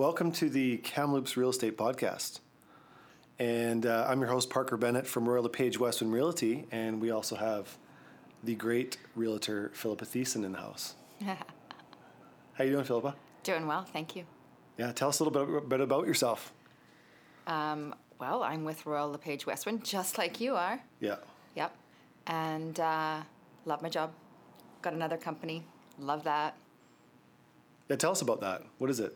Welcome 0.00 0.32
to 0.32 0.48
the 0.48 0.78
Kamloops 0.78 1.36
Real 1.36 1.50
Estate 1.50 1.76
Podcast. 1.76 2.40
And 3.38 3.84
uh, 3.84 4.06
I'm 4.08 4.18
your 4.20 4.30
host, 4.30 4.48
Parker 4.48 4.78
Bennett 4.78 5.06
from 5.06 5.28
Royal 5.28 5.42
LePage 5.42 5.78
Westwind 5.78 6.10
Realty. 6.10 6.64
And 6.70 7.02
we 7.02 7.10
also 7.10 7.36
have 7.36 7.76
the 8.42 8.54
great 8.54 8.96
realtor, 9.14 9.70
Philippa 9.74 10.06
Thiessen, 10.06 10.42
in 10.42 10.52
the 10.52 10.58
house. 10.58 10.94
How 11.20 11.36
are 12.58 12.64
you 12.64 12.72
doing, 12.72 12.86
Philippa? 12.86 13.14
Doing 13.42 13.66
well, 13.66 13.84
thank 13.84 14.16
you. 14.16 14.24
Yeah, 14.78 14.90
tell 14.92 15.10
us 15.10 15.20
a 15.20 15.24
little 15.24 15.44
bit, 15.44 15.68
bit 15.68 15.80
about 15.82 16.06
yourself. 16.06 16.50
Um, 17.46 17.94
well, 18.18 18.42
I'm 18.42 18.64
with 18.64 18.86
Royal 18.86 19.10
LePage 19.10 19.44
Westwind, 19.44 19.84
just 19.84 20.16
like 20.16 20.40
you 20.40 20.54
are. 20.54 20.80
Yeah. 21.00 21.16
Yep. 21.56 21.76
And 22.26 22.80
uh, 22.80 23.20
love 23.66 23.82
my 23.82 23.90
job. 23.90 24.12
Got 24.80 24.94
another 24.94 25.18
company. 25.18 25.62
Love 25.98 26.24
that. 26.24 26.56
Yeah, 27.90 27.96
tell 27.96 28.12
us 28.12 28.22
about 28.22 28.40
that. 28.40 28.62
What 28.78 28.88
is 28.88 28.98
it? 28.98 29.14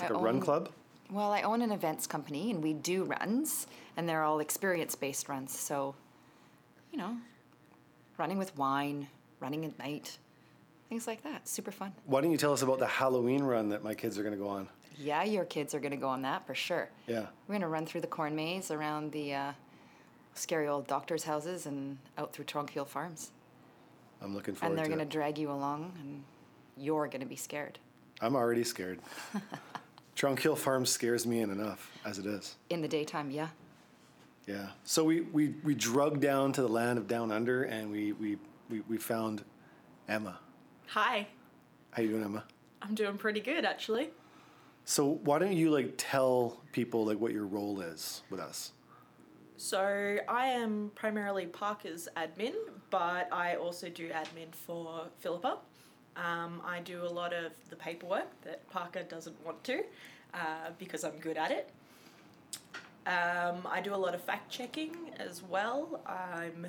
It's 0.00 0.10
like 0.10 0.18
I 0.18 0.20
a 0.20 0.24
run 0.24 0.40
club? 0.40 0.70
Well, 1.10 1.32
I 1.32 1.42
own 1.42 1.60
an 1.62 1.72
events 1.72 2.06
company 2.06 2.50
and 2.50 2.62
we 2.62 2.72
do 2.72 3.04
runs, 3.04 3.66
and 3.96 4.08
they're 4.08 4.22
all 4.22 4.40
experience 4.40 4.94
based 4.94 5.28
runs. 5.28 5.58
So, 5.58 5.94
you 6.92 6.98
know, 6.98 7.16
running 8.16 8.38
with 8.38 8.56
wine, 8.56 9.08
running 9.40 9.64
at 9.64 9.78
night, 9.78 10.18
things 10.88 11.06
like 11.06 11.22
that. 11.24 11.48
Super 11.48 11.70
fun. 11.70 11.92
Why 12.06 12.20
don't 12.20 12.30
you 12.30 12.36
tell 12.36 12.52
us 12.52 12.62
about 12.62 12.78
the 12.78 12.86
Halloween 12.86 13.42
run 13.42 13.68
that 13.70 13.82
my 13.82 13.94
kids 13.94 14.18
are 14.18 14.22
going 14.22 14.34
to 14.34 14.42
go 14.42 14.48
on? 14.48 14.68
Yeah, 14.98 15.22
your 15.24 15.44
kids 15.44 15.74
are 15.74 15.80
going 15.80 15.92
to 15.92 15.96
go 15.96 16.08
on 16.08 16.22
that 16.22 16.46
for 16.46 16.54
sure. 16.54 16.88
Yeah. 17.06 17.26
We're 17.46 17.54
going 17.54 17.62
to 17.62 17.68
run 17.68 17.86
through 17.86 18.02
the 18.02 18.06
corn 18.06 18.36
maze 18.36 18.70
around 18.70 19.12
the 19.12 19.34
uh, 19.34 19.52
scary 20.34 20.68
old 20.68 20.86
doctors' 20.86 21.24
houses 21.24 21.66
and 21.66 21.98
out 22.18 22.32
through 22.32 22.44
Tranquille 22.44 22.84
Farms. 22.84 23.32
I'm 24.22 24.34
looking 24.34 24.54
forward 24.54 24.60
to 24.60 24.66
it. 24.66 24.68
and 24.68 24.78
they're 24.78 24.96
going 24.96 25.06
to 25.08 25.10
drag 25.10 25.38
you 25.38 25.50
along, 25.50 25.92
and 26.00 26.22
you're 26.76 27.06
going 27.06 27.20
to 27.20 27.26
be 27.26 27.36
scared 27.36 27.78
I'm 28.20 28.36
already 28.36 28.64
scared. 28.64 29.00
Tranquille 30.20 30.54
Farm 30.54 30.84
scares 30.84 31.26
me 31.26 31.40
in 31.40 31.48
enough 31.48 31.90
as 32.04 32.18
it 32.18 32.26
is. 32.26 32.56
in 32.68 32.82
the 32.82 32.88
daytime. 32.88 33.30
Yeah. 33.30 33.48
Yeah. 34.46 34.66
So 34.84 35.02
we, 35.02 35.22
we, 35.22 35.54
we 35.64 35.74
drug 35.74 36.20
down 36.20 36.52
to 36.52 36.60
the 36.60 36.68
land 36.68 36.98
of 36.98 37.08
down 37.08 37.32
under 37.32 37.62
and 37.62 37.90
we, 37.90 38.12
we, 38.12 38.36
we, 38.68 38.80
we 38.80 38.98
found 38.98 39.42
Emma. 40.08 40.38
Hi, 40.88 41.26
How 41.92 42.02
you 42.02 42.10
doing, 42.10 42.22
Emma? 42.22 42.44
I'm 42.82 42.94
doing 42.94 43.16
pretty 43.16 43.40
good 43.40 43.64
actually. 43.64 44.10
So 44.84 45.06
why 45.24 45.38
don't 45.38 45.54
you 45.54 45.70
like 45.70 45.94
tell 45.96 46.60
people 46.72 47.06
like 47.06 47.18
what 47.18 47.32
your 47.32 47.46
role 47.46 47.80
is 47.80 48.20
with 48.28 48.40
us? 48.40 48.72
So 49.56 50.18
I 50.28 50.48
am 50.48 50.90
primarily 50.94 51.46
Parker's 51.46 52.10
admin, 52.18 52.52
but 52.90 53.32
I 53.32 53.54
also 53.54 53.88
do 53.88 54.10
admin 54.10 54.54
for 54.54 55.06
Philippa. 55.20 55.60
Um, 56.16 56.60
I 56.66 56.80
do 56.80 57.02
a 57.04 57.08
lot 57.08 57.32
of 57.32 57.52
the 57.70 57.76
paperwork 57.76 58.28
that 58.42 58.68
Parker 58.70 59.02
doesn't 59.02 59.36
want 59.44 59.62
to 59.64 59.82
uh, 60.34 60.70
because 60.78 61.04
I'm 61.04 61.18
good 61.18 61.36
at 61.36 61.50
it. 61.50 61.70
Um, 63.06 63.66
I 63.68 63.80
do 63.82 63.94
a 63.94 63.96
lot 63.96 64.14
of 64.14 64.22
fact 64.22 64.50
checking 64.50 64.94
as 65.18 65.42
well. 65.42 66.00
I'm 66.06 66.66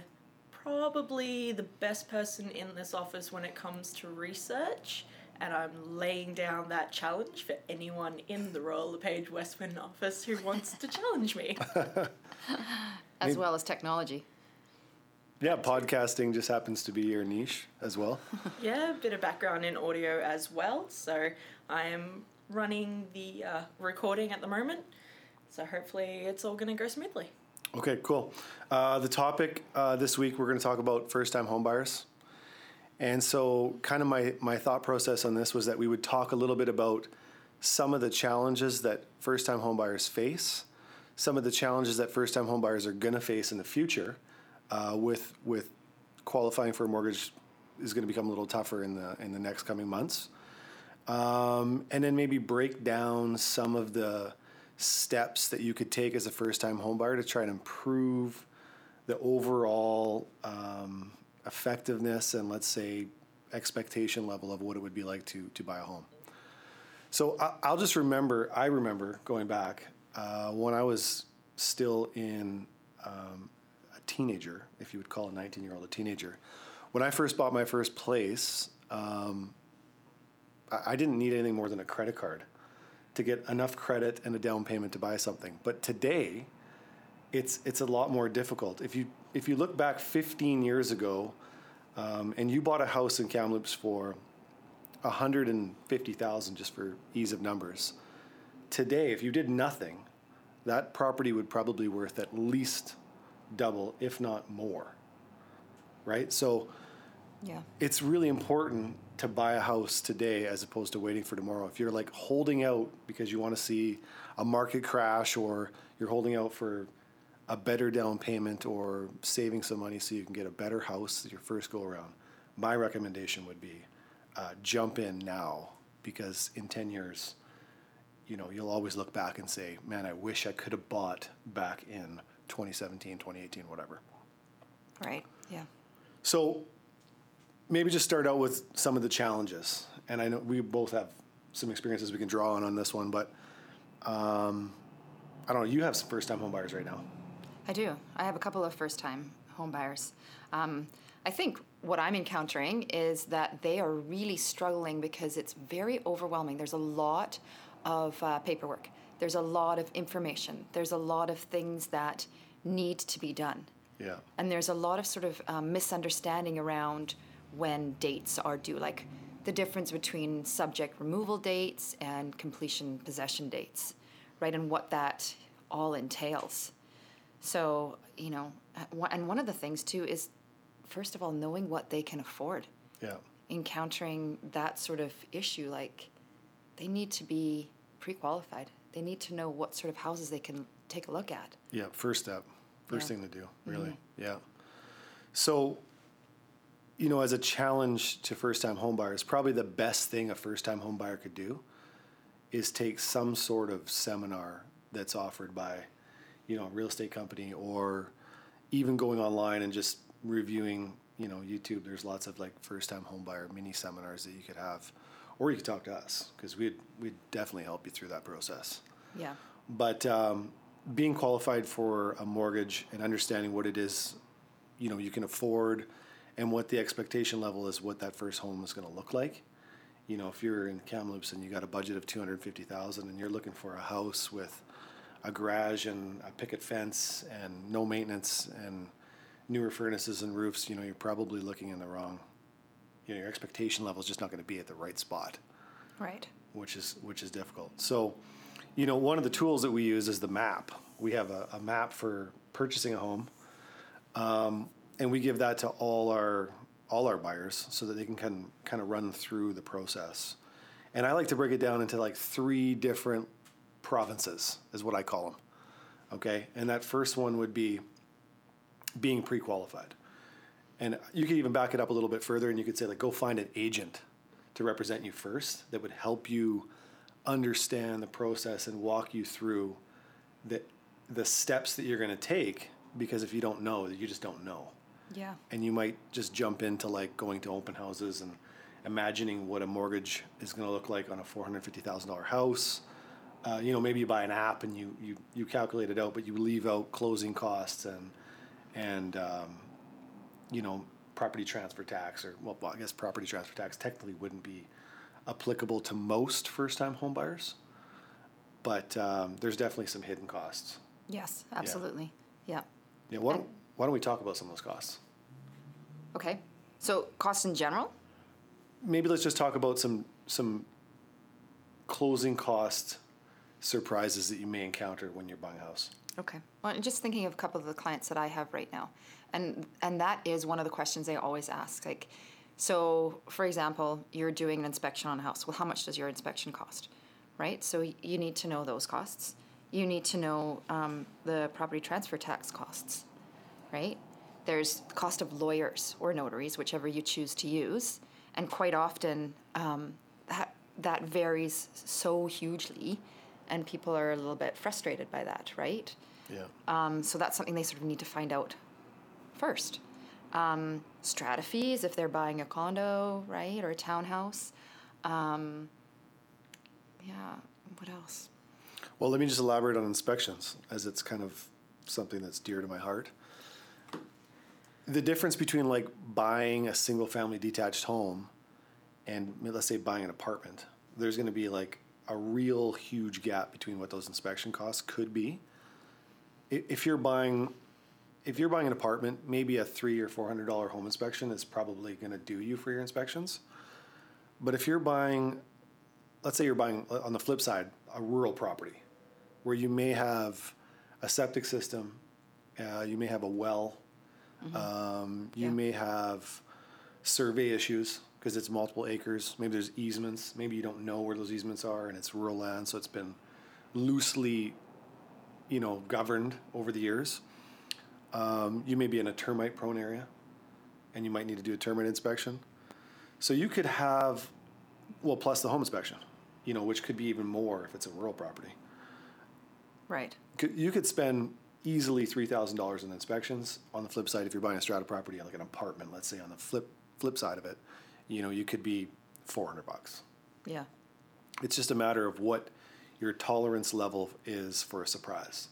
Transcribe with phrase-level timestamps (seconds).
[0.52, 5.06] probably the best person in this office when it comes to research,
[5.42, 10.38] and I'm laying down that challenge for anyone in the Royal LePage Westwind office who
[10.38, 11.58] wants to challenge me.
[13.22, 14.23] As well as technology.
[15.42, 18.20] Yeah, podcasting just happens to be your niche as well.
[18.61, 20.86] Yeah, a bit of background in audio as well.
[20.89, 21.30] So
[21.67, 24.81] I am running the uh, recording at the moment.
[25.50, 27.31] So hopefully it's all going to go smoothly.
[27.75, 28.36] Okay, cool.
[28.69, 32.03] Uh, the topic uh, this week we're going to talk about first-time homebuyers,
[33.00, 36.34] and so kind of my my thought process on this was that we would talk
[36.34, 37.07] a little bit about
[37.62, 40.66] some of the challenges that first-time homebuyers face,
[41.16, 44.18] some of the challenges that first-time homebuyers are going to face in the future,
[44.71, 45.69] uh, with with
[46.25, 47.33] qualifying for a mortgage
[47.81, 50.29] is going to become a little tougher in the in the next coming months,
[51.07, 54.33] um, and then maybe break down some of the
[54.77, 58.45] steps that you could take as a first time homebuyer to try and improve
[59.05, 61.11] the overall um,
[61.45, 63.05] effectiveness and let's say
[63.53, 66.05] expectation level of what it would be like to to buy a home.
[67.09, 68.49] So I, I'll just remember.
[68.55, 71.25] I remember going back uh, when I was
[71.57, 72.65] still in
[73.05, 73.49] um,
[74.07, 76.38] teenager, if you would call a 19 year old a teenager.
[76.91, 79.53] When I first bought my first place, um,
[80.72, 82.44] I, didn't need anything more than a credit card
[83.13, 85.59] to get enough credit and a down payment to buy something.
[85.63, 86.45] But today,
[87.31, 88.81] it's it's a lot more difficult.
[88.81, 91.33] If you if you look back 15 years ago,
[91.95, 94.16] um, and you bought a house in Kamloops for
[95.01, 97.94] 150,000 just for ease of numbers.
[98.69, 100.06] Today, if you did nothing,
[100.66, 102.95] that property would probably worth at least
[103.56, 104.95] double, if not more.
[106.06, 106.31] Right?
[106.31, 106.67] So
[107.44, 107.62] Yeah.
[107.79, 111.67] it's really important to buy a house today as opposed to waiting for tomorrow.
[111.67, 114.00] If you're like holding out because you want to see
[114.38, 116.88] a market crash or you're holding out for
[117.47, 121.28] a better down payment or saving some money so you can get a better house
[121.29, 122.13] your first go around,
[122.57, 123.83] my recommendation would be
[124.35, 125.69] uh, jump in now
[126.03, 127.35] because in 10 years,
[128.28, 131.28] you know, you'll always look back and say, man, I wish I could have bought
[131.45, 134.01] back in 2017, 2018, whatever.
[135.03, 135.25] Right.
[135.50, 135.63] Yeah.
[136.22, 136.63] So
[137.69, 139.88] maybe just start out with some of the challenges.
[140.09, 141.07] And I know we both have
[141.53, 143.31] some experiences we can draw on on this one, but
[144.03, 144.73] um,
[145.47, 145.69] I don't know.
[145.69, 147.01] You have some first time homebuyers right now.
[147.67, 147.95] I do.
[148.17, 150.12] I have a couple of first time homebuyers.
[150.53, 150.88] Um,
[151.25, 156.57] I think what I'm encountering is that they are really struggling because it's very overwhelming.
[156.57, 157.39] There's a lot
[157.85, 158.89] of uh, paperwork,
[159.21, 162.25] there's a lot of information, there's a lot of things that
[162.63, 163.68] need to be done.
[164.00, 164.15] Yeah.
[164.39, 167.13] And there's a lot of sort of um, misunderstanding around
[167.56, 169.06] when dates are due, like
[169.44, 173.94] the difference between subject removal dates and completion possession dates,
[174.39, 174.56] right?
[174.56, 175.35] And what that
[175.69, 176.71] all entails.
[177.41, 180.29] So, you know, uh, and one of the things too is,
[180.88, 182.65] first of all, knowing what they can afford.
[183.03, 183.17] Yeah.
[183.51, 186.09] Encountering that sort of issue, like
[186.77, 187.69] they need to be
[188.00, 188.71] pre qualified.
[188.93, 191.55] They need to know what sort of houses they can take a look at.
[191.71, 191.85] Yeah.
[191.91, 192.43] First step.
[192.88, 193.15] First Yeah.
[193.17, 193.71] thing to do, mm-hmm.
[193.71, 193.97] really.
[194.17, 194.38] Yeah.
[195.33, 195.77] So,
[196.97, 200.35] you know, as a challenge to first time home buyers, probably the best thing a
[200.35, 201.61] first time home buyer could do
[202.51, 205.77] is take some sort of seminar that's offered by,
[206.47, 208.11] you know, a real estate company or
[208.71, 211.85] even going online and just reviewing, you know, YouTube.
[211.85, 214.91] There's lots of like first time home buyer mini seminars that you could have,
[215.41, 218.81] or you could talk to us because we'd we'd definitely help you through that process.
[219.15, 219.33] Yeah.
[219.67, 220.51] But um,
[220.93, 224.13] being qualified for a mortgage and understanding what it is,
[224.77, 225.88] you know, you can afford,
[226.38, 229.41] and what the expectation level is, what that first home is going to look like.
[230.05, 232.63] You know, if you're in Kamloops and you got a budget of two hundred fifty
[232.63, 234.61] thousand, and you're looking for a house with
[235.23, 238.88] a garage and a picket fence and no maintenance and
[239.49, 242.19] newer furnaces and roofs, you know, you're probably looking in the wrong.
[243.06, 245.38] You know, your expectation level is just not going to be at the right spot
[246.00, 246.25] Right.
[246.53, 247.80] which is which is difficult.
[247.80, 248.15] So,
[248.75, 250.71] you know, one of the tools that we use is the map.
[251.00, 253.27] We have a, a map for purchasing a home,
[254.15, 254.69] um,
[255.00, 256.50] and we give that to all our
[256.89, 260.36] all our buyers so that they can kind of, kind of run through the process.
[260.94, 263.27] And I like to break it down into like three different
[263.81, 265.39] provinces, is what I call them.
[266.13, 267.80] Okay, and that first one would be
[269.00, 269.94] being pre-qualified.
[270.81, 272.88] And you could even back it up a little bit further and you could say,
[272.88, 274.01] like, go find an agent
[274.56, 276.68] to represent you first that would help you
[277.28, 279.75] understand the process and walk you through
[280.44, 280.60] the,
[281.07, 282.72] the steps that you're going to take.
[282.98, 284.69] Because if you don't know, you just don't know.
[285.13, 285.36] Yeah.
[285.51, 288.31] And you might just jump into like going to open houses and
[288.84, 292.81] imagining what a mortgage is going to look like on a $450,000 house.
[293.45, 296.16] Uh, you know, maybe you buy an app and you, you, you calculate it out,
[296.16, 298.10] but you leave out closing costs and,
[298.74, 299.57] and um,
[300.51, 300.83] you know,
[301.15, 304.65] property transfer tax or, well, I guess property transfer tax technically wouldn't be
[305.27, 307.56] applicable to most first-time home buyers,
[308.63, 310.77] but um, there's definitely some hidden costs.
[311.07, 312.12] Yes, absolutely.
[312.48, 312.62] Yeah.
[313.09, 315.00] Yeah, why don't, why don't we talk about some of those costs?
[316.15, 316.39] Okay.
[316.80, 317.94] So costs in general?
[318.83, 320.65] Maybe let's just talk about some some
[321.88, 322.98] closing cost
[323.59, 325.92] surprises that you may encounter when you're buying a house.
[326.18, 326.39] Okay.
[326.62, 328.90] Well, I'm just thinking of a couple of the clients that I have right now,
[329.34, 331.86] and and that is one of the questions they always ask.
[331.86, 332.08] Like,
[332.58, 335.48] so for example, you're doing an inspection on a house.
[335.48, 336.90] Well, how much does your inspection cost?
[337.38, 337.63] Right.
[337.63, 339.36] So you need to know those costs.
[339.72, 343.06] You need to know um, the property transfer tax costs.
[343.74, 343.98] Right.
[344.46, 348.02] There's the cost of lawyers or notaries, whichever you choose to use,
[348.36, 349.94] and quite often um,
[350.28, 353.00] that that varies so hugely,
[353.50, 355.52] and people are a little bit frustrated by that.
[355.58, 355.96] Right.
[356.31, 356.45] Yeah.
[356.68, 358.56] Um, so that's something they sort of need to find out
[359.33, 359.80] first.
[360.33, 364.54] Um, strata fees if they're buying a condo, right, or a townhouse.
[365.04, 365.69] Um,
[367.06, 367.36] yeah.
[367.78, 368.30] What else?
[369.00, 371.48] Well, let me just elaborate on inspections, as it's kind of
[371.86, 373.10] something that's dear to my heart.
[374.86, 378.30] The difference between like buying a single family detached home
[379.07, 380.66] and let's say buying an apartment,
[380.98, 385.13] there's going to be like a real huge gap between what those inspection costs could
[385.13, 385.39] be.
[386.51, 387.53] If you're buying,
[388.25, 391.45] if you're buying an apartment, maybe a three or four hundred dollar home inspection is
[391.45, 393.39] probably going to do you for your inspections.
[394.42, 395.39] But if you're buying,
[396.24, 398.83] let's say you're buying uh, on the flip side a rural property,
[399.44, 400.53] where you may have
[401.01, 401.94] a septic system,
[402.59, 403.77] uh, you may have a well,
[404.53, 405.51] um, you Yeah.
[405.53, 406.42] may have
[407.03, 409.36] survey issues because it's multiple acres.
[409.39, 410.36] Maybe there's easements.
[410.36, 413.15] Maybe you don't know where those easements are, and it's rural land, so it's been
[413.74, 414.53] loosely,
[415.51, 417.22] you know, governed over the years.
[418.13, 420.08] Um, you may be in a termite-prone area,
[420.96, 422.39] and you might need to do a termite inspection.
[423.20, 424.29] So you could have,
[425.03, 425.98] well, plus the home inspection,
[426.46, 428.53] you know, which could be even more if it's a rural property.
[429.89, 430.15] Right.
[430.55, 431.34] You could spend
[431.65, 433.60] easily three thousand dollars in inspections.
[433.74, 436.20] On the flip side, if you're buying a strata property, like an apartment, let's say
[436.20, 437.58] on the flip flip side of it,
[438.08, 438.88] you know, you could be
[439.25, 440.03] four hundred bucks.
[440.46, 440.63] Yeah.
[441.43, 442.48] It's just a matter of what
[443.01, 445.50] your tolerance level is for a surprise.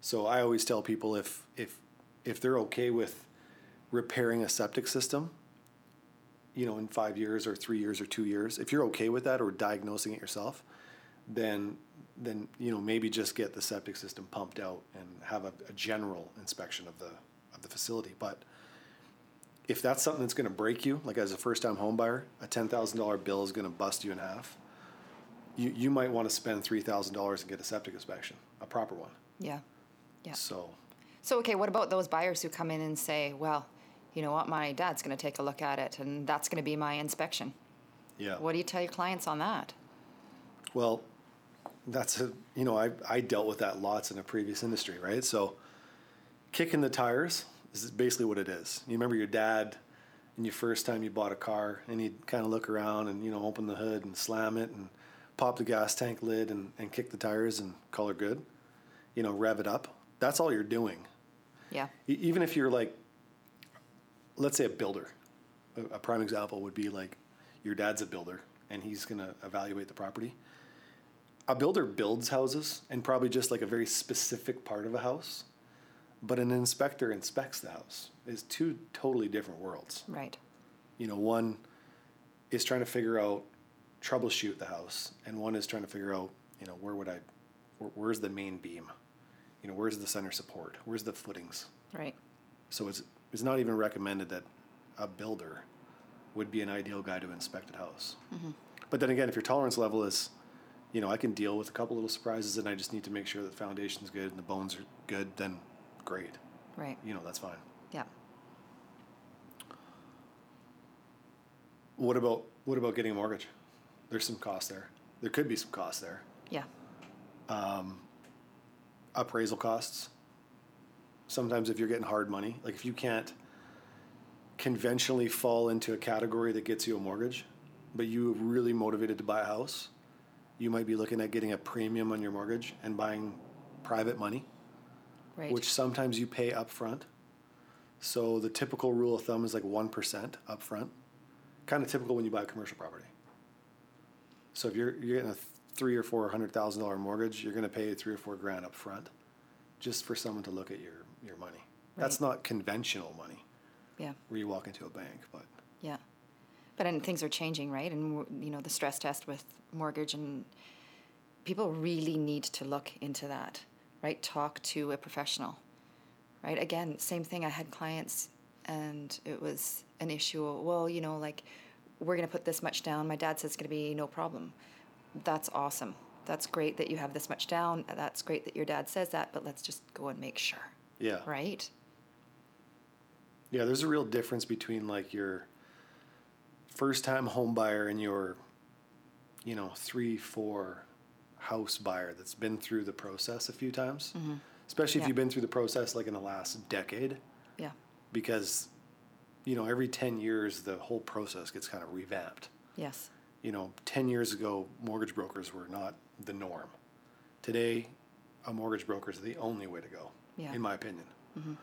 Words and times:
So 0.00 0.26
I 0.26 0.40
always 0.40 0.64
tell 0.64 0.80
people 0.80 1.16
if 1.16 1.42
if 1.56 1.76
if 2.24 2.40
they're 2.40 2.58
okay 2.60 2.90
with 2.90 3.26
repairing 3.90 4.42
a 4.42 4.48
septic 4.48 4.86
system, 4.86 5.30
you 6.54 6.66
know, 6.66 6.78
in 6.78 6.88
five 6.88 7.18
years 7.18 7.46
or 7.46 7.56
three 7.56 7.78
years 7.78 8.00
or 8.00 8.06
two 8.06 8.24
years, 8.24 8.58
if 8.58 8.70
you're 8.70 8.84
okay 8.84 9.08
with 9.08 9.24
that 9.24 9.40
or 9.40 9.50
diagnosing 9.50 10.12
it 10.12 10.20
yourself, 10.20 10.62
then 11.26 11.76
then 12.16 12.48
you 12.58 12.70
know 12.70 12.80
maybe 12.80 13.10
just 13.10 13.34
get 13.34 13.54
the 13.54 13.62
septic 13.62 13.96
system 13.96 14.28
pumped 14.30 14.60
out 14.60 14.82
and 14.94 15.06
have 15.22 15.44
a, 15.44 15.52
a 15.68 15.72
general 15.72 16.30
inspection 16.38 16.86
of 16.86 16.98
the 16.98 17.10
of 17.54 17.62
the 17.62 17.68
facility. 17.68 18.14
But 18.18 18.42
if 19.66 19.82
that's 19.82 20.02
something 20.02 20.22
that's 20.22 20.34
going 20.34 20.48
to 20.48 20.54
break 20.54 20.86
you, 20.86 21.00
like 21.04 21.18
as 21.18 21.32
a 21.32 21.36
first 21.36 21.62
time 21.62 21.76
home 21.76 21.96
buyer, 21.96 22.24
a 22.40 22.46
ten 22.46 22.68
thousand 22.68 22.98
dollar 22.98 23.18
bill 23.18 23.42
is 23.42 23.50
going 23.50 23.66
to 23.66 23.70
bust 23.70 24.04
you 24.04 24.12
in 24.12 24.18
half. 24.18 24.57
You 25.58 25.74
you 25.76 25.90
might 25.90 26.10
want 26.10 26.26
to 26.28 26.34
spend 26.34 26.64
three 26.64 26.80
thousand 26.80 27.14
dollars 27.14 27.42
and 27.42 27.50
get 27.50 27.60
a 27.60 27.64
septic 27.64 27.92
inspection, 27.92 28.36
a 28.62 28.66
proper 28.66 28.94
one. 28.94 29.10
Yeah. 29.40 29.58
Yeah. 30.24 30.32
So 30.32 30.70
So 31.20 31.38
okay, 31.40 31.56
what 31.56 31.68
about 31.68 31.90
those 31.90 32.08
buyers 32.08 32.40
who 32.40 32.48
come 32.48 32.70
in 32.70 32.80
and 32.80 32.98
say, 32.98 33.34
"Well, 33.34 33.66
you 34.14 34.22
know 34.22 34.32
what, 34.32 34.48
my 34.48 34.72
dad's 34.72 35.02
going 35.02 35.14
to 35.16 35.20
take 35.20 35.38
a 35.38 35.42
look 35.42 35.60
at 35.60 35.78
it, 35.78 35.98
and 35.98 36.26
that's 36.26 36.48
going 36.48 36.56
to 36.56 36.64
be 36.64 36.76
my 36.76 36.94
inspection." 36.94 37.52
yeah. 38.18 38.36
What 38.38 38.52
do 38.52 38.58
you 38.58 38.64
tell 38.64 38.80
your 38.80 38.90
clients 38.90 39.26
on 39.26 39.38
that? 39.38 39.72
Well, 40.74 41.02
that's 41.86 42.20
a 42.20 42.30
you 42.54 42.64
know 42.64 42.76
I 42.78 42.90
I 43.08 43.20
dealt 43.20 43.46
with 43.46 43.58
that 43.58 43.80
lots 43.80 44.10
in 44.10 44.18
a 44.18 44.22
previous 44.22 44.62
industry, 44.62 44.98
right? 44.98 45.24
So 45.24 45.54
kicking 46.52 46.80
the 46.80 46.90
tires 46.90 47.44
is 47.74 47.90
basically 47.90 48.26
what 48.26 48.38
it 48.38 48.48
is. 48.48 48.82
You 48.86 48.92
remember 48.92 49.16
your 49.16 49.26
dad 49.26 49.76
and 50.36 50.46
your 50.46 50.52
first 50.52 50.86
time 50.86 51.02
you 51.02 51.10
bought 51.10 51.32
a 51.32 51.36
car 51.36 51.82
and 51.88 52.00
he'd 52.00 52.26
kind 52.26 52.44
of 52.44 52.50
look 52.50 52.68
around 52.68 53.08
and 53.08 53.24
you 53.24 53.30
know 53.30 53.42
open 53.44 53.66
the 53.66 53.74
hood 53.74 54.04
and 54.04 54.16
slam 54.16 54.56
it 54.56 54.70
and 54.70 54.88
pop 55.38 55.56
the 55.56 55.64
gas 55.64 55.94
tank 55.94 56.22
lid 56.22 56.50
and, 56.50 56.72
and 56.78 56.92
kick 56.92 57.10
the 57.10 57.16
tires 57.16 57.60
and 57.60 57.72
call 57.90 58.08
her 58.08 58.14
good. 58.14 58.42
You 59.14 59.22
know, 59.22 59.32
rev 59.32 59.58
it 59.60 59.66
up. 59.66 59.94
That's 60.18 60.40
all 60.40 60.52
you're 60.52 60.62
doing. 60.62 60.98
Yeah. 61.70 61.86
E- 62.06 62.18
even 62.20 62.42
if 62.42 62.56
you're 62.56 62.70
like, 62.70 62.94
let's 64.36 64.58
say 64.58 64.66
a 64.66 64.68
builder, 64.68 65.08
a, 65.76 65.94
a 65.94 65.98
prime 65.98 66.20
example 66.20 66.60
would 66.62 66.74
be 66.74 66.90
like 66.90 67.16
your 67.62 67.74
dad's 67.74 68.02
a 68.02 68.06
builder 68.06 68.42
and 68.68 68.82
he's 68.82 69.06
going 69.06 69.18
to 69.18 69.34
evaluate 69.42 69.88
the 69.88 69.94
property. 69.94 70.34
A 71.46 71.54
builder 71.54 71.86
builds 71.86 72.28
houses 72.28 72.82
and 72.90 73.02
probably 73.02 73.30
just 73.30 73.50
like 73.50 73.62
a 73.62 73.66
very 73.66 73.86
specific 73.86 74.64
part 74.64 74.84
of 74.84 74.94
a 74.94 74.98
house, 74.98 75.44
but 76.22 76.38
an 76.38 76.50
inspector 76.50 77.10
inspects 77.10 77.60
the 77.60 77.70
house. 77.70 78.10
Is 78.26 78.42
two 78.42 78.78
totally 78.92 79.28
different 79.28 79.60
worlds. 79.60 80.04
Right. 80.06 80.36
You 80.98 81.06
know, 81.06 81.16
one 81.16 81.56
is 82.50 82.64
trying 82.64 82.80
to 82.80 82.86
figure 82.86 83.18
out 83.18 83.44
troubleshoot 84.02 84.58
the 84.58 84.66
house, 84.66 85.12
and 85.26 85.36
one 85.38 85.54
is 85.54 85.66
trying 85.66 85.82
to 85.82 85.88
figure 85.88 86.14
out, 86.14 86.30
you 86.60 86.66
know, 86.66 86.76
where 86.80 86.94
would 86.94 87.08
I, 87.08 87.18
where, 87.78 87.90
where's 87.94 88.20
the 88.20 88.28
main 88.28 88.58
beam, 88.58 88.90
you 89.62 89.68
know, 89.68 89.74
where's 89.74 89.98
the 89.98 90.06
center 90.06 90.30
support, 90.30 90.76
where's 90.84 91.02
the 91.02 91.12
footings. 91.12 91.66
Right. 91.92 92.14
So 92.70 92.88
it's 92.88 93.02
it's 93.32 93.42
not 93.42 93.58
even 93.58 93.76
recommended 93.76 94.28
that 94.30 94.42
a 94.98 95.06
builder 95.06 95.62
would 96.34 96.50
be 96.50 96.60
an 96.60 96.68
ideal 96.68 97.02
guy 97.02 97.18
to 97.18 97.30
inspect 97.32 97.74
a 97.74 97.78
house. 97.78 98.16
Mm-hmm. 98.34 98.50
But 98.90 99.00
then 99.00 99.10
again, 99.10 99.28
if 99.28 99.34
your 99.34 99.42
tolerance 99.42 99.76
level 99.76 100.04
is, 100.04 100.30
you 100.92 101.00
know, 101.00 101.10
I 101.10 101.16
can 101.16 101.32
deal 101.32 101.58
with 101.58 101.68
a 101.68 101.72
couple 101.72 101.96
little 101.96 102.08
surprises, 102.08 102.56
and 102.58 102.68
I 102.68 102.74
just 102.74 102.92
need 102.92 103.04
to 103.04 103.10
make 103.10 103.26
sure 103.26 103.42
that 103.42 103.50
the 103.50 103.56
foundation's 103.56 104.10
good 104.10 104.30
and 104.30 104.38
the 104.38 104.42
bones 104.42 104.76
are 104.76 104.84
good, 105.06 105.36
then 105.36 105.58
great. 106.04 106.36
Right. 106.76 106.96
You 107.04 107.14
know, 107.14 107.20
that's 107.24 107.38
fine. 107.38 107.56
Yeah. 107.92 108.04
What 111.96 112.16
about 112.16 112.44
what 112.64 112.78
about 112.78 112.94
getting 112.94 113.12
a 113.12 113.14
mortgage? 113.14 113.48
There's 114.10 114.24
some 114.24 114.36
cost 114.36 114.68
there. 114.68 114.88
There 115.20 115.30
could 115.30 115.48
be 115.48 115.56
some 115.56 115.70
cost 115.70 116.00
there. 116.00 116.22
Yeah. 116.50 116.64
Um, 117.48 118.00
Appraisal 119.14 119.56
costs. 119.56 120.10
Sometimes 121.26 121.68
if 121.70 121.78
you're 121.78 121.88
getting 121.88 122.04
hard 122.04 122.30
money, 122.30 122.56
like 122.64 122.74
if 122.74 122.84
you 122.84 122.92
can't 122.92 123.32
conventionally 124.56 125.28
fall 125.28 125.68
into 125.68 125.92
a 125.92 125.96
category 125.96 126.52
that 126.52 126.64
gets 126.64 126.86
you 126.86 126.96
a 126.96 127.00
mortgage, 127.00 127.44
but 127.94 128.06
you're 128.06 128.32
really 128.32 128.72
motivated 128.72 129.18
to 129.18 129.24
buy 129.24 129.40
a 129.40 129.44
house, 129.44 129.88
you 130.58 130.70
might 130.70 130.86
be 130.86 130.96
looking 130.96 131.20
at 131.20 131.30
getting 131.30 131.52
a 131.52 131.58
premium 131.58 132.12
on 132.12 132.22
your 132.22 132.32
mortgage 132.32 132.74
and 132.82 132.96
buying 132.96 133.34
private 133.82 134.18
money, 134.18 134.44
Right. 135.36 135.52
which 135.52 135.72
sometimes 135.72 136.18
you 136.18 136.26
pay 136.26 136.50
upfront. 136.50 137.02
So 138.00 138.38
the 138.40 138.48
typical 138.48 138.92
rule 138.92 139.14
of 139.14 139.22
thumb 139.24 139.44
is 139.44 139.54
like 139.54 139.62
1% 139.62 140.34
upfront. 140.48 140.88
Kind 141.66 141.82
of 141.84 141.90
typical 141.90 142.16
when 142.16 142.24
you 142.24 142.30
buy 142.30 142.42
a 142.42 142.46
commercial 142.46 142.76
property. 142.76 143.04
So 144.58 144.66
if 144.66 144.74
you're, 144.74 144.96
you're 144.96 145.18
getting 145.18 145.30
a 145.30 145.36
three 145.76 145.94
or 145.94 146.02
four 146.02 146.28
hundred 146.28 146.52
thousand 146.52 146.82
dollar 146.82 146.98
mortgage, 146.98 147.44
you're 147.44 147.52
gonna 147.52 147.68
pay 147.68 147.94
three 147.94 148.12
or 148.12 148.16
four 148.16 148.34
grand 148.34 148.66
upfront 148.66 149.04
just 149.78 150.04
for 150.04 150.16
someone 150.16 150.42
to 150.42 150.50
look 150.50 150.72
at 150.72 150.80
your, 150.80 151.04
your 151.24 151.36
money. 151.36 151.64
That's 151.96 152.20
not 152.20 152.42
conventional 152.42 153.14
money 153.16 153.44
yeah. 153.98 154.14
where 154.26 154.38
you 154.38 154.48
walk 154.48 154.66
into 154.66 154.84
a 154.84 154.88
bank, 154.88 155.20
but 155.30 155.44
Yeah. 155.80 155.98
But 156.76 156.88
and 156.88 157.00
things 157.04 157.22
are 157.22 157.28
changing, 157.28 157.70
right? 157.70 157.92
And 157.92 158.26
you 158.42 158.50
know 158.50 158.60
the 158.60 158.68
stress 158.68 158.98
test 158.98 159.28
with 159.28 159.44
mortgage 159.72 160.14
and 160.14 160.44
people 161.44 161.70
really 161.70 162.18
need 162.18 162.42
to 162.42 162.64
look 162.64 162.90
into 163.00 163.28
that, 163.28 163.60
right? 164.02 164.20
Talk 164.24 164.60
to 164.74 164.90
a 164.90 164.96
professional. 164.96 165.56
Right? 166.42 166.60
Again, 166.60 166.98
same 166.98 167.22
thing 167.22 167.44
I 167.44 167.48
had 167.48 167.70
clients 167.70 168.28
and 168.64 169.16
it 169.24 169.40
was 169.40 169.84
an 170.00 170.10
issue. 170.10 170.50
Well, 170.62 170.88
you 170.88 171.00
know, 171.00 171.16
like 171.16 171.44
we're 172.00 172.16
going 172.16 172.26
to 172.28 172.32
put 172.32 172.44
this 172.44 172.62
much 172.62 172.82
down. 172.82 173.08
My 173.08 173.16
dad 173.16 173.38
says 173.40 173.50
it's 173.50 173.56
going 173.56 173.64
to 173.68 173.74
be 173.74 173.94
no 173.94 174.06
problem. 174.06 174.52
That's 175.24 175.48
awesome. 175.52 175.94
That's 176.26 176.46
great 176.46 176.76
that 176.76 176.90
you 176.90 176.96
have 176.98 177.12
this 177.14 177.28
much 177.28 177.46
down. 177.46 177.84
That's 177.96 178.22
great 178.22 178.44
that 178.44 178.54
your 178.54 178.64
dad 178.66 178.88
says 178.88 179.08
that, 179.10 179.30
but 179.32 179.44
let's 179.44 179.62
just 179.62 179.82
go 179.94 180.08
and 180.08 180.18
make 180.20 180.38
sure. 180.38 180.58
yeah. 180.98 181.18
Right? 181.26 181.68
Yeah, 183.50 183.64
there's 183.64 183.82
a 183.82 183.88
real 183.88 184.04
difference 184.04 184.44
between 184.44 184.86
like 184.86 185.14
your 185.14 185.46
first 186.74 187.02
time 187.04 187.26
home 187.26 187.54
buyer 187.54 187.88
and 187.88 188.00
your, 188.00 188.36
you 189.44 189.54
know, 189.54 189.70
three, 189.74 190.16
four 190.18 190.84
house 191.38 191.78
buyer 191.78 192.12
that's 192.12 192.34
been 192.34 192.58
through 192.58 192.84
the 192.84 192.92
process 192.92 193.48
a 193.48 193.52
few 193.52 193.72
times. 193.72 194.12
Mm-hmm. 194.16 194.34
Especially 194.66 194.98
if 195.00 195.04
Yeah. 195.04 195.08
you've 195.08 195.16
been 195.16 195.30
through 195.30 195.40
the 195.42 195.48
process 195.48 195.94
like 195.94 196.06
in 196.06 196.12
the 196.12 196.20
last 196.20 196.68
decade, 196.68 197.16
Yeah. 197.56 197.70
because, 198.12 198.68
you 199.48 199.56
know, 199.56 199.64
every 199.64 199.88
10 199.88 200.20
years 200.20 200.60
the 200.60 200.76
whole 200.76 201.00
process 201.00 201.50
gets 201.50 201.66
kind 201.68 201.82
of 201.82 201.90
revamped. 201.94 202.50
Yes. 202.76 203.08
You 203.42 203.50
know, 203.50 203.72
10 203.86 204.06
years 204.08 204.34
ago, 204.34 204.66
mortgage 204.84 205.14
brokers 205.14 205.54
were 205.54 205.66
not 205.68 205.94
the 206.22 206.34
norm. 206.34 206.68
Today, 207.40 207.88
a 208.46 208.52
mortgage 208.52 208.86
broker 208.86 209.10
is 209.10 209.20
the 209.20 209.36
only 209.38 209.66
way 209.66 209.80
to 209.80 209.88
go, 209.88 210.10
Yeah. 210.36 210.52
in 210.52 210.60
my 210.60 210.74
opinion. 210.74 211.06
Mhm. 211.38 211.56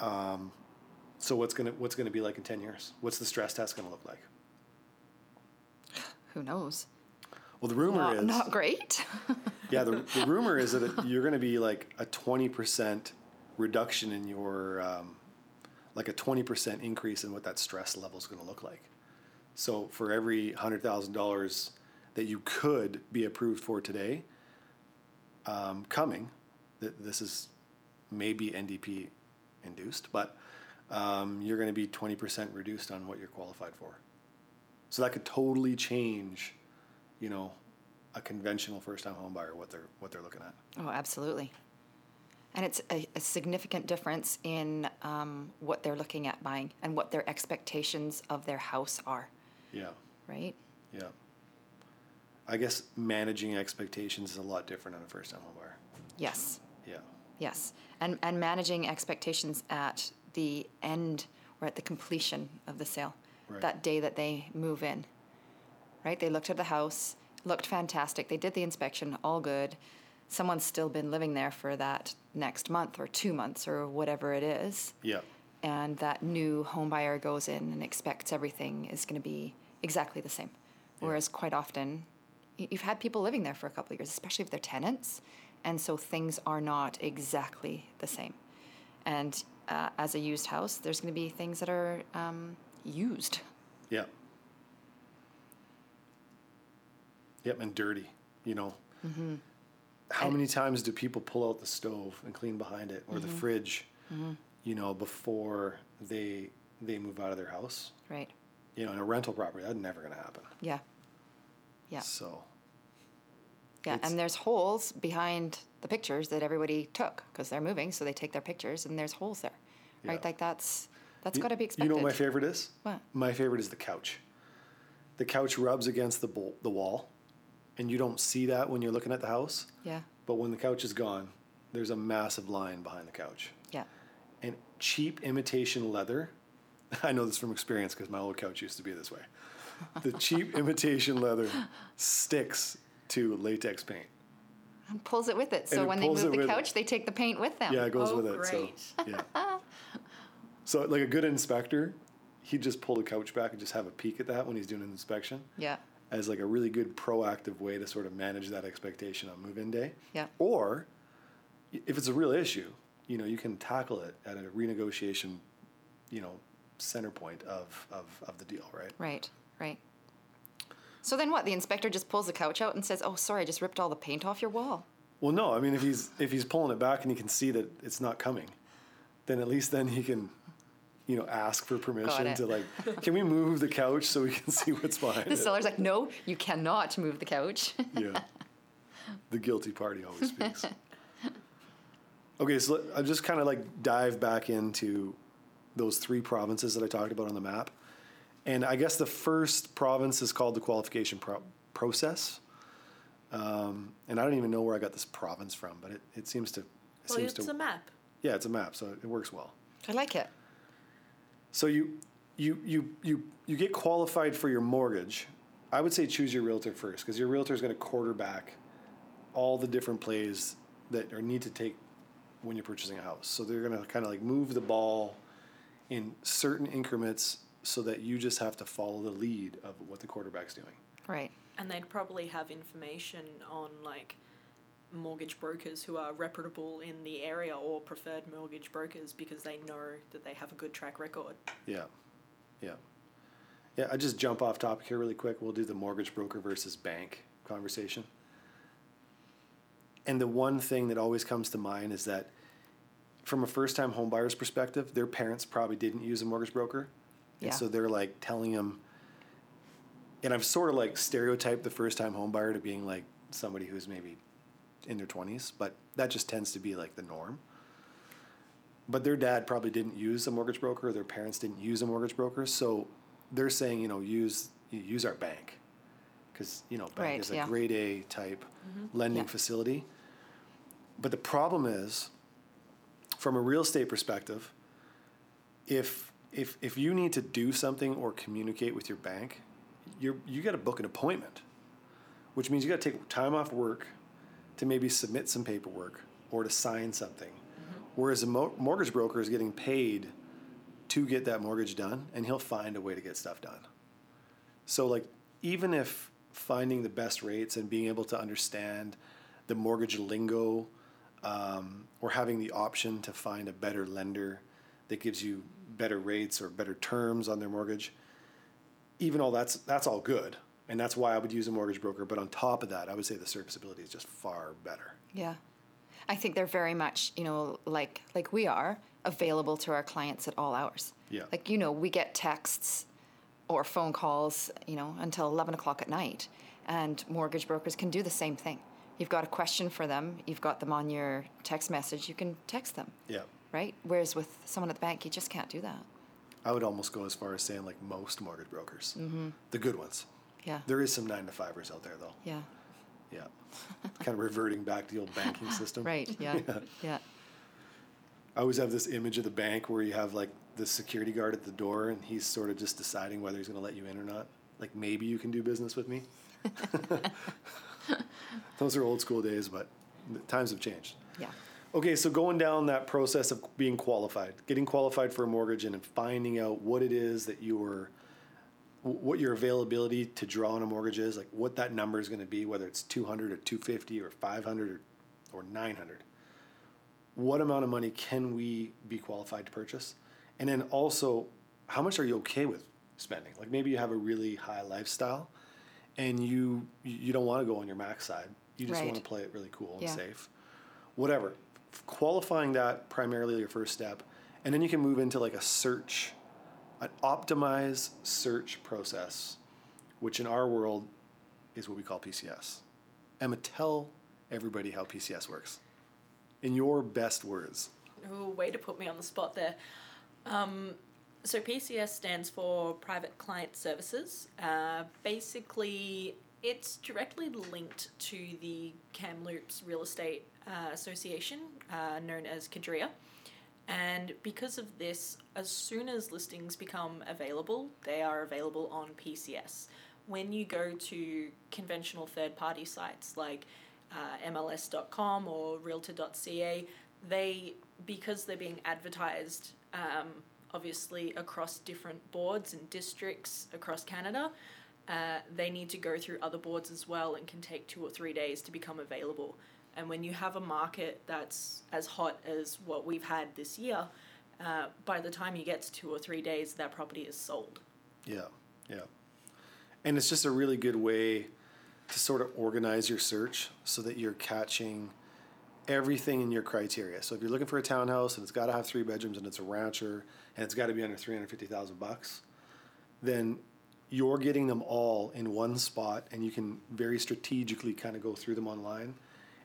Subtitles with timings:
[0.00, 0.52] Um,
[1.18, 2.92] so what's gonna what's gonna be like in 10 years?
[3.00, 4.20] What's the stress test gonna look like?
[6.34, 6.86] Who knows?
[7.60, 9.04] Well, the rumor Not, is not great.
[9.70, 13.12] yeah, the, the rumor is that you're going to be like a 20%
[13.58, 15.16] reduction in your, um,
[16.00, 18.82] like a 20% increase in what that stress level is going to look like.
[19.54, 21.70] So for every $100,000
[22.14, 24.24] that you could be approved for today,
[25.44, 26.30] um, coming,
[26.80, 27.48] th- this is
[28.10, 29.08] maybe NDP
[29.62, 30.38] induced, but
[30.90, 33.98] um, you're going to be 20% reduced on what you're qualified for.
[34.88, 36.54] So that could totally change,
[37.20, 37.52] you know,
[38.14, 40.54] a conventional first-time homebuyer what they're what they're looking at.
[40.78, 41.52] Oh, absolutely.
[42.54, 47.10] And it's a, a significant difference in um, what they're looking at buying and what
[47.10, 49.28] their expectations of their house are,
[49.72, 49.88] Yeah,
[50.26, 50.54] right?
[50.92, 51.04] yeah.
[52.48, 55.76] I guess managing expectations is a lot different on a first-time home buyer.
[56.18, 56.96] Yes, Yeah,
[57.38, 57.72] yes.
[58.00, 61.26] And, and managing expectations at the end
[61.60, 63.14] or at the completion of the sale,
[63.48, 63.60] Right.
[63.62, 65.04] that day that they move in,
[66.04, 66.18] right?
[66.18, 67.14] They looked at the house,
[67.44, 68.28] looked fantastic.
[68.28, 69.76] They did the inspection, all good.
[70.30, 74.42] Someone's still been living there for that next month or two months or whatever it
[74.42, 74.94] is.
[75.02, 75.20] yeah,
[75.62, 80.22] and that new home buyer goes in and expects everything is going to be exactly
[80.22, 80.48] the same.
[81.00, 82.04] Whereas quite often,
[82.56, 85.20] you've had people living there for a couple of years, especially if they're tenants,
[85.64, 88.32] and so things are not exactly the same.
[89.04, 93.40] And uh, as a used house, there's going to be things that are um, used.
[93.90, 94.04] yeah.
[97.44, 98.08] Yep, and dirty.
[98.44, 98.74] You know,
[100.10, 103.18] how And- many times do people pull out the stove and clean behind it, or
[103.18, 103.36] the mm-hmm.
[103.36, 103.86] fridge?
[104.12, 104.32] Mm-hmm.
[104.64, 106.50] You know, before they
[106.82, 107.92] they move out of their house.
[108.08, 108.30] Right.
[108.74, 110.42] You know, in a rental property, that's never going to happen.
[110.60, 110.78] Yeah.
[111.90, 112.00] Yeah.
[112.00, 112.42] So,
[113.84, 113.98] Yeah.
[114.02, 118.32] And there's holes behind the pictures that everybody took because they're moving, so they take
[118.32, 119.58] their pictures, and there's holes there.
[120.04, 120.14] Right.
[120.14, 120.20] Yeah.
[120.24, 120.88] Like that's
[121.22, 122.70] that's got to be You know what my favorite is?
[122.82, 123.00] What?
[123.12, 124.20] My favorite is the couch.
[125.18, 127.10] The couch rubs against the bol- the wall,
[127.80, 129.66] and you don't see that when you're looking at the house.
[129.84, 130.00] Yeah.
[130.26, 131.28] But when the couch is gone,
[131.72, 133.50] there's a massive line behind the couch.
[133.72, 133.84] Yeah.
[134.42, 136.28] And cheap imitation leather,
[137.02, 139.20] I know this from experience because my old couch used to be this way.
[140.02, 141.48] The cheap imitation leather
[141.96, 142.76] sticks
[143.08, 144.06] to latex paint.
[144.90, 145.66] And pulls it with it.
[145.68, 146.48] So it when they move the with it.
[146.48, 147.72] couch, they take the paint with them.
[147.72, 148.44] Yeah, it goes Oh, with it.
[148.44, 148.68] So
[149.06, 149.22] yeah.
[150.66, 151.94] so like a good inspector,
[152.42, 154.66] he'd just pull the couch back and just have a peek at that when he's
[154.66, 155.76] doing an inspection Yeah.
[156.10, 159.70] As like a really good proactive way to sort of manage that expectation on move-in
[159.70, 159.92] day.
[160.12, 160.26] Yeah.
[160.38, 160.86] Or
[161.72, 162.70] if it's a real issue,
[163.06, 165.36] you know, you can tackle it at a renegotiation,
[166.10, 166.32] you know,
[166.78, 168.92] center point of, of, of the deal, right?
[168.98, 169.28] Right.
[169.58, 169.78] Right.
[171.02, 171.44] So then what?
[171.44, 173.88] The inspector just pulls the couch out and says, "Oh, sorry, I just ripped all
[173.88, 174.86] the paint off your wall."
[175.20, 177.50] Well, no, I mean, if he's if he's pulling it back and he can see
[177.50, 178.50] that it's not coming,
[179.26, 180.30] then at least then he can,
[181.10, 182.64] you know, ask for permission to like,
[183.02, 185.38] can we move the couch so we can see what's behind The it?
[185.38, 188.20] seller's like, "No, you cannot move the couch." yeah,
[189.30, 190.64] the guilty party always speaks.
[192.40, 195.14] Okay, so I'll just kind of like dive back into
[195.74, 197.70] those three provinces that I talked about on the map,
[198.46, 201.42] and I guess the first province is called the qualification pro-
[201.74, 202.38] process.
[203.32, 206.28] Um, and I don't even know where I got this province from, but it, it
[206.28, 206.66] seems to it
[207.08, 207.88] Well, seems it's to a map.
[208.22, 209.52] yeah, it's a map, so it works well.
[209.88, 210.28] I like it.
[211.52, 211.98] So you
[212.36, 215.26] you you you you get qualified for your mortgage.
[215.72, 218.54] I would say choose your realtor first because your realtor is going to quarterback
[219.34, 220.56] all the different plays
[220.90, 221.76] that are need to take
[222.42, 223.28] when you're purchasing a house.
[223.28, 225.16] So they're going to kind of like move the ball
[225.90, 230.06] in certain increments so that you just have to follow the lead of what the
[230.06, 230.72] quarterback's doing.
[231.06, 231.30] Right.
[231.58, 234.16] And they'd probably have information on like
[234.92, 239.78] mortgage brokers who are reputable in the area or preferred mortgage brokers because they know
[240.10, 241.34] that they have a good track record.
[241.66, 241.84] Yeah.
[242.60, 242.72] Yeah.
[243.76, 245.40] Yeah, I just jump off topic here really quick.
[245.40, 248.04] We'll do the mortgage broker versus bank conversation.
[250.06, 252.30] And the one thing that always comes to mind is that
[253.22, 256.88] from a first time home buyer's perspective, their parents probably didn't use a mortgage broker.
[257.40, 257.54] And Yeah.
[257.54, 258.80] so they're like telling them,
[260.22, 263.66] and I've sort of like stereotyped the first time home buyer to being like somebody
[263.66, 264.16] who's maybe
[264.86, 267.38] in their 20s, but that just tends to be like the norm.
[268.88, 272.16] But their dad probably didn't use a mortgage broker, their parents didn't use a mortgage
[272.16, 272.88] broker, so
[273.30, 275.58] they're saying, you know, use use our bank,
[276.32, 277.46] because you know, bank Right, is a yeah.
[277.46, 278.96] grade A type mm-hmm.
[278.98, 279.28] lending Yeah.
[279.28, 279.84] facility.
[280.98, 282.10] But the problem is,
[283.18, 284.52] from a real estate perspective,
[285.66, 289.42] if if if you need to do something or communicate with your bank,
[290.00, 291.42] you're you got to book an appointment,
[292.34, 293.86] which means you got to take time off work
[294.60, 297.32] to maybe submit some paperwork or to sign something.
[297.94, 300.08] Whereas a mo- mortgage broker is getting paid
[300.88, 303.60] to get that mortgage done, and he'll find a way to get stuff done.
[304.66, 305.06] So, like,
[305.40, 308.98] even if finding the best rates and being able to understand
[309.46, 310.68] the mortgage lingo,
[311.22, 314.42] um, or having the option to find a better lender
[314.88, 315.42] that gives you
[315.78, 317.94] better rates or better terms on their mortgage,
[318.98, 320.36] even all that's that's all good,
[320.70, 322.04] and that's why I would use a mortgage broker.
[322.04, 324.94] But on top of that, I would say the serviceability is just far better.
[325.12, 325.34] Yeah.
[326.08, 330.28] I think they're very much, you know, like like we are available to our clients
[330.28, 330.92] at all hours.
[331.10, 331.24] Yeah.
[331.32, 332.86] Like you know, we get texts
[333.48, 336.28] or phone calls, you know, until eleven o'clock at night,
[336.66, 338.60] and mortgage brokers can do the same thing.
[338.98, 342.36] You've got a question for them, you've got them on your text message, you can
[342.46, 343.22] text them, Yeah.
[343.50, 343.74] right?
[343.82, 345.82] Whereas with someone at the bank, you just can't do that.
[346.44, 349.30] I would almost go as far as saying like most mortgage brokers, mm-hmm.
[349.52, 350.04] the good ones.
[350.44, 350.60] Yeah.
[350.66, 352.12] There is some nine to fivers out there though.
[352.24, 352.40] Yeah.
[353.12, 353.22] Yeah,
[353.98, 355.82] kind of reverting back to the old banking system.
[355.82, 356.08] Right.
[356.20, 356.38] Yeah.
[356.80, 356.98] yeah.
[358.36, 361.34] I always have this image of the bank where you have like the security guard
[361.34, 363.84] at the door, and he's sort of just deciding whether he's going to let you
[363.86, 364.28] in or not.
[364.60, 366.02] Like maybe you can do business with me.
[368.58, 369.66] Those are old school days, but
[370.12, 370.94] the times have changed.
[371.18, 371.26] Yeah.
[371.74, 375.84] Okay, so going down that process of being qualified, getting qualified for a mortgage, and
[375.84, 377.90] finding out what it is that you were,
[378.82, 382.20] what your availability to draw on a mortgage is, like what that number is going
[382.20, 384.80] to be, whether it's two hundred or two fifty or five hundred
[385.32, 386.02] or, or nine hundred.
[387.14, 389.94] What amount of money can we be qualified to purchase,
[390.38, 391.26] and then also,
[391.66, 392.64] how much are you okay with
[392.96, 393.32] spending?
[393.38, 395.28] Like maybe you have a really high lifestyle,
[395.98, 398.28] and you you don't want to go on your max side.
[398.56, 398.86] You just Right.
[398.86, 399.94] want to play it really cool and Yeah.
[399.94, 400.28] safe
[400.96, 401.32] whatever.
[401.86, 404.02] Qualifying that primarily your first step,
[404.44, 406.12] and then you can move into like a search,
[406.80, 409.36] an optimized search process,
[410.00, 410.88] which in our world
[411.54, 412.58] is what we call PCS.
[413.20, 413.88] Emma, tell
[414.30, 415.60] everybody how PCS works
[416.42, 417.70] in your best words.
[418.10, 419.54] Oh, way to put me on the spot there.
[420.24, 420.74] Um,
[421.22, 424.28] so PCS stands for Private Client Services.
[424.42, 431.40] Uh, basically, it's directly linked to the Kamloops Real Estate uh, Association,
[431.70, 432.88] uh, known as KADREA.
[433.68, 439.68] And because of this, as soon as listings become available, they are available on PCS.
[440.06, 443.46] when you go to conventional third party sites like
[443.92, 446.66] uh, MLS.com or Realtor.ca,
[447.08, 447.54] they,
[447.86, 450.08] because they're being advertised um,
[450.52, 454.30] obviously across different boards and districts across Canada,
[454.88, 457.90] uh, they need to go through other boards as well and can take two or
[457.90, 459.36] three days to become available.
[459.76, 463.86] And when you have a market that's as hot as what we've had this year,
[464.44, 467.60] uh, by the time you get to two or three days, that property is sold.
[468.04, 468.22] Yeah,
[468.68, 468.80] yeah.
[469.84, 471.26] And it's just a really good way
[471.88, 474.90] to sort of organize your search so that you're catching
[475.68, 477.02] everything in your criteria.
[477.02, 479.26] So if you're looking for a townhouse and it's got to have three bedrooms and
[479.26, 480.04] it's a rancher
[480.36, 482.22] and it's got to be under 350,000 bucks,
[483.02, 483.38] then
[483.88, 488.14] you're getting them all in one spot and you can very strategically kind of go
[488.14, 488.94] through them online.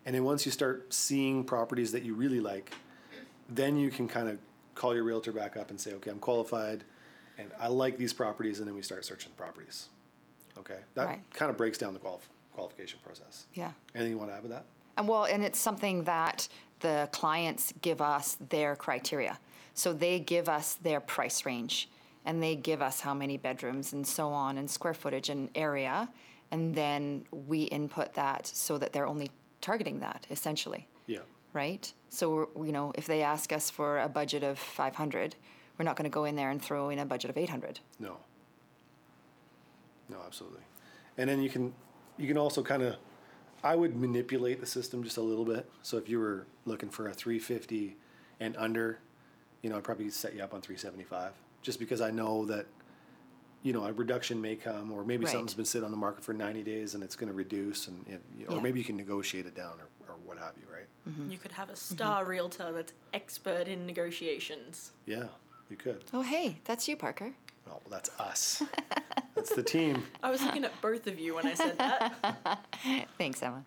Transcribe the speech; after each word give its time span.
And 0.05 0.13
then 0.13 0.23
once 0.23 0.45
you 0.45 0.51
start 0.51 0.93
seeing 0.93 1.43
properties 1.43 1.91
that 1.93 2.03
you 2.03 2.13
really 2.13 2.39
like, 2.39 2.71
then 3.49 3.77
you 3.77 3.89
can 3.89 4.07
kind 4.07 4.29
of 4.29 4.37
call 4.75 4.93
your 4.93 5.03
realtor 5.03 5.31
back 5.31 5.57
up 5.57 5.69
and 5.69 5.79
say, 5.79 5.93
okay, 5.93 6.11
I'm 6.11 6.19
qualified 6.19 6.83
and 7.37 7.51
I 7.59 7.67
like 7.67 7.97
these 7.97 8.13
properties, 8.13 8.59
and 8.59 8.67
then 8.67 8.75
we 8.75 8.81
start 8.81 9.03
searching 9.03 9.31
properties. 9.35 9.89
Okay, 10.57 10.79
that 10.93 11.05
Right. 11.07 11.21
kind 11.33 11.51
of 11.51 11.57
breaks 11.57 11.77
down 11.77 11.93
the 11.93 11.99
qualif- 11.99 12.29
qualification 12.53 12.97
process. 13.03 13.47
Yeah. 13.53 13.71
Anything 13.93 14.13
you 14.13 14.17
want 14.17 14.31
to 14.31 14.35
add 14.37 14.41
with 14.43 14.51
that? 14.53 14.63
And 14.95 15.05
well, 15.05 15.25
and 15.25 15.43
it's 15.43 15.59
something 15.59 16.05
that 16.05 16.47
the 16.79 17.09
clients 17.11 17.73
give 17.81 17.99
us 17.99 18.37
their 18.49 18.77
criteria. 18.77 19.37
So 19.73 19.91
they 19.91 20.19
give 20.21 20.47
us 20.47 20.75
their 20.75 21.01
price 21.01 21.45
range 21.45 21.89
and 22.23 22.41
they 22.41 22.55
give 22.55 22.81
us 22.81 23.01
how 23.01 23.13
many 23.13 23.35
bedrooms 23.35 23.91
and 23.91 24.07
so 24.07 24.29
on 24.29 24.57
and 24.57 24.69
square 24.71 24.93
footage 24.93 25.27
and 25.29 25.49
area. 25.55 26.07
And 26.51 26.73
then 26.73 27.25
we 27.31 27.63
input 27.63 28.13
that 28.13 28.47
so 28.47 28.77
that 28.77 28.93
they're 28.93 29.07
only 29.07 29.29
targeting 29.65 29.99
that 29.99 30.27
essentially, 30.29 30.87
Yeah. 31.07 31.21
right? 31.53 31.91
So, 32.09 32.49
you 32.55 32.71
know, 32.71 32.91
if 32.95 33.07
they 33.07 33.23
ask 33.23 33.51
us 33.51 33.71
for 33.71 33.99
a 33.99 34.07
budget 34.07 34.43
of 34.43 34.59
500, 34.59 35.35
we're 35.77 35.85
not 35.85 35.95
going 35.95 36.03
to 36.09 36.13
go 36.13 36.25
in 36.25 36.35
there 36.35 36.51
and 36.51 36.61
throw 36.61 36.89
in 36.89 36.99
a 36.99 37.05
budget 37.05 37.31
of 37.31 37.37
800. 37.37 37.79
No. 37.99 38.17
No, 40.07 40.17
absolutely. 40.23 40.61
And 41.17 41.27
then 41.27 41.41
you 41.41 41.49
can 41.49 41.73
you 42.17 42.27
can 42.27 42.37
also 42.37 42.61
kind 42.61 42.83
of 42.83 42.95
I 43.63 43.75
would 43.75 43.95
manipulate 43.95 44.59
the 44.59 44.67
system 44.67 45.03
just 45.03 45.17
a 45.17 45.21
little 45.21 45.45
bit. 45.45 45.67
So 45.81 45.97
if 45.97 46.07
you 46.07 46.19
were 46.19 46.45
looking 46.65 46.89
for 46.89 47.07
a 47.07 47.13
350 47.13 47.97
and 48.39 48.55
under, 48.57 48.99
you 49.63 49.69
know, 49.71 49.77
I'd 49.77 49.83
probably 49.83 50.09
set 50.11 50.35
you 50.35 50.43
up 50.43 50.53
on 50.53 50.61
375 50.61 51.31
just 51.63 51.79
because 51.79 52.01
I 52.01 52.11
know 52.11 52.45
that 52.45 52.67
you 53.65 53.73
know, 53.73 53.83
a 53.83 53.91
reduction 53.91 54.39
may 54.39 54.55
come 54.55 54.91
or 54.91 55.03
maybe 55.03 55.25
Right. 55.25 55.31
something's 55.31 55.55
been 55.55 55.65
sitting 55.65 55.85
on 55.85 55.91
the 55.91 55.97
market 55.97 56.23
for 56.23 56.33
90 56.33 56.61
days 56.61 56.93
and 56.93 57.03
it's 57.03 57.15
going 57.15 57.29
to 57.29 57.33
reduce 57.33 57.87
and, 57.87 58.05
and 58.07 58.21
you 58.37 58.45
know, 58.45 58.53
or 58.53 58.57
Yeah. 58.57 58.61
maybe 58.61 58.79
you 58.79 58.85
can 58.85 58.95
negotiate 58.95 59.47
it 59.47 59.55
down 59.55 59.73
or, 59.79 60.07
or 60.07 60.17
what 60.23 60.37
have 60.37 60.53
you, 60.55 60.71
right? 60.71 60.85
Mm-hmm. 61.09 61.31
You 61.31 61.39
could 61.39 61.51
have 61.53 61.71
a 61.71 61.75
star 61.75 62.21
mm-hmm. 62.21 62.29
realtor 62.29 62.71
that's 62.71 62.93
expert 63.15 63.67
in 63.67 63.87
negotiations. 63.87 64.91
Yeah, 65.07 65.25
you 65.71 65.77
could. 65.77 66.03
Oh, 66.13 66.21
hey, 66.21 66.59
that's 66.63 66.87
you, 66.87 66.95
Parker. 66.95 67.33
Oh, 67.67 67.71
well, 67.71 67.81
that's 67.89 68.11
us. 68.19 68.61
that's 69.33 69.55
the 69.55 69.63
team. 69.63 70.03
I 70.23 70.29
was 70.29 70.43
looking 70.43 70.63
at 70.63 70.79
both 70.79 71.07
of 71.07 71.17
you 71.17 71.33
when 71.33 71.47
I 71.47 71.55
said 71.55 71.79
that. 71.79 72.67
Thanks, 73.17 73.41
Emma. 73.41 73.65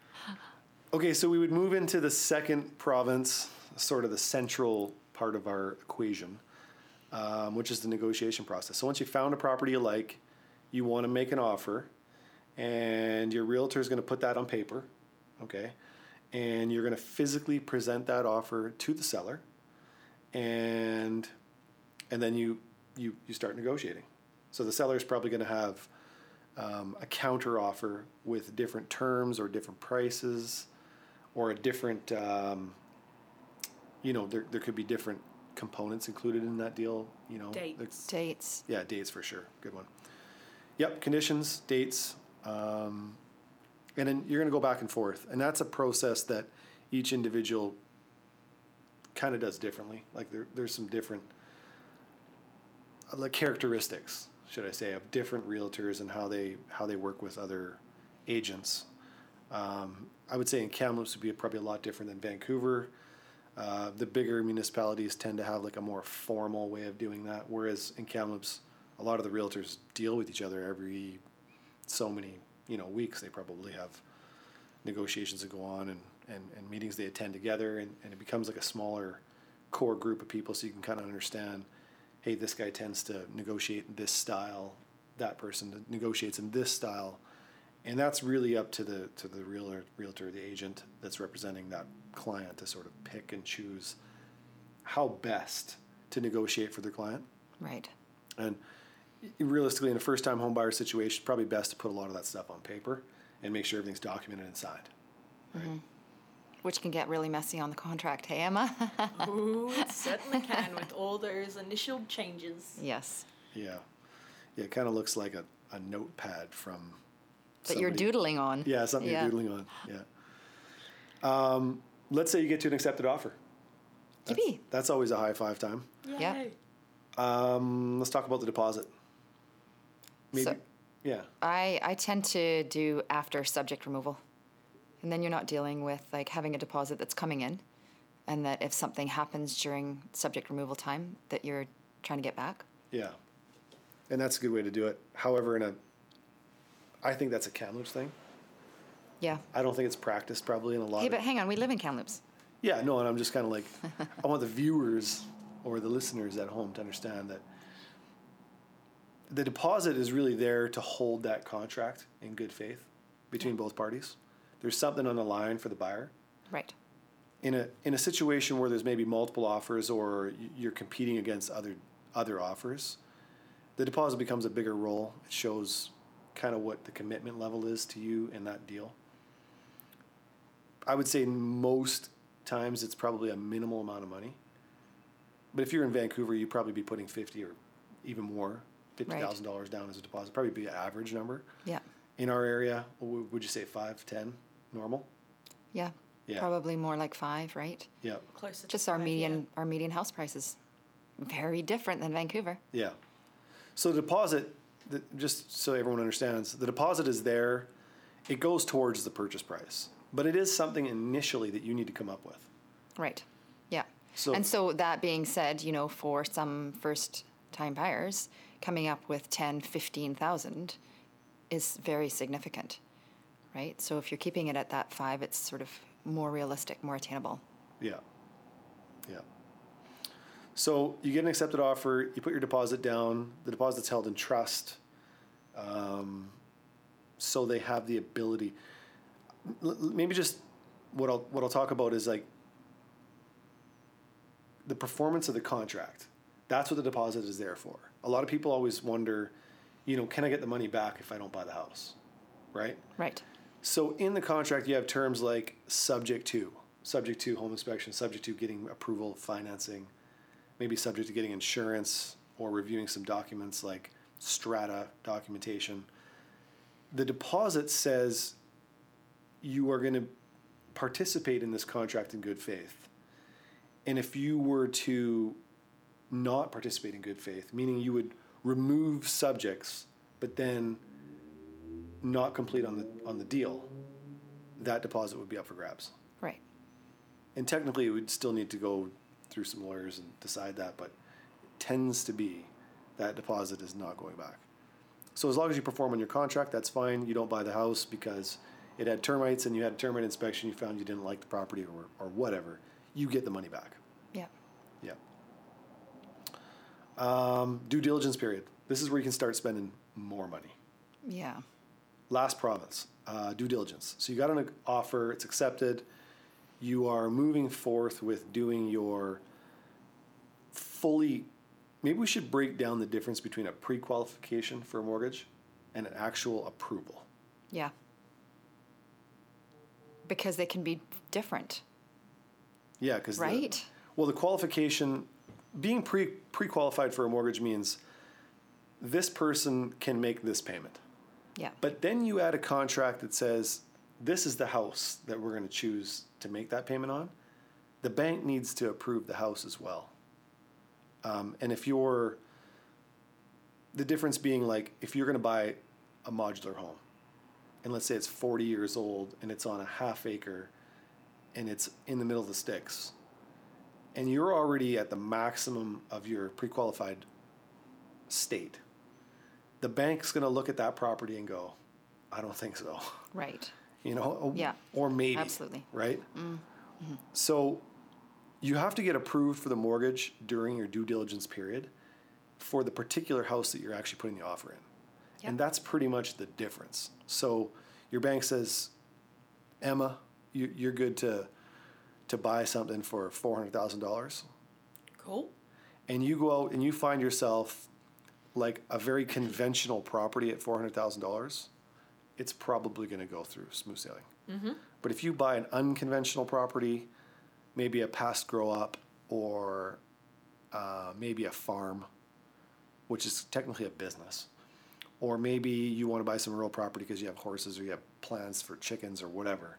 Okay, 0.95 1.13
so 1.13 1.29
we 1.29 1.41
would 1.41 1.51
move 1.51 1.73
into 1.73 1.99
the 1.99 2.11
second 2.11 2.79
province, 2.79 3.51
sort 3.75 4.05
of 4.05 4.13
the 4.13 4.19
central 4.19 4.95
part 5.13 5.35
of 5.35 5.49
our 5.49 5.73
equation, 5.83 6.39
um, 7.13 7.55
which 7.55 7.71
is 7.71 7.81
the 7.81 7.89
negotiation 7.89 8.45
process. 8.45 8.77
So 8.79 8.87
once 8.87 9.01
you 9.01 9.07
found 9.07 9.35
a 9.35 9.37
property 9.37 9.73
you 9.73 9.79
like, 9.79 10.19
you 10.71 10.85
want 10.85 11.05
to 11.05 11.09
make 11.09 11.33
an 11.33 11.39
offer, 11.39 11.87
and 12.57 13.33
your 13.33 13.45
realtor 13.45 13.81
is 13.81 13.89
going 13.89 13.99
to 13.99 14.07
put 14.07 14.21
that 14.21 14.37
on 14.37 14.47
paper, 14.47 14.85
okay, 15.43 15.71
and 16.33 16.73
you're 16.73 16.83
going 16.83 16.95
to 16.95 17.01
physically 17.01 17.59
present 17.59 18.07
that 18.07 18.27
offer 18.27 18.71
to 18.71 18.95
the 18.95 19.03
seller, 19.03 19.41
and 20.35 21.29
and 22.11 22.23
then 22.23 22.35
you 22.35 22.59
you 22.97 23.17
you 23.27 23.35
start 23.35 23.57
negotiating. 23.57 24.03
So 24.51 24.65
the 24.65 24.73
seller 24.73 24.97
is 24.97 25.05
probably 25.05 25.31
going 25.31 25.41
to 25.41 25.47
have 25.47 25.89
um, 26.57 26.97
a 27.01 27.07
counter 27.07 27.59
offer 27.59 28.05
with 28.25 28.57
different 28.57 28.91
terms 28.91 29.39
or 29.39 29.49
different 29.49 29.79
prices 29.81 30.67
or 31.35 31.51
a 31.51 31.55
different 31.55 32.11
um, 32.13 32.75
you 34.03 34.13
know 34.13 34.27
there, 34.27 34.45
there 34.51 34.61
could 34.61 34.75
be 34.75 34.83
different 34.83 35.21
components 35.59 36.07
included 36.07 36.43
in 36.45 36.57
that 36.57 36.77
deal 36.77 37.07
you 37.29 37.37
know 37.37 37.51
Dates. 37.51 38.07
Dates. 38.07 38.65
yeah 38.69 38.85
dates 38.85 39.11
for 39.11 39.23
sure. 39.23 39.45
Good 39.61 39.75
one. 39.75 39.85
Yep 40.79 41.01
conditions 41.01 41.63
dates 41.67 42.15
um, 42.45 43.17
and 43.97 44.09
then 44.09 44.25
you're 44.29 44.41
going 44.41 44.51
to 44.51 44.57
go 44.57 44.61
back 44.61 44.81
and 44.81 44.91
forth 44.91 45.27
and 45.31 45.41
that's 45.41 45.61
a 45.61 45.65
process 45.65 46.23
that 46.23 46.47
each 46.93 47.13
individual 47.13 47.75
kind 49.17 49.35
of 49.35 49.41
does 49.41 49.59
differently. 49.59 50.05
Like 50.15 50.31
there, 50.31 50.47
there's 50.55 50.73
some 50.73 50.87
different 50.87 51.23
like 53.17 53.33
characteristics 53.33 54.29
should 54.51 54.67
i 54.67 54.71
say 54.71 54.93
of 54.93 55.11
different 55.11 55.49
realtors 55.49 56.01
and 56.03 56.11
how 56.11 56.29
they 56.29 56.57
how 56.69 56.85
they 56.87 56.97
work 56.97 57.21
with 57.21 57.37
other 57.37 57.79
agents. 58.29 58.85
Um, 59.51 60.07
i 60.31 60.37
would 60.37 60.49
say 60.49 60.63
in 60.63 60.69
kamloops 60.69 61.17
would 61.17 61.23
be 61.23 61.33
probably 61.33 61.59
a 61.59 61.63
lot 61.63 61.83
different 61.83 62.11
than 62.11 62.21
vancouver 62.21 62.91
uh, 63.59 63.91
the 63.97 64.07
bigger 64.07 64.43
municipalities 64.43 65.15
tend 65.15 65.37
to 65.37 65.45
have 65.45 65.63
like 65.65 65.77
a 65.77 65.81
more 65.81 66.03
formal 66.03 66.69
way 66.69 66.85
of 66.85 66.97
doing 66.97 67.25
that 67.25 67.45
whereas 67.49 67.93
in 67.99 68.05
kamloops 68.05 68.61
a 68.99 69.03
lot 69.03 69.19
of 69.19 69.25
the 69.25 69.31
realtors 69.31 69.77
deal 69.95 70.17
with 70.17 70.31
each 70.31 70.43
other 70.43 70.67
every 70.67 71.19
so 71.87 72.09
many 72.09 72.35
you 72.67 72.77
know 72.77 72.87
weeks. 72.87 73.21
They 73.21 73.29
probably 73.29 73.73
have 73.73 73.91
negotiations 74.85 75.41
that 75.43 75.51
go 75.51 75.63
on 75.63 75.89
and, 75.89 76.01
and, 76.29 76.43
and 76.57 76.71
meetings 76.71 76.97
they 76.97 77.07
attend 77.07 77.33
together 77.33 77.79
and, 77.79 77.95
and 78.05 78.13
it 78.13 78.19
becomes 78.19 78.49
like 78.49 78.57
a 78.57 78.63
smaller 78.63 79.21
core 79.71 79.97
group 79.97 80.23
of 80.23 80.29
people 80.29 80.55
so 80.55 80.67
you 80.67 80.73
can 80.73 80.83
kind 80.83 80.99
of 80.99 81.05
understand 81.05 81.65
hey 82.23 82.35
this 82.35 82.55
guy 82.55 82.71
tends 82.71 83.03
to 83.03 83.23
negotiate 83.35 83.85
in 83.89 83.95
this 83.97 84.11
style 84.11 84.75
that 85.19 85.37
person 85.37 85.85
negotiates 85.89 86.39
in 86.39 86.51
this 86.51 86.71
style. 86.71 87.19
And 87.85 87.99
that's 87.99 88.23
really 88.23 88.57
up 88.57 88.71
to 88.73 88.85
the 88.85 89.09
to 89.17 89.29
the 89.29 89.43
realtor 89.43 89.85
realtor 89.97 90.31
the 90.31 90.45
agent 90.45 90.85
that's 91.01 91.21
representing 91.21 91.69
that 91.71 91.87
client 92.13 92.57
to 92.59 92.67
sort 92.67 92.87
of 92.87 93.05
pick 93.05 93.33
and 93.33 93.45
choose 93.45 93.97
how 94.83 95.09
best 95.09 95.77
to 96.11 96.21
negotiate 96.21 96.73
for 96.73 96.81
their 96.81 96.91
client 96.93 97.23
Right. 97.61 97.89
and 98.39 98.57
realistically, 99.41 99.91
in 99.91 99.97
a 99.97 100.01
first 100.01 100.25
time 100.25 100.39
home 100.39 100.55
buyer 100.55 100.71
situation, 100.71 101.25
probably 101.25 101.45
best 101.45 101.71
to 101.71 101.77
put 101.77 101.91
a 101.91 101.95
lot 101.95 102.07
of 102.09 102.15
that 102.15 102.25
stuff 102.25 102.51
on 102.51 102.61
paper 102.61 103.03
and 103.43 103.53
make 103.53 103.65
sure 103.65 103.79
everything's 103.81 104.01
documented 104.01 104.47
and 104.47 104.57
signed. 104.57 104.89
Right, 105.55 105.81
Which 106.63 106.81
can 106.81 106.91
get 106.91 107.09
really 107.09 107.29
messy 107.29 107.59
on 107.61 107.71
the 107.71 107.77
contract. 107.77 108.27
Hey, 108.27 108.39
Emma? 108.39 108.75
Ooh, 109.29 109.71
it 109.73 109.91
certainly 109.93 110.41
can 110.41 110.75
with 110.75 110.93
all 110.93 111.19
those 111.19 111.57
initial 111.57 112.01
changes. 112.09 112.79
yes. 112.81 113.25
Yeah. 113.55 113.79
Yeah, 114.57 114.65
it 114.65 114.71
kind 114.71 114.89
of 114.89 114.95
looks 114.95 115.17
like 115.17 115.35
a, 115.35 115.45
a 115.73 115.79
notepad 115.81 116.49
from. 116.51 116.93
That 117.65 117.79
you're 117.79 117.91
doodling 117.91 118.39
on. 118.39 118.63
Yeah, 118.67 118.85
something 118.87 119.11
Yeah. 119.11 119.23
you're 119.23 119.31
doodling 119.31 119.53
on. 119.53 119.67
Yeah. 119.89 120.03
Um, 121.23 121.83
let's 122.11 122.31
say 122.31 122.41
you 122.41 122.49
get 122.49 122.61
to 122.61 122.69
an 122.69 122.75
accepted 122.75 123.07
offer. 123.07 123.33
That's, 124.25 124.41
Yippee. 124.41 124.59
that's 124.71 124.91
always 124.91 125.11
a 125.11 125.17
high 125.17 125.33
five 125.33 125.59
time. 125.59 125.85
Yeah. 126.19 126.45
Um, 127.17 127.99
let's 127.99 128.11
talk 128.11 128.27
about 128.27 128.41
the 128.41 128.47
deposit. 128.47 128.87
Maybe. 130.33 130.45
So- 130.45 130.57
yeah. 131.05 131.21
I, 131.41 131.81
I 131.83 131.95
tend 131.95 132.25
to 132.27 132.65
do 132.65 133.03
after 133.09 133.45
subject 133.45 133.87
removal. 133.87 134.19
And 135.03 135.13
then 135.13 135.23
you're 135.23 135.31
not 135.31 135.47
dealing 135.47 135.85
with 135.85 136.05
like 136.13 136.29
having 136.29 136.55
a 136.55 136.59
deposit 136.59 136.99
that's 136.99 137.15
coming 137.15 137.41
in 137.41 137.61
and 138.27 138.45
that 138.45 138.63
if 138.63 138.73
something 138.73 139.07
happens 139.07 139.61
during 139.61 140.03
subject 140.13 140.51
removal 140.51 140.75
time 140.75 141.17
that 141.29 141.45
you're 141.45 141.67
trying 142.03 142.19
to 142.19 142.23
get 142.23 142.37
back. 142.37 142.65
Yeah. 142.91 143.11
And 144.11 144.21
that's 144.21 144.39
a 144.39 144.41
good 144.41 144.51
way 144.53 144.63
to 144.63 144.71
do 144.71 144.87
it. 144.87 144.99
However, 145.15 145.57
in 145.57 145.63
a, 145.63 145.75
I 147.03 147.15
think 147.15 147.31
that's 147.31 147.47
a 147.47 147.51
Kamloops 147.51 147.93
thing. 147.93 148.11
Yeah. 149.21 149.39
I 149.55 149.63
don't 149.63 149.75
think 149.75 149.87
it's 149.87 149.97
practiced 149.97 150.47
probably 150.47 150.75
in 150.77 150.81
a 150.81 150.87
lot 150.87 151.01
Hey, 151.01 151.07
of. 151.07 151.13
but 151.13 151.21
hang 151.21 151.39
on, 151.41 151.49
we 151.49 151.57
live 151.57 151.71
in 151.71 151.79
Kamloops. 151.79 152.21
Yeah, 152.63 152.81
no, 152.83 152.99
and 152.99 153.09
I'm 153.09 153.17
just 153.17 153.33
kind 153.33 153.45
of 153.47 153.53
like, 153.53 153.65
I 154.25 154.27
want 154.27 154.41
the 154.41 154.47
viewers 154.47 155.23
or 155.65 155.81
the 155.81 155.89
listeners 155.89 156.37
at 156.37 156.49
home 156.49 156.73
to 156.75 156.81
understand 156.81 157.31
that 157.31 157.41
the 159.31 159.45
deposit 159.45 159.97
is 159.97 160.13
really 160.13 160.35
there 160.35 160.69
to 160.71 160.81
hold 160.81 161.23
that 161.25 161.45
contract 161.45 162.07
in 162.23 162.35
good 162.35 162.53
faith 162.53 162.85
between 163.31 163.57
both 163.57 163.77
parties. 163.77 164.17
There's 164.61 164.77
something 164.77 165.07
on 165.07 165.17
the 165.17 165.25
line 165.25 165.59
for 165.59 165.69
the 165.69 165.75
buyer. 165.75 166.11
Right. 166.51 166.73
In 167.43 167.55
a 167.55 167.69
in 167.85 167.95
a 167.95 167.99
situation 167.99 168.59
where 168.59 168.69
there's 168.69 168.83
maybe 168.85 169.05
multiple 169.05 169.45
offers 169.45 169.91
or 169.91 170.33
you're 170.57 170.73
competing 170.73 171.19
against 171.19 171.51
other 171.51 171.77
other 172.15 172.41
offers, 172.41 172.97
the 173.77 173.85
deposit 173.85 174.17
becomes 174.17 174.45
a 174.45 174.51
bigger 174.51 174.75
role. 174.75 175.13
It 175.27 175.33
shows 175.33 175.91
kind 176.35 176.55
of 176.55 176.63
what 176.63 176.85
the 176.85 176.91
commitment 176.91 177.39
level 177.39 177.67
is 177.67 177.85
to 177.87 178.01
you 178.01 178.31
in 178.35 178.45
that 178.45 178.67
deal. 178.67 178.93
I 180.89 180.95
would 180.95 181.07
say 181.07 181.25
most 181.27 182.11
times 182.45 182.83
it's 182.83 182.95
probably 182.95 183.31
a 183.31 183.37
minimal 183.37 183.81
amount 183.83 184.03
of 184.03 184.09
money. 184.09 184.35
But 185.55 185.63
if 185.63 185.73
you're 185.73 185.85
in 185.85 185.93
Vancouver, 185.93 186.35
you'd 186.35 186.51
probably 186.51 186.73
be 186.73 186.83
putting 186.83 187.07
fifty 187.07 187.45
or 187.45 187.51
even 188.05 188.25
more, 188.25 188.63
fifty 188.97 189.15
thousand 189.21 189.45
dollars 189.45 189.69
down 189.69 189.89
as 189.91 189.99
a 189.99 190.03
deposit. 190.03 190.33
Probably 190.33 190.51
be 190.51 190.67
an 190.67 190.75
average 190.75 191.13
number. 191.13 191.43
Yeah. 191.65 191.79
In 192.17 192.31
our 192.31 192.45
area, 192.45 192.85
would 193.01 193.43
you 193.43 193.49
say 193.49 193.65
five, 193.65 194.05
ten, 194.07 194.33
normal? 194.73 195.07
Yeah. 195.73 195.91
Yeah. 196.27 196.41
Probably 196.41 196.77
more 196.77 196.97
like 196.97 197.15
five, 197.15 197.55
right? 197.57 197.87
Yeah, 198.03 198.17
Closer 198.35 198.63
to 198.63 198.69
Just 198.69 198.87
our 198.89 198.97
five, 198.97 199.05
median 199.05 199.33
yeah. 199.33 199.59
our 199.59 199.65
median 199.65 199.91
house 199.91 200.11
prices. 200.11 200.57
Very 201.19 201.63
different 201.63 202.01
than 202.01 202.13
Vancouver. 202.13 202.59
yeah. 202.73 202.91
So 203.75 203.93
the 203.93 204.01
deposit, 204.03 204.55
the, 204.91 205.01
just 205.17 205.57
so 205.57 205.75
everyone 205.75 206.01
understands, 206.01 206.53
the 206.55 206.67
deposit 206.67 207.07
is 207.09 207.23
there. 207.23 207.69
It 208.29 208.41
goes 208.41 208.65
towards 208.65 209.05
the 209.05 209.11
purchase 209.11 209.41
price, 209.41 209.89
but 210.13 210.27
it 210.27 210.37
is 210.37 210.55
something 210.55 210.87
initially 210.87 211.51
that 211.51 211.63
you 211.63 211.75
need 211.75 211.87
to 211.87 211.93
come 211.93 212.09
up 212.09 212.25
with. 212.25 212.39
Right. 212.97 213.23
Yeah. 213.71 213.85
So- 214.15 214.35
and 214.35 214.47
so 214.47 214.73
that 214.73 215.01
being 215.01 215.25
said, 215.25 215.63
you 215.63 215.73
know, 215.73 215.89
for 215.89 216.25
some 216.25 216.73
first 216.73 217.25
time 217.53 217.75
buyers, 217.75 218.29
coming 218.61 218.89
up 218.89 219.01
with 219.09 219.31
10, 219.31 219.61
15,000 219.61 220.77
is 221.51 221.79
very 221.83 222.09
significant. 222.09 222.79
Right? 223.55 223.81
So 223.81 223.99
if 223.99 224.11
you're 224.11 224.19
keeping 224.19 224.49
it 224.49 224.57
at 224.57 224.71
that 224.71 224.93
5, 224.93 225.23
it's 225.23 225.39
sort 225.39 225.63
of 225.63 225.71
more 226.05 226.31
realistic, 226.31 226.83
more 226.83 226.97
attainable. 226.97 227.41
Yeah. 227.81 227.95
Yeah. 229.11 229.21
So 230.55 230.97
you 231.03 231.13
get 231.13 231.21
an 231.21 231.29
accepted 231.29 231.61
offer, 231.61 232.11
you 232.15 232.23
put 232.23 232.33
your 232.33 232.41
deposit 232.41 232.83
down, 232.83 233.31
the 233.45 233.51
deposit's 233.51 233.89
held 233.89 234.07
in 234.07 234.15
trust. 234.15 234.77
Um, 235.57 236.31
so 237.19 237.47
they 237.47 237.59
have 237.59 237.87
the 237.87 237.97
ability. 237.97 238.55
Maybe 239.63 240.15
just 240.15 240.39
what 240.93 241.11
I'll 241.11 241.27
what 241.31 241.43
I'll 241.43 241.51
talk 241.51 241.71
about 241.71 241.93
is 241.93 242.07
like 242.07 242.25
the 244.67 244.75
performance 244.75 245.29
of 245.29 245.35
the 245.35 245.41
contract. 245.41 246.07
That's 246.49 246.71
what 246.71 246.77
the 246.77 246.83
deposit 246.83 247.25
is 247.25 247.39
there 247.39 247.57
for. 247.57 247.79
A 248.05 248.09
lot 248.09 248.23
of 248.23 248.29
people 248.29 248.53
always 248.53 248.83
wonder, 248.83 249.33
you 249.85 249.97
know, 249.97 250.07
can 250.07 250.25
I 250.25 250.29
get 250.29 250.41
the 250.41 250.47
money 250.47 250.67
back 250.67 250.97
if 251.01 251.13
I 251.13 251.19
don't 251.19 251.33
buy 251.33 251.45
the 251.45 251.53
house? 251.53 251.95
Right? 252.53 252.77
Right. 252.97 253.23
So 253.63 253.95
in 253.99 254.15
the 254.15 254.21
contract, 254.21 254.69
you 254.69 254.75
have 254.75 254.87
terms 254.87 255.21
like 255.21 255.57
subject 255.67 256.27
to, 256.29 256.53
subject 256.83 257.21
to 257.23 257.37
home 257.37 257.53
inspection, 257.53 257.93
subject 257.93 258.25
to 258.27 258.35
getting 258.35 258.69
approval 258.71 259.15
financing, 259.15 259.87
maybe 260.59 260.77
subject 260.77 261.09
to 261.09 261.15
getting 261.15 261.33
insurance 261.33 262.17
or 262.39 262.51
reviewing 262.51 262.89
some 262.89 263.03
documents 263.03 263.65
like 263.65 263.91
strata 264.19 264.87
documentation. 265.03 265.85
The 266.93 267.05
deposit 267.05 267.69
says 267.69 268.35
you 269.41 269.71
are 269.71 269.79
going 269.79 269.95
to 269.95 270.09
participate 270.75 271.43
in 271.43 271.51
this 271.51 271.65
contract 271.65 272.15
in 272.15 272.21
good 272.21 272.41
faith. 272.41 272.89
And 273.87 273.99
if 273.99 274.15
you 274.15 274.39
were 274.39 274.69
to 274.69 275.35
not 276.11 276.53
participate 276.53 276.95
in 276.95 277.01
good 277.01 277.21
faith, 277.21 277.53
meaning 277.53 277.79
you 277.79 277.93
would 277.93 278.13
remove 278.45 279.09
subjects, 279.09 279.87
but 280.21 280.37
then 280.37 280.77
not 282.03 282.35
complete 282.35 282.65
on 282.65 282.77
the 282.77 282.87
on 283.05 283.19
the 283.19 283.25
deal, 283.25 283.65
that 284.61 284.83
deposit 284.83 285.19
would 285.19 285.29
be 285.29 285.39
up 285.39 285.47
for 285.47 285.55
grabs. 285.55 285.91
Right. 286.21 286.41
And 287.37 287.47
technically, 287.47 287.87
it 287.87 287.91
would 287.91 288.11
still 288.11 288.33
need 288.33 288.51
to 288.51 288.57
go 288.57 288.91
through 289.31 289.45
some 289.45 289.67
lawyers 289.67 289.99
and 289.99 290.09
decide 290.21 290.57
that, 290.57 290.77
but 290.77 290.87
it 291.43 291.61
tends 291.61 292.05
to 292.05 292.13
be 292.13 292.45
that 292.97 293.17
deposit 293.17 293.63
is 293.63 293.75
not 293.75 293.97
going 293.97 294.17
back. 294.17 294.39
So 295.15 295.29
as 295.29 295.37
long 295.37 295.51
as 295.51 295.57
you 295.57 295.63
perform 295.63 295.93
on 295.93 295.99
your 295.99 296.09
contract, 296.09 296.53
that's 296.53 296.69
fine. 296.69 297.07
You 297.07 297.15
don't 297.15 297.29
buy 297.29 297.43
the 297.43 297.53
house 297.53 297.85
because 297.85 298.39
it 298.79 298.87
had 298.87 299.03
termites 299.03 299.47
and 299.47 299.57
you 299.57 299.63
had 299.63 299.73
a 299.73 299.77
termite 299.77 300.05
inspection. 300.05 300.49
You 300.49 300.55
found 300.55 300.79
you 300.79 300.85
didn't 300.85 301.05
like 301.05 301.21
the 301.21 301.27
property 301.27 301.65
or 301.65 301.87
or 301.99 302.09
whatever. 302.09 302.61
You 302.95 303.09
get 303.09 303.25
the 303.25 303.31
money 303.31 303.49
back. 303.49 303.77
Yeah. 304.13 304.27
Yeah. 304.83 304.93
Um, 306.97 307.61
due 307.69 307.81
diligence 307.81 308.17
period. 308.17 308.45
This 308.69 308.83
is 308.83 308.91
where 308.91 308.99
you 308.99 309.03
can 309.03 309.13
start 309.13 309.37
spending 309.37 309.73
more 309.95 310.29
money. 310.29 310.55
Yeah. 311.07 311.37
Last 312.11 312.39
province, 312.39 312.87
uh, 313.07 313.35
due 313.35 313.49
diligence. 313.49 313.95
So 313.99 314.13
you 314.13 314.19
got 314.19 314.31
an 314.31 314.51
offer, 314.67 315.13
it's 315.13 315.25
accepted. 315.25 315.83
You 316.61 316.89
are 316.89 317.11
moving 317.11 317.49
forth 317.49 318.03
with 318.03 318.33
doing 318.33 318.69
your 318.69 319.21
fully. 320.53 321.25
Maybe 321.83 321.99
we 321.99 322.07
should 322.07 322.31
break 322.31 322.59
down 322.59 322.81
the 322.81 322.87
difference 322.87 323.21
between 323.21 323.47
a 323.47 323.53
pre 323.53 323.79
qualification 323.79 324.63
for 324.63 324.81
a 324.81 324.83
mortgage 324.83 325.27
and 325.75 325.87
an 325.87 325.93
actual 325.97 326.47
approval. 326.47 327.05
Yeah. 327.51 327.71
Because 330.09 330.37
they 330.37 330.47
can 330.47 330.63
be 330.63 330.81
different, 331.11 331.61
Yeah, 332.81 332.97
because 332.97 333.19
right? 333.19 333.65
well, 333.97 334.07
the 334.07 334.13
qualification, 334.13 335.05
being 335.61 335.83
pre 335.83 336.07
pre 336.33 336.49
qualified 336.49 336.95
for 336.95 337.05
a 337.05 337.09
mortgage 337.09 337.41
means 337.41 337.79
this 338.81 339.11
person 339.11 339.75
can 339.81 340.01
make 340.01 340.23
this 340.23 340.41
payment. 340.41 340.79
yeah. 341.37 341.51
But 341.61 341.83
then 341.83 342.05
you 342.05 342.21
add 342.21 342.35
a 342.35 342.39
contract 342.39 343.01
that 343.01 343.13
says 343.15 343.61
this 344.01 344.27
is 344.27 344.37
the 344.37 344.47
house 344.47 344.99
that 345.07 345.21
we're 345.21 345.33
going 345.33 345.43
to 345.43 345.49
choose 345.49 346.05
to 346.21 346.29
make 346.29 346.51
that 346.51 346.65
payment 346.67 346.91
on. 346.93 347.09
The 347.83 347.91
bank 347.91 348.25
needs 348.25 348.55
to 348.55 348.71
approve 348.71 349.07
the 349.07 349.15
house 349.15 349.45
as 349.45 349.61
well. 349.61 349.91
Um, 351.05 351.37
and 351.41 351.51
if 351.53 351.67
you're, 351.67 352.19
the 353.75 353.85
difference 353.85 354.19
being 354.19 354.43
like 354.43 354.73
if 354.81 354.95
you're 354.97 355.07
going 355.07 355.15
to 355.15 355.19
buy 355.21 355.55
a 356.07 356.13
modular 356.13 356.55
home, 356.57 356.77
and 357.69 357.75
let's 357.75 357.85
say 357.85 357.95
it's 357.95 358.07
40 358.07 358.45
years 358.45 358.79
old 358.79 359.15
and 359.21 359.31
it's 359.31 359.45
on 359.45 359.61
a 359.61 359.65
half 359.67 360.07
acre 360.07 360.49
and 361.37 361.51
it's 361.51 361.69
in 361.87 361.99
the 361.99 362.05
middle 362.07 362.23
of 362.23 362.27
the 362.27 362.33
sticks, 362.33 362.93
and 363.95 364.11
you're 364.11 364.33
already 364.33 364.79
at 364.79 364.89
the 364.89 364.97
maximum 364.97 365.83
of 365.91 366.07
your 366.07 366.31
pre 366.31 366.49
qualified 366.49 367.05
state, 368.09 368.57
the 369.61 369.69
bank's 369.69 370.13
going 370.13 370.23
to 370.23 370.31
look 370.31 370.49
at 370.49 370.57
that 370.57 370.77
property 370.77 371.19
and 371.19 371.29
go, 371.29 371.53
I 372.11 372.23
don't 372.23 372.35
think 372.35 372.57
so. 372.57 372.81
Right. 373.13 373.51
You 373.85 373.95
know, 373.95 374.33
Yeah, 374.35 374.53
or 374.75 374.91
maybe, 374.91 375.17
absolutely. 375.17 375.65
right? 375.73 376.03
Mm-hmm. 376.17 376.95
So 377.13 377.63
you 378.41 378.57
have 378.57 378.75
to 378.75 378.83
get 378.83 378.97
approved 378.97 379.41
for 379.41 379.49
the 379.51 379.57
mortgage 379.57 380.15
during 380.27 380.57
your 380.57 380.67
due 380.67 380.85
diligence 380.85 381.27
period 381.29 381.71
for 382.39 382.65
the 382.65 382.73
particular 382.73 383.23
house 383.23 383.53
that 383.53 383.61
you're 383.61 383.73
actually 383.73 383.99
putting 383.99 384.19
the 384.19 384.27
offer 384.27 384.51
in. 384.51 384.59
And 385.25 385.39
that's 385.39 385.59
pretty 385.59 385.89
much 385.89 386.17
the 386.17 386.27
difference. 386.27 386.91
So 387.07 387.51
your 387.91 388.01
bank 388.01 388.23
says, 388.23 388.71
Emma, 389.61 389.99
you, 390.33 390.53
you're 390.57 390.73
good 390.73 390.97
to, 390.99 391.27
to 392.09 392.17
buy 392.17 392.45
something 392.45 392.83
for 392.83 393.09
$400,000 393.11 394.23
Cool. 394.99 395.31
and 395.89 396.05
you 396.05 396.17
go 396.17 396.43
out 396.45 396.53
and 396.53 396.63
you 396.63 396.71
find 396.73 397.01
yourself 397.01 397.67
like 398.35 398.61
a 398.71 398.79
very 398.79 399.05
conventional 399.05 399.81
property 399.81 400.31
at 400.31 400.41
four 400.41 400.57
hundred 400.57 400.73
thousand 400.75 401.01
dollars, 401.01 401.49
it's 402.19 402.33
probably 402.33 402.87
going 402.87 403.01
to 403.01 403.07
go 403.07 403.25
through 403.25 403.47
smooth 403.51 403.79
sailing. 403.79 404.03
But 404.83 404.93
if 404.93 405.03
you 405.03 405.13
buy 405.15 405.37
an 405.37 405.47
unconventional 405.53 406.25
property, 406.27 406.87
maybe 407.57 407.81
a 407.81 407.89
past 407.89 408.27
grow 408.29 408.51
up 408.51 408.77
or 409.09 409.79
uh, 410.53 410.93
maybe 411.01 411.25
a 411.25 411.31
farm, 411.31 411.85
which 412.89 413.07
is 413.07 413.25
technically 413.31 413.65
a 413.67 413.71
business, 413.71 414.27
or 415.01 415.19
maybe 415.19 415.51
you 415.51 415.87
want 415.87 416.01
to 416.01 416.05
buy 416.05 416.17
some 416.17 416.35
rural 416.35 416.51
property 416.51 416.85
because 416.85 417.01
you 417.01 417.07
have 417.09 417.17
horses 417.17 417.59
or 417.59 417.65
you 417.65 417.71
have 417.71 418.01
plans 418.01 418.43
for 418.43 418.57
chickens 418.57 419.03
or 419.03 419.09
whatever, 419.09 419.59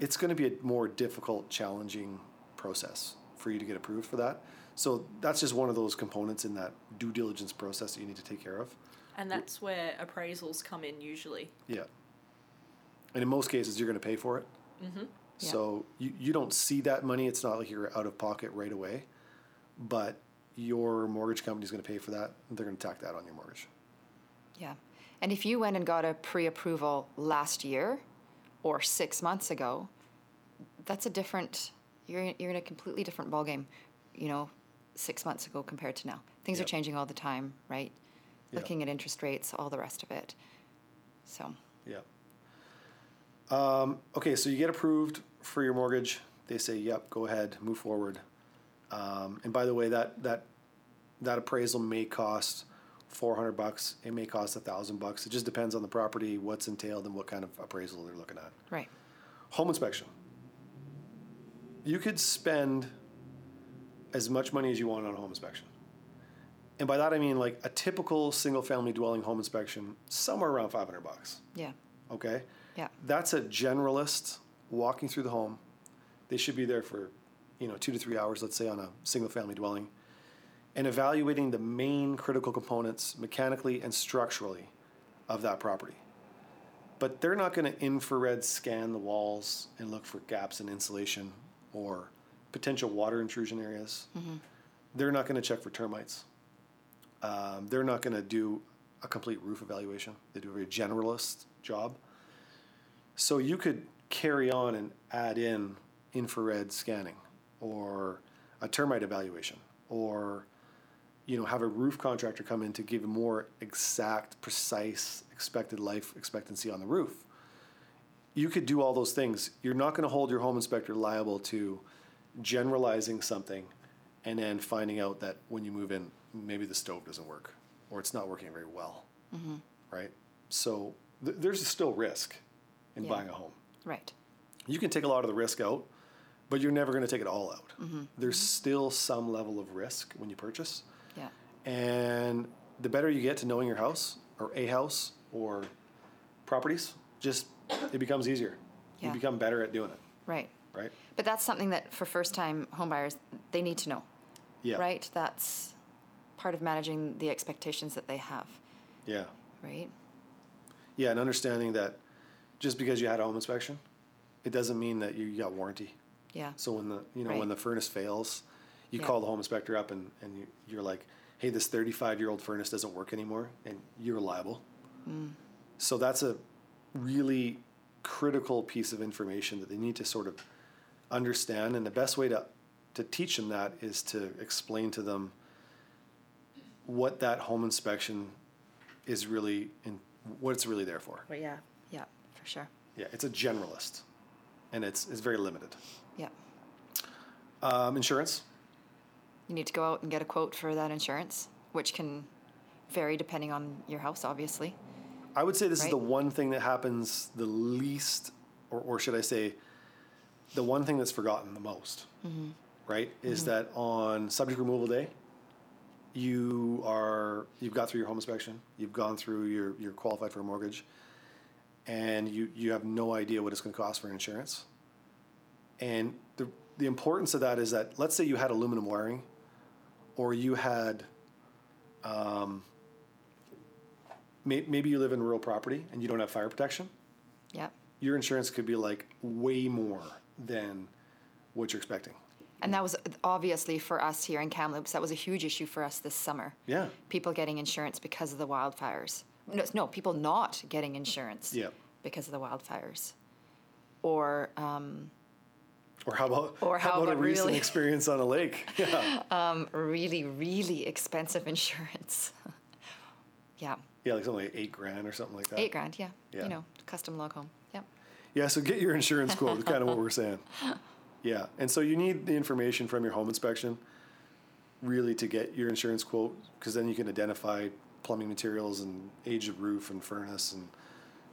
it's 0.00 0.16
going 0.16 0.28
to 0.28 0.34
be 0.34 0.46
a 0.46 0.52
more 0.62 0.88
difficult, 0.88 1.48
challenging 1.50 2.20
process 2.56 3.16
for 3.36 3.50
you 3.50 3.58
to 3.58 3.64
get 3.64 3.76
approved 3.76 4.06
for 4.06 4.16
that. 4.16 4.42
So 4.74 5.06
that's 5.20 5.40
just 5.40 5.54
one 5.54 5.68
of 5.68 5.74
those 5.74 5.94
components 5.94 6.44
in 6.44 6.54
that 6.54 6.72
due 6.98 7.12
diligence 7.12 7.52
process 7.52 7.94
that 7.94 8.00
you 8.00 8.06
need 8.06 8.16
to 8.16 8.24
take 8.24 8.42
care 8.42 8.56
of. 8.56 8.74
And 9.16 9.30
that's 9.30 9.62
where 9.62 9.94
appraisals 10.00 10.62
come 10.62 10.84
in 10.84 11.00
usually. 11.00 11.50
Yeah. 11.66 11.84
And 13.14 13.22
in 13.22 13.28
most 13.28 13.50
cases, 13.50 13.80
you're 13.80 13.86
going 13.86 13.98
to 13.98 14.06
pay 14.06 14.16
for 14.16 14.36
it. 14.38 14.46
Mm-hmm. 14.84 14.98
Yeah. 14.98 15.06
So 15.50 15.86
you, 15.98 16.12
you 16.18 16.32
don't 16.34 16.52
see 16.52 16.82
that 16.82 17.04
money. 17.04 17.26
It's 17.26 17.42
not 17.42 17.58
like 17.58 17.70
you're 17.70 17.96
out 17.96 18.04
of 18.04 18.18
pocket 18.18 18.50
right 18.52 18.72
away, 18.72 19.04
but 19.78 20.20
your 20.56 21.06
mortgage 21.08 21.42
company 21.42 21.64
is 21.64 21.70
going 21.70 21.82
to 21.82 21.88
pay 21.88 21.98
for 21.98 22.10
that. 22.10 22.32
And 22.50 22.58
they're 22.58 22.66
going 22.66 22.76
to 22.76 22.86
tack 22.86 23.00
that 23.00 23.14
on 23.14 23.24
your 23.24 23.34
mortgage. 23.34 23.68
Yeah. 24.58 24.74
And 25.20 25.32
if 25.32 25.44
you 25.46 25.58
went 25.58 25.76
and 25.76 25.86
got 25.86 26.04
a 26.04 26.14
pre 26.14 26.46
approval 26.46 27.08
last 27.16 27.64
year 27.64 27.98
or 28.62 28.80
six 28.80 29.22
months 29.22 29.50
ago, 29.50 29.88
that's 30.84 31.06
a 31.06 31.10
different, 31.10 31.72
you're, 32.06 32.22
in- 32.22 32.34
you're 32.38 32.50
in 32.50 32.56
a 32.56 32.60
completely 32.60 33.02
different 33.04 33.30
ballgame, 33.30 33.64
you 34.14 34.28
know, 34.28 34.50
six 34.94 35.24
months 35.24 35.46
ago 35.46 35.62
compared 35.62 35.96
to 35.96 36.06
now. 36.06 36.20
Things 36.44 36.58
Yep. 36.58 36.66
are 36.66 36.68
changing 36.68 36.96
all 36.96 37.06
the 37.06 37.14
time, 37.14 37.52
right? 37.68 37.90
Yeah. 38.52 38.58
Looking 38.60 38.82
at 38.82 38.88
interest 38.88 39.22
rates, 39.22 39.52
all 39.58 39.68
the 39.70 39.78
rest 39.78 40.02
of 40.02 40.10
it. 40.10 40.34
So, 41.24 41.52
Yeah. 41.86 41.98
Um, 43.50 43.98
okay, 44.16 44.34
so 44.34 44.50
you 44.50 44.56
get 44.56 44.70
approved 44.70 45.20
for 45.40 45.62
your 45.62 45.72
mortgage. 45.74 46.20
They 46.48 46.58
say, 46.58 46.76
"Yep, 46.78 47.10
go 47.10 47.26
ahead, 47.26 47.56
move 47.60 47.78
forward." 47.78 48.18
Um, 48.90 49.40
and 49.44 49.52
by 49.52 49.64
the 49.66 49.74
way, 49.74 49.88
that 49.88 50.20
that 50.24 50.46
that 51.22 51.38
appraisal 51.38 51.78
may 51.80 52.04
cost 52.04 52.64
four 53.16 53.34
hundred 53.34 53.52
bucks. 53.52 53.96
It 54.04 54.12
may 54.12 54.26
cost 54.26 54.56
a 54.56 54.60
thousand 54.60 54.98
bucks. 54.98 55.26
It 55.26 55.30
just 55.30 55.46
depends 55.46 55.74
on 55.74 55.82
the 55.82 55.88
property, 55.88 56.36
what's 56.36 56.68
entailed, 56.68 57.06
and 57.06 57.14
what 57.14 57.26
kind 57.26 57.42
of 57.42 57.50
appraisal 57.58 58.04
they're 58.04 58.14
looking 58.14 58.36
at. 58.36 58.52
Right. 58.70 58.88
Home 59.50 59.68
inspection. 59.68 60.06
You 61.84 61.98
could 61.98 62.20
spend 62.20 62.86
as 64.12 64.28
much 64.28 64.52
money 64.52 64.70
as 64.70 64.78
you 64.78 64.86
want 64.86 65.06
on 65.06 65.14
a 65.14 65.16
home 65.16 65.30
inspection. 65.30 65.66
And 66.78 66.86
by 66.86 66.98
that 66.98 67.14
I 67.14 67.18
mean 67.18 67.38
like 67.38 67.58
a 67.64 67.70
typical 67.70 68.32
single 68.32 68.62
family 68.62 68.92
dwelling 68.92 69.22
home 69.22 69.38
inspection, 69.38 69.96
somewhere 70.08 70.50
around 70.50 70.70
500 70.70 71.00
bucks. 71.02 71.40
Yeah. 71.54 71.72
Okay? 72.10 72.42
Yeah. 72.76 72.88
That's 73.06 73.32
a 73.32 73.40
generalist 73.40 74.38
walking 74.70 75.08
through 75.08 75.22
the 75.22 75.30
home. 75.30 75.58
They 76.28 76.36
should 76.36 76.56
be 76.56 76.66
there 76.66 76.82
for, 76.82 77.10
you 77.60 77.68
know, 77.68 77.76
two 77.76 77.92
to 77.92 77.98
three 77.98 78.18
hours, 78.18 78.42
let's 78.42 78.56
say, 78.56 78.68
on 78.68 78.78
a 78.78 78.90
single 79.04 79.30
family 79.30 79.54
dwelling, 79.54 79.88
and 80.76 80.86
evaluating 80.86 81.50
the 81.50 81.58
main 81.58 82.16
critical 82.16 82.52
components 82.52 83.16
mechanically 83.18 83.80
and 83.82 83.92
structurally 83.92 84.68
of 85.28 85.42
that 85.42 85.58
property. 85.58 85.96
But 86.98 87.20
they're 87.20 87.34
not 87.34 87.54
going 87.54 87.70
to 87.70 87.80
infrared 87.82 88.44
scan 88.44 88.92
the 88.92 88.98
walls 88.98 89.68
and 89.78 89.90
look 89.90 90.04
for 90.04 90.20
gaps 90.20 90.60
in 90.60 90.68
insulation 90.68 91.32
or 91.72 92.10
potential 92.52 92.90
water 92.90 93.20
intrusion 93.20 93.60
areas. 93.60 94.06
They're 94.94 95.12
not 95.12 95.26
going 95.26 95.36
to 95.36 95.46
check 95.46 95.62
for 95.62 95.70
termites. 95.70 96.24
Um, 97.22 97.66
they're 97.68 97.84
not 97.84 98.02
going 98.02 98.14
to 98.14 98.22
do 98.22 98.62
a 99.02 99.08
complete 99.08 99.42
roof 99.42 99.62
evaluation. 99.62 100.14
They 100.32 100.40
do 100.40 100.50
a 100.50 100.52
very 100.52 100.66
generalist 100.66 101.46
job. 101.62 101.96
So 103.14 103.38
you 103.38 103.56
could 103.56 103.86
carry 104.10 104.50
on 104.50 104.74
and 104.74 104.92
add 105.12 105.38
in 105.38 105.76
infrared 106.12 106.70
scanning 106.70 107.16
or 107.60 108.20
a 108.60 108.68
termite 108.68 109.02
evaluation 109.02 109.58
or 109.88 110.46
you 111.26 111.36
know 111.36 111.44
have 111.44 111.62
a 111.62 111.66
roof 111.66 111.98
contractor 111.98 112.42
come 112.42 112.62
in 112.62 112.72
to 112.72 112.82
give 112.82 113.04
a 113.04 113.06
more 113.06 113.48
exact 113.60 114.40
precise 114.40 115.24
expected 115.32 115.78
life 115.80 116.14
expectancy 116.16 116.70
on 116.70 116.80
the 116.80 116.86
roof 116.86 117.24
you 118.34 118.48
could 118.48 118.66
do 118.66 118.80
all 118.80 118.92
those 118.94 119.12
things 119.12 119.50
you're 119.62 119.74
not 119.74 119.90
going 119.94 120.02
to 120.02 120.08
hold 120.08 120.30
your 120.30 120.40
home 120.40 120.56
inspector 120.56 120.94
liable 120.94 121.38
to 121.38 121.80
generalizing 122.42 123.20
something 123.20 123.64
and 124.24 124.38
then 124.38 124.58
finding 124.58 125.00
out 125.00 125.20
that 125.20 125.36
when 125.48 125.64
you 125.64 125.72
move 125.72 125.90
in 125.92 126.10
maybe 126.34 126.66
the 126.66 126.74
stove 126.74 127.04
doesn't 127.04 127.26
work 127.26 127.54
or 127.90 127.98
it's 128.00 128.12
not 128.14 128.28
working 128.28 128.52
very 128.52 128.66
well 128.66 129.04
mm-hmm. 129.34 129.56
right 129.90 130.10
so 130.48 130.94
th- 131.24 131.36
there's 131.40 131.66
still 131.66 131.92
risk 131.92 132.36
in 132.94 133.04
Yeah. 133.04 133.10
buying 133.10 133.28
a 133.28 133.32
home 133.32 133.52
Right. 133.84 134.12
you 134.66 134.78
can 134.78 134.90
take 134.90 135.04
a 135.04 135.08
lot 135.08 135.22
of 135.22 135.28
the 135.28 135.34
risk 135.34 135.60
out, 135.60 135.84
but 136.50 136.60
you're 136.60 136.72
never 136.72 136.90
going 136.90 137.04
to 137.04 137.08
take 137.08 137.20
it 137.20 137.28
all 137.28 137.52
out. 137.52 137.72
Mm-hmm. 137.80 138.02
There's 138.18 138.36
mm-hmm. 138.36 138.44
still 138.46 138.90
some 138.90 139.30
level 139.32 139.60
of 139.60 139.76
risk 139.76 140.12
when 140.16 140.28
you 140.28 140.34
purchase. 140.34 140.82
And 141.66 142.46
the 142.80 142.88
better 142.88 143.10
you 143.10 143.20
get 143.20 143.36
to 143.38 143.46
knowing 143.46 143.66
your 143.66 143.76
house 143.76 144.16
or 144.38 144.52
a 144.54 144.66
house 144.66 145.12
or 145.32 145.64
properties, 146.46 146.94
just 147.20 147.46
it 147.92 147.98
becomes 147.98 148.28
easier. 148.28 148.56
Yeah. 149.00 149.08
You 149.08 149.14
become 149.14 149.36
better 149.36 149.62
at 149.62 149.72
doing 149.72 149.90
it, 149.90 149.98
Right. 150.24 150.48
right? 150.72 150.90
But 151.16 151.24
that's 151.24 151.44
something 151.44 151.70
that 151.70 151.92
for 151.92 152.06
first 152.06 152.32
time 152.34 152.66
homebuyers, 152.74 153.16
they 153.50 153.60
need 153.62 153.78
to 153.78 153.88
know. 153.90 154.02
Yeah. 154.62 154.76
Right? 154.76 155.08
That's 155.12 155.74
part 156.36 156.54
of 156.54 156.62
managing 156.62 157.18
the 157.18 157.28
expectations 157.30 157.94
that 157.94 158.06
they 158.08 158.16
have. 158.16 158.46
Yeah. 159.04 159.24
Right? 159.62 159.90
Yeah, 160.96 161.10
and 161.10 161.20
understanding 161.20 161.72
that 161.74 161.98
just 162.58 162.78
because 162.78 163.00
you 163.00 163.08
had 163.08 163.20
a 163.20 163.24
home 163.24 163.34
inspection, 163.34 163.78
it 164.44 164.50
doesn't 164.52 164.78
mean 164.78 165.00
that 165.00 165.14
you 165.14 165.36
got 165.36 165.52
warranty. 165.52 165.94
Yeah. 166.32 166.52
So 166.56 166.72
when 166.72 166.88
the 166.88 167.02
you 167.14 167.24
know 167.24 167.30
Right. 167.30 167.38
when 167.38 167.48
the 167.48 167.56
furnace 167.56 167.88
fails, 167.88 168.44
you 168.90 169.00
Yeah. 169.00 169.06
call 169.06 169.20
the 169.20 169.26
home 169.26 169.40
inspector 169.40 169.76
up 169.76 169.90
and, 169.90 170.10
and 170.22 170.38
you, 170.38 170.46
you're 170.68 170.82
like, 170.82 171.04
hey, 171.38 171.50
this 171.50 171.66
35 171.66 172.18
year 172.18 172.30
old 172.30 172.40
furnace 172.40 172.70
doesn't 172.70 172.94
work 172.94 173.12
anymore, 173.12 173.48
and 173.64 173.80
you're 174.00 174.20
liable. 174.20 174.62
Mm. 175.08 175.32
So 175.78 175.98
that's 175.98 176.22
a 176.22 176.36
really 176.94 177.58
critical 178.02 178.62
piece 178.62 178.92
of 178.92 179.02
information 179.02 179.60
that 179.60 179.68
they 179.68 179.76
need 179.76 179.96
to 179.96 180.04
sort 180.04 180.26
of 180.26 180.42
understand, 181.10 181.76
and 181.76 181.84
the 181.84 181.90
best 181.90 182.16
way 182.16 182.28
to 182.28 182.46
to 182.94 183.04
teach 183.04 183.36
them 183.36 183.50
that 183.50 183.74
is 183.82 184.02
to 184.02 184.30
explain 184.40 184.90
to 184.90 185.02
them 185.02 185.30
what 186.86 187.20
that 187.20 187.38
home 187.40 187.62
inspection 187.62 188.26
is 189.06 189.26
really 189.26 189.68
in 189.84 190.00
what 190.40 190.52
it's 190.52 190.66
really 190.66 190.84
there 190.84 191.00
for. 191.00 191.24
But 191.28 191.40
yeah. 191.40 191.56
Yeah, 191.90 192.04
for 192.34 192.46
sure. 192.46 192.68
Yeah, 192.96 193.06
it's 193.12 193.24
a 193.24 193.28
generalist, 193.30 194.00
and 194.72 194.84
it's 194.84 195.06
it's 195.10 195.20
very 195.20 195.36
limited. 195.36 195.68
Yeah. 196.16 196.28
Um, 197.62 197.96
insurance. 197.96 198.42
You 199.48 199.54
need 199.54 199.66
to 199.66 199.72
go 199.72 199.84
out 199.84 200.02
and 200.02 200.10
get 200.10 200.22
a 200.22 200.24
quote 200.24 200.54
for 200.54 200.74
that 200.74 200.90
insurance, 200.90 201.48
which 201.72 201.94
can 201.94 202.24
vary 202.90 203.16
depending 203.16 203.52
on 203.52 203.76
your 203.86 204.00
house, 204.00 204.24
obviously. 204.24 204.74
I 205.34 205.42
would 205.42 205.56
say 205.56 205.68
this 205.68 205.84
is 205.84 205.90
the 205.90 205.96
one 205.96 206.30
thing 206.30 206.50
that 206.50 206.62
happens 206.62 207.30
the 207.36 207.44
least, 207.44 208.32
or, 208.70 208.80
or 208.80 208.98
should 208.98 209.14
I 209.14 209.20
say, 209.20 209.54
the 210.54 210.62
one 210.62 210.84
thing 210.84 210.96
that's 210.96 211.10
forgotten 211.10 211.52
the 211.52 211.60
most, 211.60 212.06
mm-hmm. 212.26 212.48
right? 212.86 213.12
Is 213.22 213.40
mm-hmm. 213.40 213.50
that 213.50 213.70
on 213.74 214.30
subject 214.30 214.58
removal 214.58 214.86
day, 214.86 215.08
you 216.14 216.82
are 216.86 217.46
you've 217.60 217.74
got 217.74 217.90
through 217.90 217.98
your 217.98 218.08
home 218.08 218.16
inspection, 218.16 218.60
you've 218.78 218.92
gone 218.92 219.16
through 219.16 219.46
your 219.46 219.74
you're 219.78 219.92
qualified 219.92 220.32
for 220.32 220.40
a 220.40 220.44
mortgage, 220.44 220.84
and 221.86 222.28
you 222.28 222.48
you 222.54 222.72
have 222.72 222.84
no 222.84 223.14
idea 223.14 223.42
what 223.42 223.52
it's 223.52 223.60
going 223.60 223.74
to 223.74 223.76
cost 223.76 224.00
for 224.00 224.10
insurance. 224.10 224.64
And 225.80 226.14
the 226.38 226.48
the 226.78 226.86
importance 226.86 227.34
of 227.34 227.40
that 227.40 227.58
is 227.58 227.70
that 227.72 227.98
let's 227.98 228.14
say 228.14 228.24
you 228.24 228.36
had 228.36 228.50
aluminum 228.50 228.86
wiring, 228.86 229.22
or 230.16 230.34
you 230.34 230.54
had 230.54 231.04
may, 234.44 234.62
maybe 234.66 234.88
you 234.90 234.98
live 234.98 235.12
in 235.12 235.22
rural 235.22 235.38
property 235.38 235.84
and 235.92 236.00
you 236.02 236.08
don't 236.08 236.20
have 236.20 236.30
fire 236.30 236.48
protection, 236.48 236.88
Yeah. 237.52 237.68
your 238.00 238.16
insurance 238.16 238.50
could 238.50 238.66
be 238.66 238.76
like 238.76 239.06
way 239.22 239.68
more 239.68 240.02
than 240.38 240.88
what 241.54 241.72
you're 241.72 241.78
expecting. 241.78 242.14
And 242.62 242.72
that 242.72 242.82
was 242.82 242.96
obviously 243.22 243.78
for 243.78 244.02
us 244.02 244.24
here 244.24 244.40
in 244.40 244.48
Kamloops, 244.50 244.92
that 244.92 245.00
was 245.02 245.10
a 245.10 245.14
huge 245.14 245.44
issue 245.44 245.66
for 245.66 245.82
us 245.82 245.98
this 245.98 246.14
summer. 246.14 246.54
Yeah. 246.66 246.88
People 247.08 247.32
getting 247.32 247.58
insurance 247.58 247.98
because 247.98 248.32
of 248.32 248.38
the 248.38 248.46
wildfires. 248.46 249.24
No, 249.52 249.64
no 249.74 249.86
people 249.86 250.12
not 250.14 250.62
getting 250.68 250.96
insurance 250.96 251.52
Yeah. 251.54 251.68
because 252.02 252.26
of 252.26 252.32
the 252.32 252.40
wildfires. 252.40 253.12
Or 254.02 254.48
um, 254.56 255.10
Or 256.06 256.14
how 256.14 256.26
about 256.26 256.56
Or 256.60 256.78
how 256.78 257.00
a 257.00 257.02
about 257.02 257.18
recent 257.20 257.46
really- 257.48 257.58
experience 257.58 258.06
on 258.08 258.20
a 258.20 258.24
lake? 258.24 258.68
Yeah. 258.78 259.22
um, 259.30 259.68
really, 259.72 260.24
really 260.24 260.86
expensive 260.86 261.48
insurance. 261.48 262.32
yeah. 263.58 263.74
yeah, 264.04 264.14
like 264.14 264.24
something 264.24 264.44
like 264.44 264.52
eight 264.54 264.70
grand 264.72 265.06
or 265.06 265.12
something 265.12 265.36
like 265.36 265.48
that. 265.48 265.58
Eight 265.58 265.72
grand, 265.72 265.98
yeah. 265.98 266.08
Yeah. 266.32 266.44
You 266.44 266.48
know, 266.48 266.64
custom 266.86 267.18
log 267.18 267.32
home. 267.32 267.50
Yeah. 267.74 267.80
Yeah, 268.34 268.46
so 268.46 268.60
get 268.60 268.80
your 268.80 268.94
insurance 268.94 269.34
quote, 269.34 269.64
kind 269.66 269.82
of 269.82 269.88
what 269.88 269.98
we're 269.98 270.10
saying. 270.22 270.38
Yeah. 271.22 271.46
And 271.58 271.68
so 271.70 271.80
you 271.80 271.96
need 271.96 272.24
the 272.26 272.36
information 272.36 272.86
from 272.86 273.02
your 273.02 273.12
home 273.12 273.28
inspection 273.28 273.76
really 274.82 275.14
to 275.16 275.26
get 275.26 275.54
your 275.56 275.68
insurance 275.68 276.04
quote 276.04 276.36
because 276.60 276.74
then 276.74 276.86
you 276.86 276.94
can 276.94 277.08
identify 277.08 277.68
plumbing 278.04 278.28
materials 278.28 278.80
and 278.80 279.10
age 279.24 279.48
of 279.48 279.60
roof 279.60 279.90
and 279.90 280.04
furnace 280.04 280.52
and 280.52 280.68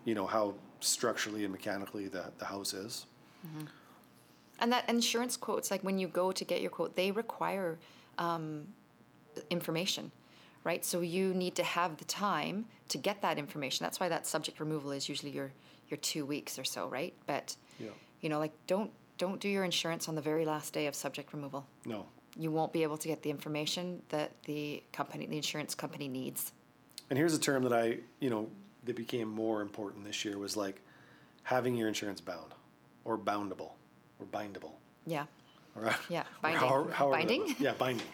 you 0.06 0.16
know 0.16 0.26
how 0.26 0.56
structurally 0.80 1.44
and 1.44 1.52
mechanically 1.52 2.08
the, 2.08 2.24
the 2.40 2.46
house 2.46 2.74
is. 2.74 3.06
And 4.64 4.72
that 4.72 4.88
insurance 4.90 5.36
quotes, 5.36 5.70
like 5.72 5.82
when 5.82 6.00
you 6.00 6.08
go 6.08 6.32
to 6.32 6.46
get 6.46 6.62
your 6.62 6.72
quote, 6.72 6.96
they 6.96 7.12
require 7.12 7.78
um, 8.18 8.66
information, 9.50 10.10
right? 10.64 10.86
So 10.86 11.02
you 11.02 11.34
need 11.34 11.56
to 11.56 11.64
have 11.64 11.98
the 11.98 12.06
time 12.06 12.64
to 12.88 12.98
get 12.98 13.22
that 13.24 13.38
information. 13.38 13.84
That's 13.84 14.00
why 14.00 14.08
that 14.08 14.26
subject 14.26 14.62
removal 14.62 14.92
is 14.92 15.10
usually 15.10 15.34
your 15.34 15.52
your 15.90 15.98
two 15.98 16.26
weeks 16.26 16.58
or 16.58 16.64
so, 16.64 16.88
right? 16.88 17.14
But 17.28 17.58
Yeah. 17.78 17.90
you 18.22 18.30
know, 18.30 18.40
like 18.40 18.54
don't 18.66 18.90
don't 19.18 19.42
do 19.42 19.50
your 19.50 19.66
insurance 19.66 20.08
on 20.08 20.16
the 20.16 20.22
very 20.22 20.46
last 20.46 20.72
day 20.74 20.88
of 20.88 20.96
subject 20.96 21.34
removal. 21.34 21.68
No. 21.86 22.06
You 22.38 22.50
won't 22.50 22.72
be 22.72 22.84
able 22.84 22.98
to 22.98 23.08
get 23.10 23.22
the 23.22 23.30
information 23.32 24.02
that 24.10 24.32
the 24.44 24.82
company, 24.94 25.26
the 25.26 25.36
insurance 25.36 25.76
company 25.76 26.08
needs. 26.08 26.54
And 27.10 27.20
here's 27.20 27.34
a 27.34 27.40
term 27.40 27.64
that 27.64 27.74
I, 27.74 27.98
you 28.22 28.30
know, 28.30 28.48
that 28.86 28.96
became 28.96 29.28
more 29.28 29.62
important 29.62 30.06
this 30.06 30.24
year 30.24 30.38
was 30.38 30.56
like 30.56 30.82
having 31.44 31.76
your 31.76 31.90
insurance 31.90 32.22
bound 32.22 32.54
or 33.04 33.18
boundable 33.18 33.72
or 34.24 34.40
bindable. 34.40 34.72
Yeah. 35.06 35.26
All 35.76 35.84
right. 35.84 35.94
Uh, 35.94 35.98
yeah, 36.10 36.24
binding. 36.42 36.60
however 36.60 36.90
that 36.90 37.00
Binding? 37.00 37.56
Yeah, 37.60 37.74
binding. 37.74 38.08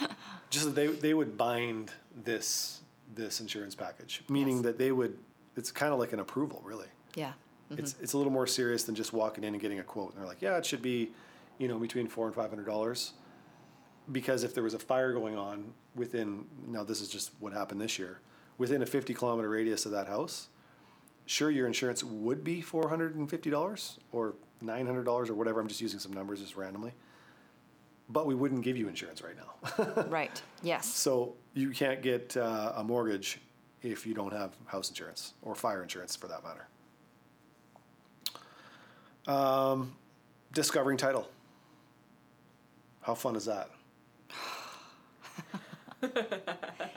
Just 0.50 0.66
that 0.66 0.74
they 0.74 0.86
they 0.88 1.14
would 1.14 1.36
bind 1.36 1.90
this 2.24 2.80
this 3.14 3.40
insurance 3.40 3.74
package, 3.74 4.22
meaning 4.28 4.56
Yes. 4.56 4.64
that 4.64 4.78
they 4.78 4.92
would. 4.92 5.18
It's 5.56 5.72
kind 5.72 5.92
of 5.92 5.98
like 5.98 6.12
an 6.12 6.20
approval, 6.20 6.62
really. 6.64 6.86
Yeah. 7.14 7.32
It's 7.70 7.92
mm-hmm. 7.92 8.02
it's 8.02 8.12
a 8.12 8.16
little 8.16 8.32
more 8.32 8.46
serious 8.46 8.84
than 8.84 8.94
just 8.94 9.12
walking 9.12 9.44
in 9.44 9.54
and 9.54 9.60
getting 9.60 9.78
a 9.78 9.82
quote. 9.82 10.12
And 10.12 10.20
they're 10.20 10.28
like, 10.28 10.42
yeah, 10.42 10.56
it 10.56 10.66
should 10.66 10.82
be, 10.82 11.10
you 11.58 11.68
know, 11.68 11.78
between 11.78 12.08
four 12.08 12.26
and 12.26 12.34
five 12.34 12.50
hundred 12.50 12.66
dollars. 12.66 13.12
Because 14.10 14.42
if 14.42 14.54
there 14.54 14.64
was 14.64 14.74
a 14.74 14.78
fire 14.78 15.12
going 15.12 15.36
on 15.36 15.72
within, 15.94 16.44
now 16.66 16.82
this 16.82 17.00
is 17.00 17.08
just 17.08 17.30
what 17.38 17.52
happened 17.52 17.80
this 17.80 17.98
year, 17.98 18.20
within 18.58 18.82
a 18.82 18.86
fifty 18.86 19.14
kilometer 19.14 19.48
radius 19.48 19.86
of 19.86 19.92
that 19.92 20.08
house, 20.08 20.48
sure 21.26 21.50
your 21.50 21.66
insurance 21.66 22.02
would 22.02 22.42
be 22.42 22.60
four 22.60 22.88
hundred 22.88 23.14
and 23.14 23.30
fifty 23.30 23.50
dollars 23.50 23.98
or 24.10 24.34
nine 24.60 24.86
hundred 24.86 25.04
dollars 25.04 25.30
or 25.30 25.34
whatever. 25.34 25.60
I'm 25.60 25.68
just 25.68 25.80
using 25.80 25.98
some 26.00 26.12
numbers 26.12 26.40
just 26.40 26.56
randomly. 26.56 26.92
but 28.08 28.26
we 28.26 28.34
wouldn't 28.34 28.62
give 28.62 28.76
you 28.76 28.88
insurance 28.88 29.22
right 29.22 29.36
now. 29.36 30.02
Right. 30.08 30.42
Yes. 30.62 30.86
so 30.86 31.34
you 31.54 31.70
can't 31.70 32.02
get 32.02 32.36
uh, 32.36 32.72
a 32.76 32.82
mortgage 32.84 33.38
if 33.82 34.06
you 34.06 34.14
don't 34.14 34.32
have 34.32 34.52
house 34.66 34.88
insurance 34.90 35.34
or 35.42 35.54
fire 35.54 35.82
insurance 35.82 36.16
for 36.16 36.26
that 36.28 36.42
matter. 36.42 36.66
Um, 39.26 39.92
discovering 40.52 40.96
title. 40.96 41.28
How 43.02 43.14
fun 43.14 43.36
is 43.36 43.44
that? 43.46 43.70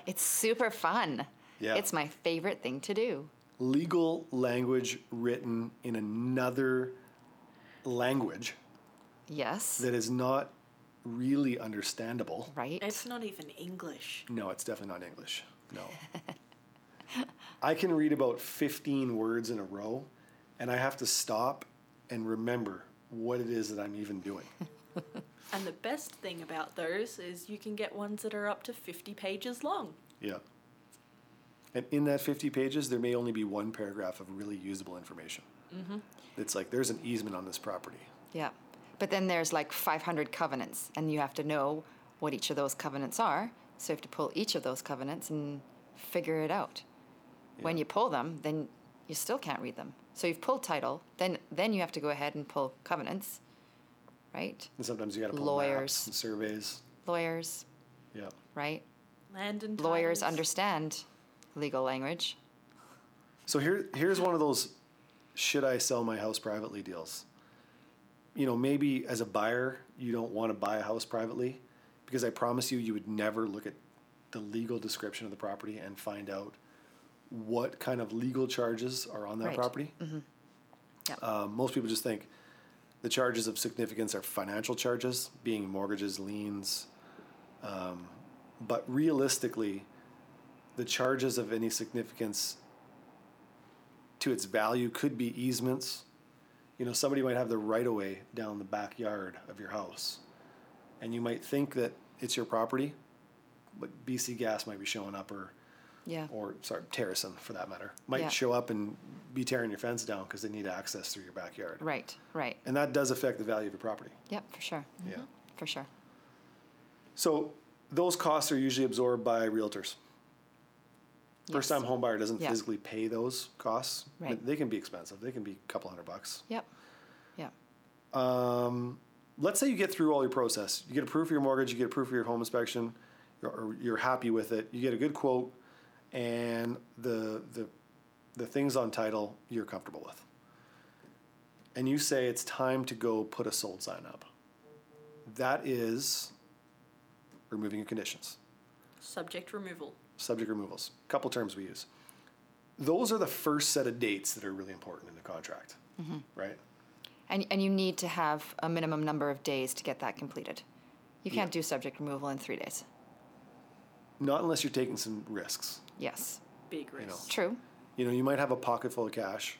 It's 0.05 0.21
super 0.21 0.69
fun. 0.69 1.25
Yeah. 1.59 1.75
It's 1.75 1.93
my 1.93 2.07
favorite 2.07 2.61
thing 2.61 2.79
to 2.81 2.93
do. 2.93 3.29
Legal 3.59 4.25
language 4.31 4.99
written 5.11 5.71
in 5.83 5.95
another 5.95 6.91
language 7.85 8.55
Yes. 9.27 9.77
that 9.79 9.93
is 9.93 10.09
not 10.09 10.51
really 11.05 11.59
understandable. 11.59 12.51
right. 12.55 12.79
It's 12.81 13.05
not 13.05 13.23
even 13.23 13.49
English. 13.51 14.25
No, 14.29 14.49
it's 14.49 14.63
definitely 14.63 14.93
not 14.93 15.03
English. 15.03 15.43
No. 15.73 15.81
I 17.61 17.73
can 17.73 17.91
read 17.93 18.11
about 18.13 18.39
15 18.39 19.15
words 19.15 19.49
in 19.49 19.59
a 19.59 19.63
row, 19.63 20.05
and 20.59 20.71
I 20.71 20.77
have 20.77 20.97
to 20.97 21.05
stop 21.05 21.65
and 22.09 22.27
remember 22.27 22.83
what 23.09 23.39
it 23.41 23.49
is 23.49 23.69
that 23.73 23.81
I'm 23.81 23.95
even 23.95 24.19
doing. 24.21 24.45
And 25.51 25.65
the 25.65 25.71
best 25.71 26.13
thing 26.13 26.41
about 26.41 26.75
those 26.75 27.19
is 27.19 27.47
you 27.47 27.59
can 27.59 27.75
get 27.75 27.95
ones 27.95 28.23
that 28.23 28.33
are 28.33 28.47
up 28.47 28.63
to 28.63 28.73
50 28.73 29.13
pages 29.13 29.63
long. 29.63 29.93
Yeah. 30.19 30.37
And 31.75 31.85
in 31.91 32.05
that 32.05 32.21
50 32.21 32.49
pages, 32.49 32.89
there 32.89 32.97
may 32.99 33.13
only 33.13 33.31
be 33.31 33.43
one 33.43 33.71
paragraph 33.71 34.19
of 34.19 34.35
really 34.35 34.55
usable 34.55 34.97
information. 34.97 35.43
Mm-hmm. 35.73 35.97
It's 36.37 36.55
like 36.55 36.69
there's 36.69 36.89
an 36.89 36.99
easement 37.03 37.35
on 37.35 37.45
this 37.45 37.57
property. 37.57 37.97
Yeah. 38.31 38.49
But 38.99 39.09
then 39.09 39.27
there's 39.27 39.51
like 39.53 39.71
500 39.71 40.31
covenants, 40.31 40.91
and 40.95 41.11
you 41.11 41.19
have 41.19 41.33
to 41.35 41.43
know 41.43 41.83
what 42.19 42.33
each 42.33 42.49
of 42.49 42.55
those 42.55 42.73
covenants 42.73 43.19
are. 43.19 43.51
So 43.77 43.91
you 43.91 43.95
have 43.95 44.01
to 44.01 44.07
pull 44.07 44.31
each 44.33 44.55
of 44.55 44.63
those 44.63 44.81
covenants 44.81 45.29
and 45.29 45.61
figure 45.95 46.41
it 46.41 46.51
out. 46.51 46.83
When 47.61 47.77
you 47.77 47.85
pull 47.85 48.09
them, 48.09 48.39
then 48.43 48.67
you 49.07 49.15
still 49.15 49.37
can't 49.37 49.61
read 49.61 49.75
them. 49.75 49.93
So 50.13 50.27
you've 50.27 50.41
pulled 50.41 50.63
title, 50.63 51.01
then 51.17 51.37
then 51.51 51.73
you 51.73 51.81
have 51.81 51.91
to 51.93 51.99
go 51.99 52.09
ahead 52.09 52.35
and 52.35 52.47
pull 52.47 52.73
covenants, 52.83 53.41
right? 54.33 54.67
And 54.77 54.85
sometimes 54.85 55.15
you 55.15 55.21
got 55.21 55.31
to 55.31 55.37
pull 55.37 55.45
Lawyers. 55.47 55.79
maps 55.93 56.05
and 56.07 56.15
surveys. 56.15 56.81
Lawyers, 57.07 57.65
Yeah. 58.13 58.29
right? 58.55 58.83
Land 59.33 59.63
and 59.63 59.79
Lawyers 59.81 60.19
titles. 60.19 60.31
understand 60.31 61.03
legal 61.55 61.83
language. 61.83 62.37
So 63.45 63.59
here, 63.59 63.89
here's 63.95 64.21
one 64.21 64.33
of 64.33 64.39
those 64.39 64.69
should 65.35 65.63
I 65.63 65.77
sell 65.77 66.03
my 66.03 66.17
house 66.17 66.39
privately 66.39 66.81
deals. 66.81 67.25
You 68.35 68.45
know, 68.45 68.55
maybe 68.57 69.05
as 69.07 69.21
a 69.21 69.25
buyer, 69.25 69.79
you 69.97 70.11
don't 70.11 70.31
want 70.31 70.49
to 70.49 70.53
buy 70.53 70.77
a 70.77 70.81
house 70.81 71.05
privately 71.05 71.61
because 72.05 72.23
I 72.23 72.29
promise 72.29 72.71
you, 72.71 72.77
you 72.79 72.93
would 72.93 73.07
never 73.07 73.47
look 73.47 73.65
at 73.67 73.73
the 74.31 74.39
legal 74.39 74.79
description 74.79 75.25
of 75.25 75.31
the 75.31 75.37
property 75.37 75.77
and 75.77 75.97
find 75.97 76.29
out 76.29 76.53
what 77.29 77.79
kind 77.79 78.01
of 78.01 78.11
legal 78.13 78.47
charges 78.47 79.07
are 79.11 79.25
on 79.27 79.39
that 79.39 79.47
Right. 79.49 79.55
property. 79.55 79.93
Yep. 81.09 81.23
Um, 81.23 81.55
most 81.55 81.73
people 81.73 81.89
just 81.89 82.03
think 82.03 82.27
the 83.01 83.09
charges 83.09 83.47
of 83.47 83.59
significance 83.59 84.15
are 84.15 84.21
financial 84.21 84.75
charges, 84.75 85.29
being 85.43 85.67
mortgages, 85.69 86.19
liens. 86.19 86.87
Um, 87.61 88.07
but 88.61 88.83
realistically, 88.87 89.83
the 90.75 90.85
charges 90.85 91.37
of 91.37 91.51
any 91.53 91.69
significance 91.69 92.57
to 94.23 94.31
its 94.31 94.45
value 94.45 94.89
could 94.89 95.17
be 95.17 95.39
easements. 95.41 96.03
You 96.77 96.85
know, 96.85 96.93
somebody 96.93 97.21
might 97.21 97.35
have 97.35 97.49
the 97.49 97.57
right 97.57 97.85
of 97.85 97.93
way 97.93 98.19
down 98.33 98.57
the 98.57 98.63
backyard 98.63 99.35
of 99.49 99.59
your 99.59 99.69
house, 99.69 100.19
and 101.01 101.13
you 101.13 101.19
might 101.19 101.43
think 101.43 101.75
that 101.75 101.91
it's 102.21 102.37
your 102.37 102.45
property, 102.45 102.93
but 103.77 103.89
BC 104.05 104.35
Gas 104.37 104.65
might 104.65 104.79
be 104.79 104.85
showing 104.85 105.13
up, 105.13 105.29
or 105.29 105.51
Yeah. 106.05 106.27
or 106.31 106.55
sorry, 106.61 106.83
Terasen 106.91 107.35
for 107.37 107.51
that 107.51 107.69
matter, 107.69 107.91
might 108.07 108.21
Yeah. 108.21 108.29
show 108.29 108.53
up 108.53 108.69
and 108.69 108.95
be 109.33 109.43
tearing 109.43 109.69
your 109.69 109.79
fence 109.79 110.05
down 110.05 110.23
because 110.23 110.41
they 110.41 110.49
need 110.49 110.67
access 110.67 111.13
through 111.13 111.23
your 111.23 111.33
backyard, 111.33 111.81
Right, 111.81 112.17
right. 112.33 112.55
and 112.65 112.77
that 112.77 112.93
does 112.93 113.11
affect 113.11 113.39
the 113.39 113.43
value 113.43 113.67
of 113.67 113.73
your 113.73 113.79
property. 113.81 114.11
Yep, 114.29 114.53
for 114.53 114.61
sure. 114.61 114.85
Yeah. 115.05 115.13
Mm-hmm. 115.15 115.23
For 115.57 115.67
sure. 115.67 115.85
So 117.15 117.53
those 117.91 118.15
costs 118.15 118.51
are 118.53 118.57
usually 118.57 118.85
absorbed 118.85 119.23
by 119.25 119.47
realtors. 119.49 119.95
First 121.51 121.69
time 121.69 121.81
Yes. 121.81 121.89
home 121.89 122.01
buyer 122.01 122.17
doesn't 122.17 122.39
Yeah. 122.41 122.49
physically 122.49 122.77
pay 122.77 123.07
those 123.07 123.49
costs. 123.57 124.05
but 124.19 124.25
Right. 124.29 124.45
They 124.45 124.55
can 124.55 124.69
be 124.69 124.77
expensive. 124.77 125.19
They 125.19 125.31
can 125.31 125.43
be 125.43 125.51
a 125.51 125.67
couple 125.67 125.89
hundred 125.89 126.05
bucks. 126.05 126.43
Yep. 126.47 126.65
Yep. 127.37 127.53
Um, 128.13 128.99
let's 129.37 129.59
say 129.59 129.67
you 129.67 129.75
get 129.75 129.91
through 129.91 130.13
all 130.13 130.21
your 130.23 130.29
process. 130.31 130.83
You 130.87 130.93
get 130.93 131.03
a 131.03 131.07
proof 131.07 131.27
of 131.27 131.31
your 131.31 131.41
mortgage, 131.41 131.71
you 131.71 131.77
get 131.77 131.87
a 131.87 131.89
proof 131.89 132.07
of 132.07 132.13
your 132.13 132.23
home 132.23 132.39
inspection, 132.39 132.95
you're, 133.41 133.51
or 133.51 133.75
you're 133.81 133.97
happy 133.97 134.29
with 134.31 134.51
it, 134.53 134.69
you 134.71 134.79
get 134.81 134.93
a 134.93 134.97
good 134.97 135.13
quote, 135.13 135.51
and 136.13 136.77
the, 136.97 137.41
the, 137.53 137.67
the 138.35 138.45
things 138.47 138.75
on 138.75 138.89
title 138.91 139.35
you're 139.49 139.65
comfortable 139.65 140.01
with. 140.05 140.23
And 141.75 141.89
you 141.89 141.97
say 141.97 142.27
it's 142.27 142.43
time 142.45 142.85
to 142.85 142.95
go 142.95 143.23
put 143.23 143.47
a 143.47 143.51
sold 143.51 143.81
sign 143.81 144.05
up. 144.05 144.23
That 145.35 145.65
is 145.67 146.31
removing 147.49 147.79
your 147.79 147.87
conditions. 147.87 148.37
Subject 149.01 149.51
removal. 149.53 149.93
Subject 150.17 150.49
removals. 150.49 150.91
Couple 151.07 151.29
terms 151.29 151.55
we 151.55 151.63
use. 151.63 151.85
Those 152.79 153.11
are 153.11 153.17
the 153.17 153.27
first 153.27 153.69
set 153.71 153.87
of 153.87 153.99
dates 153.99 154.33
that 154.33 154.43
are 154.43 154.51
really 154.51 154.73
important 154.73 155.09
in 155.09 155.15
the 155.15 155.21
contract, 155.21 155.75
mm-hmm. 156.01 156.17
right? 156.35 156.57
And, 157.29 157.45
and 157.51 157.61
you 157.61 157.69
need 157.69 157.97
to 157.97 158.07
have 158.07 158.55
a 158.59 158.69
minimum 158.69 159.03
number 159.03 159.29
of 159.29 159.43
days 159.43 159.73
to 159.75 159.83
get 159.83 159.99
that 159.99 160.17
completed. 160.17 160.61
You 161.23 161.31
can't 161.31 161.49
Yeah. 161.53 161.59
do 161.59 161.63
subject 161.63 161.99
removal 161.99 162.29
in 162.29 162.37
three 162.37 162.57
days. 162.57 162.83
Not 164.19 164.41
unless 164.41 164.63
you're 164.63 164.71
taking 164.71 164.97
some 164.97 165.23
risks. 165.27 165.79
Yes. 165.97 166.41
Big 166.69 166.91
know. 166.91 166.99
risk. 166.99 167.29
True. 167.29 167.57
You 167.95 168.05
know, 168.05 168.11
you 168.11 168.23
might 168.23 168.39
have 168.39 168.51
a 168.51 168.55
pocket 168.55 168.93
full 168.93 169.05
of 169.05 169.11
cash, 169.11 169.57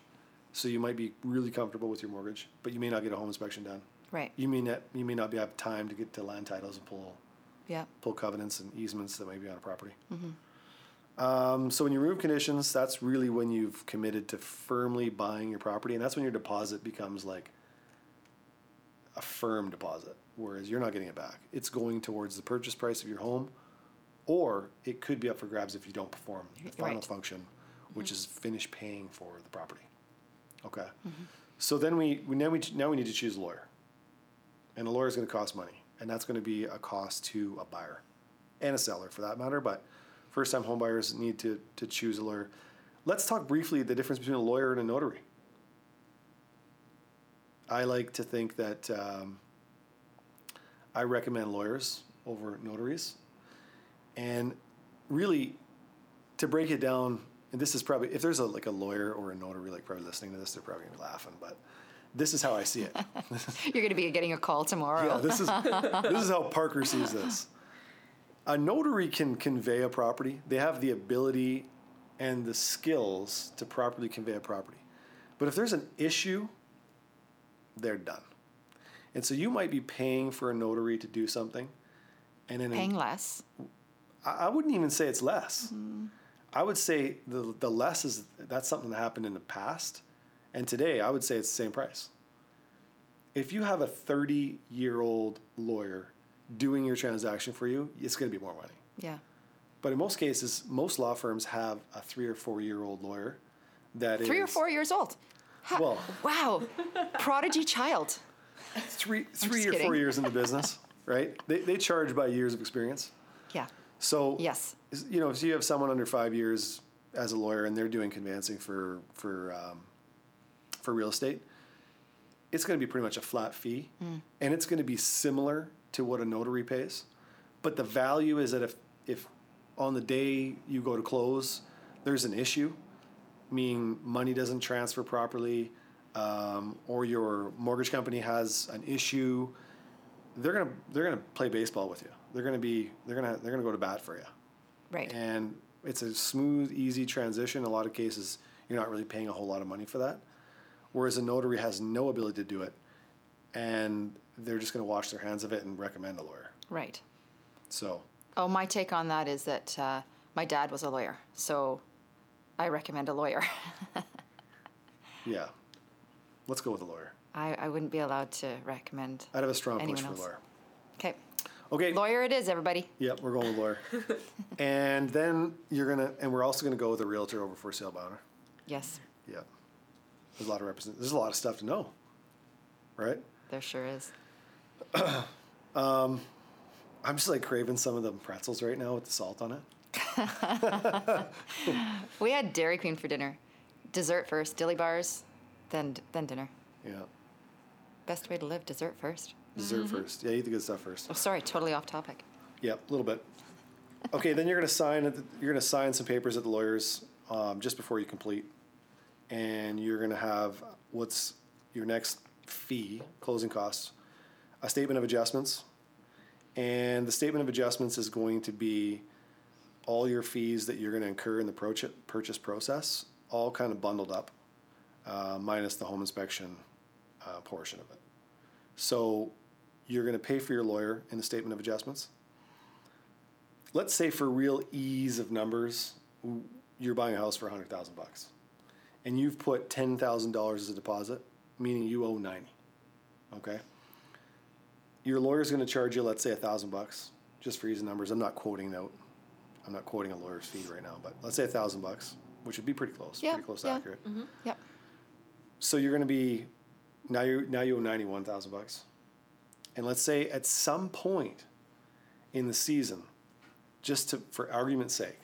so 0.52 0.68
you 0.68 0.80
might 0.80 0.96
be 0.96 1.14
really 1.24 1.52
comfortable 1.52 1.90
with 1.90 2.02
your 2.02 2.12
mortgage, 2.12 2.50
but 2.64 2.74
you 2.74 2.80
may 2.80 2.90
not 2.90 3.04
get 3.04 3.12
a 3.12 3.16
home 3.16 3.28
inspection 3.28 3.64
done. 3.64 3.82
Right. 4.12 4.32
You 4.36 4.48
may 4.48 4.62
not 4.62 4.82
you 4.94 5.06
may 5.06 5.16
not 5.16 5.32
be 5.32 5.38
have 5.38 5.56
time 5.58 5.90
to 5.90 5.96
get 5.96 6.14
to 6.14 6.24
land 6.24 6.46
titles 6.46 6.78
and 6.78 6.86
pull 6.86 7.16
Yeah. 7.68 7.86
pull 8.02 8.14
covenants 8.14 8.60
and 8.60 8.74
easements 8.76 9.18
that 9.18 9.28
may 9.28 9.38
be 9.38 9.48
on 9.48 9.56
a 9.56 9.60
property. 9.60 9.94
Mm-hmm. 10.14 11.24
Um, 11.24 11.70
so 11.72 11.84
when 11.84 11.94
you 11.94 12.00
remove 12.00 12.20
conditions, 12.20 12.74
that's 12.74 13.04
really 13.04 13.30
when 13.30 13.52
you've 13.52 13.86
committed 13.86 14.28
to 14.30 14.38
firmly 14.38 15.10
buying 15.10 15.50
your 15.50 15.60
property, 15.60 15.94
and 15.96 16.04
that's 16.04 16.16
when 16.16 16.24
your 16.24 16.32
deposit 16.32 16.84
becomes 16.84 17.24
like 17.24 17.52
a 19.16 19.22
firm 19.22 19.70
deposit, 19.70 20.16
whereas 20.36 20.70
you're 20.70 20.80
not 20.80 20.92
getting 20.92 21.08
it 21.08 21.16
back. 21.16 21.40
It's 21.52 21.70
going 21.70 22.02
towards 22.02 22.36
the 22.36 22.42
purchase 22.42 22.74
price 22.74 23.04
of 23.04 23.10
your 23.10 23.20
home, 23.20 23.50
or 24.26 24.70
it 24.86 25.02
could 25.02 25.20
be 25.20 25.30
up 25.30 25.38
for 25.38 25.46
grabs 25.46 25.76
if 25.76 25.86
you 25.86 25.94
don't 25.94 26.10
perform 26.10 26.48
the 26.64 26.72
final 26.72 26.96
Right. 26.96 27.06
function, 27.06 27.46
which 27.94 28.12
is 28.12 28.26
mm-hmm. 28.26 28.40
finish 28.40 28.72
paying 28.72 29.08
for 29.10 29.34
the 29.44 29.50
property. 29.50 29.86
Okay. 30.66 30.82
Mm-hmm. 30.82 31.24
So 31.60 31.78
then 31.78 31.96
we, 31.96 32.22
we 32.28 32.36
now 32.36 32.50
we 32.50 32.60
now 32.74 32.90
we 32.90 32.98
need 32.98 33.06
to 33.06 33.14
choose 33.14 33.36
a 33.38 33.42
lawyer, 33.42 33.68
and 34.76 34.88
a 34.88 34.92
lawyer 34.92 35.08
is 35.08 35.16
going 35.16 35.28
to 35.28 35.32
cost 35.32 35.56
money, 35.56 35.83
and 36.04 36.10
that's 36.10 36.26
going 36.26 36.36
to 36.36 36.42
be 36.42 36.66
a 36.66 36.78
cost 36.80 37.24
to 37.24 37.58
a 37.62 37.64
buyer 37.64 38.02
and 38.60 38.76
a 38.76 38.78
seller 38.78 39.08
for 39.10 39.22
that 39.22 39.40
matter. 39.40 39.62
But 39.62 39.86
first 40.32 40.52
time 40.52 40.64
home 40.64 40.78
buyers 40.78 41.14
need 41.14 41.40
to, 41.40 41.62
to 41.78 41.88
choose 41.88 42.18
a 42.18 42.24
lawyer. 42.26 42.50
Let's 43.06 43.26
talk 43.26 43.48
briefly 43.48 43.84
the 43.84 43.96
difference 43.96 44.20
between 44.20 44.36
a 44.36 44.42
lawyer 44.42 44.74
and 44.74 44.82
a 44.82 44.84
notary. 44.84 45.22
I 47.70 47.86
like 47.86 48.12
to 48.14 48.24
think 48.24 48.58
that 48.58 48.90
um, 48.90 49.40
I 50.94 51.04
recommend 51.04 51.54
lawyers 51.54 52.02
over 52.26 52.60
notaries. 52.62 53.16
And 54.18 54.54
really, 55.08 55.56
to 56.36 56.50
break 56.50 56.70
it 56.70 56.82
down, 56.82 57.22
and 57.54 57.62
this 57.62 57.76
is 57.76 57.82
probably, 57.82 58.10
if 58.10 58.22
there's 58.22 58.40
a, 58.40 58.46
like 58.46 58.66
a 58.66 58.72
lawyer 58.72 59.14
or 59.14 59.32
a 59.32 59.36
notary 59.36 59.72
like 59.72 59.86
probably 59.86 60.04
listening 60.04 60.34
to 60.34 60.38
this, 60.38 60.52
they're 60.52 60.62
probably 60.62 60.86
laughing, 61.00 61.34
but 61.40 61.56
this 62.16 62.34
is 62.34 62.42
how 62.42 62.54
I 62.54 62.64
see 62.64 62.84
it. 62.84 62.96
You're 63.66 63.82
going 63.82 63.90
to 63.90 63.96
be 63.96 64.10
getting 64.12 64.34
a 64.34 64.38
call 64.38 64.66
tomorrow. 64.66 65.16
Yeah, 65.16 65.18
this 65.18 65.40
is 65.40 65.48
this 66.04 66.24
is 66.24 66.30
how 66.30 66.44
Parker 66.44 66.86
sees 66.86 67.12
this. 67.12 67.48
A 68.46 68.58
notary 68.58 69.08
can 69.08 69.36
convey 69.36 69.82
a 69.82 69.90
property. 69.90 70.42
They 70.48 70.58
have 70.58 70.82
the 70.82 70.92
ability 70.92 71.66
and 72.20 72.46
the 72.46 72.54
skills 72.54 73.52
to 73.58 73.66
properly 73.66 74.10
convey 74.10 74.34
a 74.34 74.40
property. 74.40 74.78
But 75.40 75.48
if 75.48 75.56
there's 75.56 75.74
an 75.74 75.88
issue, 75.98 76.48
they're 77.78 77.98
done. 77.98 78.22
And 79.16 79.26
so 79.26 79.34
you 79.34 79.50
might 79.50 79.72
be 79.72 79.80
paying 79.80 80.32
for 80.32 80.52
a 80.52 80.54
notary 80.54 80.98
to 80.98 81.08
do 81.08 81.28
something, 81.28 81.70
and 82.50 82.62
in 82.62 82.72
Paying 82.72 82.96
less. 82.96 83.44
I 84.26 84.32
I 84.32 84.50
wouldn't 84.50 84.74
even 84.74 84.90
say 84.90 85.08
it's 85.08 85.22
less. 85.22 85.68
Mm-hmm. 85.68 86.06
I 86.54 86.64
would 86.64 86.78
say 86.78 87.18
the 87.28 87.54
the 87.60 87.70
less 87.70 88.06
is 88.06 88.24
that's 88.38 88.68
something 88.68 88.90
that 88.92 88.98
happened 88.98 89.26
in 89.26 89.34
the 89.34 89.40
past, 89.40 90.02
and 90.54 90.68
today 90.68 91.02
I 91.02 91.10
would 91.10 91.24
say 91.24 91.38
it's 91.38 91.50
the 91.50 91.64
same 91.64 91.72
price. 91.72 92.10
If 93.36 93.52
you 93.52 93.64
have 93.64 93.82
a 93.82 93.88
thirty 93.88 94.60
year 94.72 95.02
old 95.02 95.40
lawyer 95.58 96.08
doing 96.58 96.86
your 96.86 96.96
transaction 96.96 97.54
for 97.54 97.68
you, 97.68 97.90
it's 98.02 98.16
going 98.16 98.32
to 98.32 98.38
be 98.38 98.44
more 98.44 98.54
money. 98.54 98.74
Yeah. 99.00 99.18
But 99.82 99.92
in 99.92 99.98
most 99.98 100.18
cases, 100.18 100.64
most 100.70 101.00
law 101.00 101.14
firms 101.14 101.46
have 101.46 101.80
a 101.96 102.02
three 102.02 102.28
or 102.28 102.36
four 102.36 102.62
year 102.62 102.84
old 102.84 103.04
lawyer 103.04 103.38
that 103.96 104.22
is 104.22 104.28
Three 104.28 104.40
or 104.40 104.48
four 104.48 104.70
years 104.70 104.92
old. 104.92 105.16
Ha- 105.64 105.78
Well- 105.80 105.98
wow. 106.24 106.62
Prodigy 107.20 107.64
child. 107.64 108.18
three 108.76 109.24
three 109.34 109.68
or 109.68 109.74
four 109.74 109.96
years 109.96 110.18
in 110.18 110.24
the 110.24 110.30
business. 110.30 110.78
right? 111.06 111.36
They, 111.48 111.60
they 111.60 111.78
charge 111.78 112.16
by 112.16 112.28
years 112.28 112.54
of 112.54 112.60
experience. 112.62 113.12
Yeah. 113.54 113.68
So 114.00 114.38
Yes. 114.40 114.76
you 115.10 115.20
know, 115.20 115.30
if 115.30 115.42
you 115.44 115.52
have 115.54 115.64
someone 115.64 115.90
under 115.90 116.06
five 116.06 116.34
years 116.34 116.82
as 117.14 117.32
a 117.32 117.38
lawyer 117.38 117.66
and 117.66 117.76
they're 117.76 117.90
doing 117.90 118.10
conveyancing 118.10 118.58
for 118.58 119.00
for 119.14 119.54
um, 119.54 119.82
for 120.84 120.94
real 120.94 121.10
estate, 121.10 121.42
it's 122.52 122.66
going 122.66 122.80
to 122.80 122.86
be 122.86 122.90
pretty 122.90 123.04
much 123.04 123.18
a 123.18 123.22
flat 123.22 123.56
fee, 123.56 123.90
and 124.00 124.54
it's 124.54 124.66
going 124.68 124.78
to 124.78 124.84
be 124.84 124.98
similar 124.98 125.70
to 125.94 126.04
what 126.04 126.20
a 126.22 126.26
notary 126.26 126.64
pays. 126.64 127.06
But 127.64 127.76
the 127.78 127.84
value 127.84 128.38
is 128.40 128.52
that 128.52 128.62
if 128.62 128.76
if 129.08 129.26
on 129.78 129.94
the 129.96 130.02
day 130.02 130.56
you 130.68 130.82
go 130.82 130.96
to 130.96 131.02
close, 131.02 131.62
there's 132.04 132.26
an 132.26 132.34
issue, 132.38 132.74
meaning 133.50 133.98
money 134.04 134.34
doesn't 134.34 134.60
transfer 134.60 135.02
properly, 135.04 135.72
um, 136.16 136.78
or 136.88 137.06
your 137.06 137.52
mortgage 137.58 137.90
company 137.92 138.20
has 138.20 138.70
an 138.72 138.84
issue, 138.86 139.48
they're 140.38 140.54
gonna 140.54 140.70
they're 140.92 141.06
gonna 141.06 141.22
play 141.34 141.50
baseball 141.50 141.90
with 141.90 142.02
you. 142.04 142.10
They're 142.34 142.44
gonna 142.44 142.60
be 142.60 142.92
they're 143.08 143.16
gonna 143.16 143.38
they're 143.42 143.52
gonna 143.52 143.64
go 143.64 143.72
to 143.72 143.78
bat 143.78 144.02
for 144.02 144.18
you 144.18 144.24
Right. 144.92 145.12
and 145.14 145.56
it's 145.86 146.02
a 146.04 146.14
smooth, 146.14 146.72
easy 146.72 147.06
transition. 147.06 147.64
In 147.64 147.66
a 147.66 147.70
lot 147.72 147.86
of 147.86 147.94
cases, 147.94 148.38
you're 148.70 148.78
not 148.80 148.90
really 148.92 149.04
paying 149.06 149.28
a 149.28 149.34
whole 149.34 149.48
lot 149.48 149.62
of 149.62 149.68
money 149.68 149.86
for 149.86 149.98
that. 150.00 150.20
Whereas 150.94 151.18
a 151.18 151.22
notary 151.22 151.58
has 151.58 151.82
no 151.82 152.10
ability 152.10 152.42
to 152.42 152.48
do 152.48 152.62
it, 152.62 152.74
and 153.54 154.16
they're 154.38 154.60
just 154.60 154.74
going 154.74 154.82
to 154.84 154.90
wash 154.90 155.10
their 155.12 155.20
hands 155.20 155.44
of 155.44 155.52
it 155.54 155.64
and 155.64 155.78
recommend 155.78 156.20
a 156.20 156.24
lawyer. 156.24 156.52
Right. 156.70 157.02
So, 157.70 158.02
Oh, 158.36 158.48
my 158.48 158.66
take 158.66 158.94
on 158.94 159.08
that 159.10 159.28
is 159.28 159.44
that 159.44 159.78
uh, 159.78 160.02
my 160.36 160.46
dad 160.46 160.72
was 160.72 160.82
a 160.84 160.90
lawyer, 160.90 161.18
so 161.34 161.82
I 162.58 162.68
recommend 162.70 163.10
a 163.10 163.14
lawyer. 163.14 163.44
yeah, 165.26 165.48
let's 166.48 166.62
go 166.62 166.72
with 166.72 166.82
a 166.82 166.86
lawyer. 166.86 167.14
I, 167.36 167.54
I 167.56 167.70
wouldn't 167.70 167.92
be 167.92 168.00
allowed 168.00 168.32
to 168.32 168.56
recommend. 168.66 169.26
I'd 169.34 169.42
have 169.42 169.50
a 169.50 169.54
strong 169.54 169.80
push 169.80 170.02
for 170.02 170.08
a 170.08 170.10
else? 170.10 170.20
lawyer. 170.20 170.40
Okay. 171.00 171.16
Okay. 171.72 171.94
Lawyer 171.94 172.24
it 172.24 172.32
is, 172.32 172.50
everybody. 172.50 172.88
Yep, 173.00 173.22
we're 173.22 173.34
going 173.34 173.48
with 173.48 173.58
lawyer. 173.58 173.80
and 174.60 175.10
then 175.10 175.54
you're 175.70 175.90
gonna, 175.90 176.12
and 176.20 176.32
we're 176.32 176.44
also 176.44 176.64
gonna 176.64 176.76
go 176.76 176.90
with 176.92 177.02
a 177.02 177.06
realtor 177.06 177.44
over 177.44 177.56
for 177.56 177.72
sale 177.72 177.92
by 177.92 178.02
owner. 178.02 178.20
Yes, 178.68 179.00
Yep. 179.28 179.46
There's 180.38 180.48
a 180.48 180.52
lot 180.52 180.62
of 180.62 180.68
represent. 180.68 181.00
There's 181.00 181.12
a 181.12 181.18
lot 181.18 181.30
of 181.30 181.36
stuff 181.36 181.58
to 181.58 181.66
know, 181.66 181.90
right? 182.98 183.18
there 183.50 183.62
sure 183.62 183.86
is. 183.86 184.12
I'm 185.76 186.20
just 187.18 187.28
like 187.28 187.44
craving 187.44 187.78
some 187.78 187.96
of 187.96 188.04
the 188.04 188.12
pretzels 188.12 188.64
right 188.64 188.78
now 188.78 188.96
with 188.96 189.06
the 189.06 189.12
salt 189.12 189.42
on 189.42 189.52
it. 189.52 189.62
We 192.20 192.32
had 192.32 192.54
Dairy 192.54 192.78
Queen 192.78 192.96
for 192.96 193.08
dinner. 193.08 193.38
Dessert 193.92 194.28
first, 194.28 194.58
dilly 194.58 194.76
bars, 194.76 195.24
then 195.70 195.96
then 196.14 196.26
dinner. 196.26 196.50
Yeah. 196.86 196.94
Best 198.06 198.30
way 198.30 198.38
to 198.38 198.46
live, 198.46 198.66
dessert 198.66 198.96
first. 199.00 199.34
Dessert 199.56 199.88
first. 199.88 200.24
Yeah, 200.24 200.32
eat 200.32 200.46
the 200.46 200.52
good 200.52 200.62
stuff 200.62 200.82
first. 200.82 201.08
Oh, 201.10 201.14
sorry, 201.14 201.42
totally 201.42 201.74
off 201.74 201.86
topic. 201.86 202.24
Yep, 202.62 202.80
a 202.90 202.92
little 202.92 203.06
bit. 203.06 203.24
Okay, 204.14 204.34
then 204.34 204.48
you're 204.48 204.58
gonna 204.58 204.68
sign, 204.68 205.04
you're 205.40 205.52
gonna 205.52 205.62
sign 205.62 205.94
some 205.94 206.06
papers 206.06 206.38
at 206.38 206.44
the 206.44 206.50
lawyer's, 206.50 207.06
um, 207.30 207.60
just 207.60 207.78
before 207.78 208.00
you 208.00 208.06
complete. 208.06 208.46
And 209.30 209.80
you're 209.80 210.00
gonna 210.00 210.16
have 210.16 210.64
what's 210.92 211.34
your 211.74 211.86
next 211.86 212.20
fee, 212.46 213.02
closing 213.20 213.50
costs, 213.50 213.92
a 214.62 214.70
statement 214.70 214.98
of 214.98 215.04
adjustments. 215.04 215.64
And 216.56 217.08
the 217.08 217.12
statement 217.12 217.42
of 217.42 217.50
adjustments 217.50 217.98
is 217.98 218.10
going 218.10 218.42
to 218.42 218.52
be 218.52 219.02
all 219.86 220.08
your 220.08 220.22
fees 220.22 220.66
that 220.68 220.78
you're 220.78 220.92
gonna 220.92 221.08
incur 221.08 221.40
in 221.40 221.48
the 221.48 221.54
purchase 222.08 222.38
process, 222.38 223.06
all 223.30 223.50
kind 223.50 223.72
of 223.72 223.82
bundled 223.82 224.12
up, 224.12 224.32
uh, 225.06 225.38
minus 225.42 225.76
the 225.76 225.86
home 225.86 226.02
inspection, 226.02 226.56
uh, 227.26 227.42
portion 227.42 227.80
of 227.80 227.90
it. 227.92 228.00
So 228.76 229.32
you're 229.88 230.06
gonna 230.06 230.20
pay 230.20 230.40
for 230.40 230.54
your 230.54 230.64
lawyer 230.64 231.04
in 231.12 231.18
the 231.18 231.24
statement 231.24 231.54
of 231.54 231.60
adjustments 231.60 232.10
let's 233.74 233.94
say 233.94 234.10
for 234.10 234.30
real 234.30 234.62
ease 234.72 235.20
of 235.20 235.32
numbers, 235.32 235.94
you're 236.80 236.94
buying 236.94 237.16
a 237.16 237.18
house 237.18 237.36
for 237.36 237.48
a 237.48 237.52
hundred 237.52 237.70
thousand 237.70 237.96
bucks, 237.96 238.28
and 239.06 239.20
you've 239.20 239.38
put 239.40 239.70
ten 239.70 239.98
thousand 239.98 240.32
dollars 240.32 240.64
as 240.64 240.70
a 240.70 240.76
deposit, 240.76 241.22
meaning 241.60 241.84
you 241.84 242.06
owe 242.06 242.18
ninety. 242.18 242.52
Okay. 243.38 243.60
Your 245.04 245.20
lawyer's 245.20 245.50
going 245.52 245.60
to 245.60 245.66
charge 245.72 245.96
you, 245.96 246.02
let's 246.04 246.24
say, 246.24 246.32
a 246.32 246.36
thousand 246.36 246.70
bucks, 246.70 247.12
just 247.42 247.60
for 247.60 247.68
ease 247.68 247.80
of 247.80 247.86
numbers. 247.86 248.10
I'm 248.12 248.20
not 248.20 248.36
quoting 248.36 248.74
out. 248.74 248.92
I'm 249.68 249.74
not 249.74 249.86
quoting 249.86 250.12
a 250.12 250.16
lawyer's 250.16 250.46
fee 250.46 250.64
right 250.72 250.84
now, 250.84 250.98
but 251.04 251.14
let's 251.22 251.36
say 251.36 251.44
a 251.44 251.48
thousand 251.48 251.82
bucks, 251.82 252.16
which 252.44 252.58
would 252.58 252.66
be 252.66 252.74
pretty 252.74 252.94
close, 252.94 253.20
Yeah, 253.22 253.34
pretty 253.34 253.46
close 253.46 253.64
yeah. 253.66 253.76
accurate. 253.76 254.04
Mm-hmm, 254.06 254.24
yep. 254.46 254.58
So 255.60 255.78
you're 255.78 255.92
going 255.92 256.02
to 256.02 256.06
be 256.06 256.46
now 257.10 257.22
you 257.22 257.46
now 257.50 257.62
you 257.62 257.78
owe 257.78 257.82
ninety 257.82 258.06
one 258.06 258.24
thousand 258.24 258.52
bucks, 258.52 258.84
and 259.76 259.86
let's 259.86 260.02
say 260.02 260.30
at 260.30 260.46
some 260.46 260.90
point 260.90 261.46
in 262.34 262.48
the 262.48 262.54
season, 262.54 263.04
just 263.82 264.10
to 264.12 264.22
for 264.32 264.52
argument's 264.52 264.94
sake, 264.96 265.20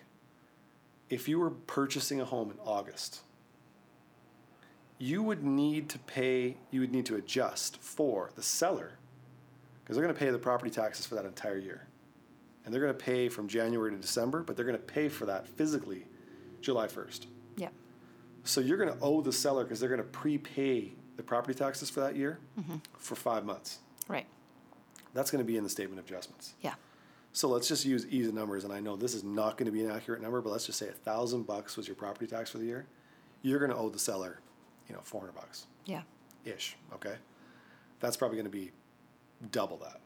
if 1.09 1.27
you 1.30 1.39
were 1.39 1.51
purchasing 1.51 2.19
a 2.21 2.25
home 2.25 2.51
in 2.51 2.57
August, 2.65 3.21
you 5.00 5.24
would 5.24 5.43
need 5.43 5.89
to 5.89 5.97
pay 6.00 6.58
you 6.70 6.82
would 6.82 6.91
need 6.91 7.06
to 7.08 7.16
adjust 7.16 7.78
for 7.82 8.30
the 8.36 8.43
seller 8.43 8.91
because 9.82 9.95
they're 9.95 10.06
going 10.06 10.14
to 10.14 10.20
pay 10.20 10.30
the 10.30 10.38
property 10.38 10.70
taxes 10.70 11.08
for 11.08 11.16
that 11.16 11.26
entire 11.26 11.58
year, 11.58 11.88
and 12.64 12.72
they're 12.72 12.82
going 12.82 12.93
to 12.93 13.04
pay 13.04 13.28
from 13.28 13.47
January 13.47 13.89
to 13.89 13.97
December, 13.97 14.43
but 14.43 14.56
they're 14.56 14.66
going 14.66 14.78
to 14.78 14.84
pay 14.84 15.10
for 15.10 15.26
that 15.26 15.47
physically 15.47 16.06
July 16.62 16.88
first. 16.88 17.26
Yep. 17.58 17.74
So 18.43 18.62
you're 18.62 18.78
going 18.78 18.93
to 18.93 19.00
owe 19.02 19.22
the 19.22 19.34
seller 19.34 19.64
because 19.64 19.80
they're 19.80 19.89
going 19.89 20.02
to 20.02 20.08
prepay 20.08 20.91
the 21.18 21.24
property 21.24 21.58
taxes 21.58 21.89
for 21.89 22.02
that 22.02 22.16
year 22.16 22.38
mm-hmm. 22.60 22.76
for 22.97 23.16
five 23.16 23.45
months. 23.45 23.80
Right. 24.08 24.28
That's 25.16 25.32
going 25.32 25.43
to 25.43 25.47
be 25.47 25.58
in 25.58 25.64
the 25.64 25.70
statement 25.70 26.00
of 26.00 26.06
adjustments. 26.06 26.54
Yeah. 26.62 26.76
So 27.34 27.47
let's 27.47 27.68
just 27.68 27.86
use 27.86 28.06
easy 28.08 28.32
numbers, 28.32 28.64
and 28.64 28.74
I 28.74 28.80
know 28.80 28.95
this 28.95 29.14
is 29.14 29.24
not 29.24 29.58
going 29.58 29.66
to 29.66 29.72
be 29.72 29.84
an 29.84 29.91
accurate 29.91 30.22
number, 30.22 30.41
but 30.41 30.52
let's 30.52 30.66
just 30.66 30.78
say 30.78 30.88
a 30.88 30.91
thousand 30.91 31.47
bucks 31.47 31.78
was 31.78 31.88
your 31.88 31.95
property 31.95 32.28
tax 32.28 32.52
for 32.52 32.58
the 32.58 32.66
year. 32.66 32.86
You're 33.41 33.60
going 33.60 33.72
to 33.72 33.78
owe 33.78 33.89
the 33.89 34.00
seller, 34.00 34.39
you 34.90 34.96
know, 34.96 35.02
four 35.04 35.22
hundred 35.22 35.36
bucks 35.36 35.68
Yeah. 35.86 36.02
ish. 36.46 36.76
Okay, 36.96 37.16
that's 38.00 38.18
probably 38.18 38.36
going 38.38 38.52
to 38.52 38.58
be 38.58 38.72
double 39.52 39.78
that. 39.78 40.00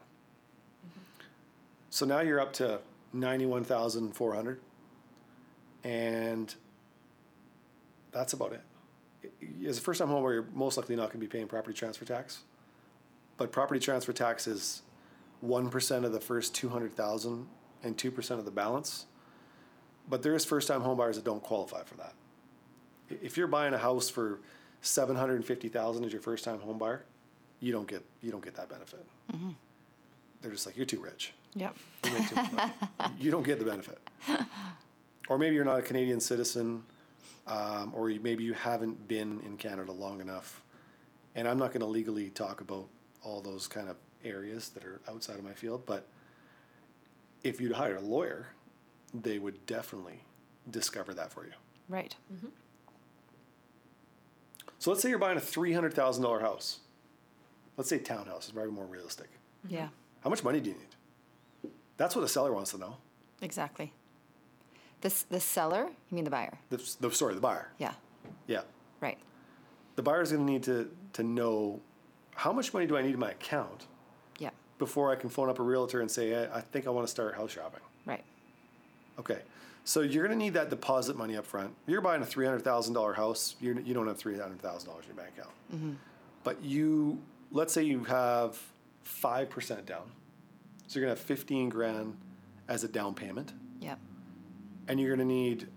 Mm-hmm. 0.86 1.00
So 1.90 2.06
now 2.06 2.20
you're 2.20 2.40
up 2.40 2.52
to 2.54 2.80
ninety-one 3.12 3.64
thousand 3.64 4.12
four 4.14 4.34
hundred, 4.34 4.60
and 5.82 6.54
that's 8.12 8.32
about 8.32 8.52
it. 8.52 8.60
As 9.66 9.78
a 9.78 9.80
first-time 9.80 10.08
homeowner, 10.08 10.34
you're 10.34 10.46
most 10.52 10.76
likely 10.76 10.96
not 10.96 11.04
going 11.04 11.12
to 11.12 11.18
be 11.18 11.26
paying 11.26 11.46
property 11.48 11.74
transfer 11.74 12.04
tax, 12.04 12.40
but 13.38 13.50
property 13.52 13.80
transfer 13.80 14.12
tax 14.12 14.46
is 14.46 14.82
one 15.40 15.70
percent 15.70 16.04
of 16.04 16.12
the 16.12 16.20
first 16.20 16.54
two 16.54 16.68
hundred 16.68 16.94
thousand 16.94 17.46
and 17.82 17.96
two 17.96 18.10
percent 18.10 18.38
of 18.38 18.44
the 18.44 18.50
balance. 18.52 19.06
But 20.08 20.22
there 20.22 20.34
is 20.34 20.44
first-time 20.44 20.82
homebuyers 20.82 21.14
that 21.14 21.24
don't 21.24 21.42
qualify 21.42 21.82
for 21.84 21.94
that. 21.94 22.12
If 23.22 23.38
you're 23.38 23.46
buying 23.46 23.72
a 23.72 23.78
house 23.78 24.10
for 24.10 24.40
seven 24.84 25.16
hundred 25.16 25.36
and 25.36 25.44
fifty 25.44 25.68
thousand 25.68 26.04
as 26.04 26.12
your 26.12 26.20
first-time 26.20 26.58
homebuyer, 26.58 27.00
you 27.60 27.72
don't 27.72 27.88
get 27.88 28.04
you 28.22 28.30
don't 28.30 28.44
get 28.44 28.54
that 28.56 28.68
benefit. 28.68 29.04
They're 30.42 30.50
just 30.52 30.66
like 30.66 30.76
you're 30.76 30.86
too 30.86 31.00
rich. 31.00 31.32
Yep. 31.54 31.74
You 32.04 32.12
make 32.12 32.28
too 32.28 32.34
much 32.36 32.52
money. 32.52 32.72
You 33.18 33.30
don't 33.30 33.44
get 33.44 33.58
the 33.58 33.64
benefit. 33.64 33.98
Or 35.28 35.38
maybe 35.38 35.54
you're 35.54 35.64
not 35.64 35.78
a 35.78 35.82
Canadian 35.82 36.20
citizen, 36.20 36.82
um, 37.46 37.92
or 37.96 38.10
you, 38.10 38.20
maybe 38.20 38.44
you 38.44 38.52
haven't 38.52 39.08
been 39.08 39.40
in 39.46 39.56
Canada 39.56 39.90
long 39.92 40.20
enough. 40.20 40.62
And 41.34 41.48
I'm 41.48 41.58
not 41.58 41.68
going 41.70 41.80
to 41.80 41.86
legally 41.86 42.28
talk 42.30 42.60
about 42.60 42.86
all 43.22 43.40
those 43.40 43.66
kind 43.66 43.88
of 43.88 43.96
areas 44.24 44.68
that 44.70 44.84
are 44.84 45.00
outside 45.08 45.36
of 45.38 45.44
my 45.44 45.52
field, 45.52 45.84
but 45.86 46.06
if 47.42 47.60
you'd 47.60 47.72
hire 47.72 47.96
a 47.96 48.00
lawyer, 48.00 48.48
they 49.14 49.38
would 49.38 49.64
definitely 49.66 50.20
discover 50.70 51.14
that 51.14 51.32
for 51.32 51.44
you. 51.44 51.52
Right. 51.88 52.14
So 54.84 54.90
let's 54.90 55.02
say 55.02 55.08
you're 55.08 55.18
buying 55.18 55.38
a 55.38 55.40
$300,000 55.40 56.42
house. 56.42 56.80
Let's 57.78 57.88
say 57.88 57.96
townhouse 58.00 58.44
is 58.48 58.52
probably 58.52 58.70
more 58.70 58.84
realistic. 58.84 59.30
Yeah. 59.66 59.88
How 60.22 60.28
much 60.28 60.44
money 60.44 60.60
do 60.60 60.68
you 60.68 60.76
need? 60.76 61.72
That's 61.96 62.14
what 62.14 62.20
the 62.20 62.28
seller 62.28 62.52
wants 62.52 62.72
to 62.72 62.78
know. 62.78 62.98
Exactly. 63.40 63.94
The 65.00 65.24
the 65.30 65.40
seller, 65.40 65.86
you 66.10 66.14
mean 66.14 66.24
the 66.24 66.30
buyer? 66.30 66.58
The, 66.68 66.96
the 67.00 67.10
sorry, 67.12 67.34
the 67.34 67.40
buyer. 67.40 67.72
Yeah. 67.78 67.94
Yeah. 68.46 68.60
Right. 69.00 69.16
The 69.96 70.02
buyer's 70.02 70.32
going 70.32 70.44
to 70.46 70.52
need 70.52 70.64
to 70.64 70.90
to 71.14 71.22
know 71.22 71.80
how 72.34 72.52
much 72.52 72.74
money 72.74 72.86
do 72.86 72.98
I 72.98 73.00
need 73.00 73.14
in 73.14 73.18
my 73.20 73.30
account 73.30 73.86
Yeah. 74.38 74.50
before 74.78 75.10
I 75.10 75.16
can 75.16 75.30
phone 75.30 75.48
up 75.48 75.58
a 75.60 75.62
realtor 75.62 76.02
and 76.02 76.10
say 76.10 76.34
I, 76.44 76.58
I 76.58 76.60
think 76.60 76.86
I 76.86 76.90
want 76.90 77.06
to 77.06 77.10
start 77.10 77.36
house 77.36 77.52
shopping. 77.52 77.80
Right. 78.04 78.24
Okay. 79.18 79.38
So 79.86 80.00
you're 80.00 80.26
going 80.26 80.38
to 80.38 80.42
need 80.44 80.54
that 80.54 80.70
deposit 80.70 81.16
money 81.16 81.36
up 81.36 81.44
front. 81.44 81.74
You're 81.86 82.00
buying 82.00 82.22
a 82.22 82.26
three 82.26 82.46
hundred 82.46 82.62
thousand 82.64 82.94
dollar 82.94 83.12
house. 83.14 83.54
You're, 83.60 83.78
you 83.80 83.92
don't 83.94 84.06
have 84.06 84.16
three 84.18 84.38
hundred 84.38 84.60
thousand 84.62 84.88
dollars 84.88 85.04
in 85.08 85.14
your 85.14 85.24
bank 85.24 85.36
account. 85.38 85.54
Mm-hmm. 85.74 85.92
But 86.42 86.62
you, 86.62 87.20
let's 87.50 87.72
say 87.72 87.82
you 87.82 88.04
have 88.04 88.58
five 89.02 89.50
percent 89.50 89.84
down, 89.86 90.10
so 90.86 90.98
you're 90.98 91.06
going 91.06 91.14
to 91.14 91.20
have 91.20 91.26
fifteen 91.26 91.68
grand 91.68 92.16
as 92.68 92.82
a 92.84 92.88
down 92.88 93.14
payment. 93.14 93.52
Yep. 93.80 93.98
and 94.88 94.98
you're 94.98 95.14
going 95.14 95.26
to 95.28 95.34
need 95.34 95.68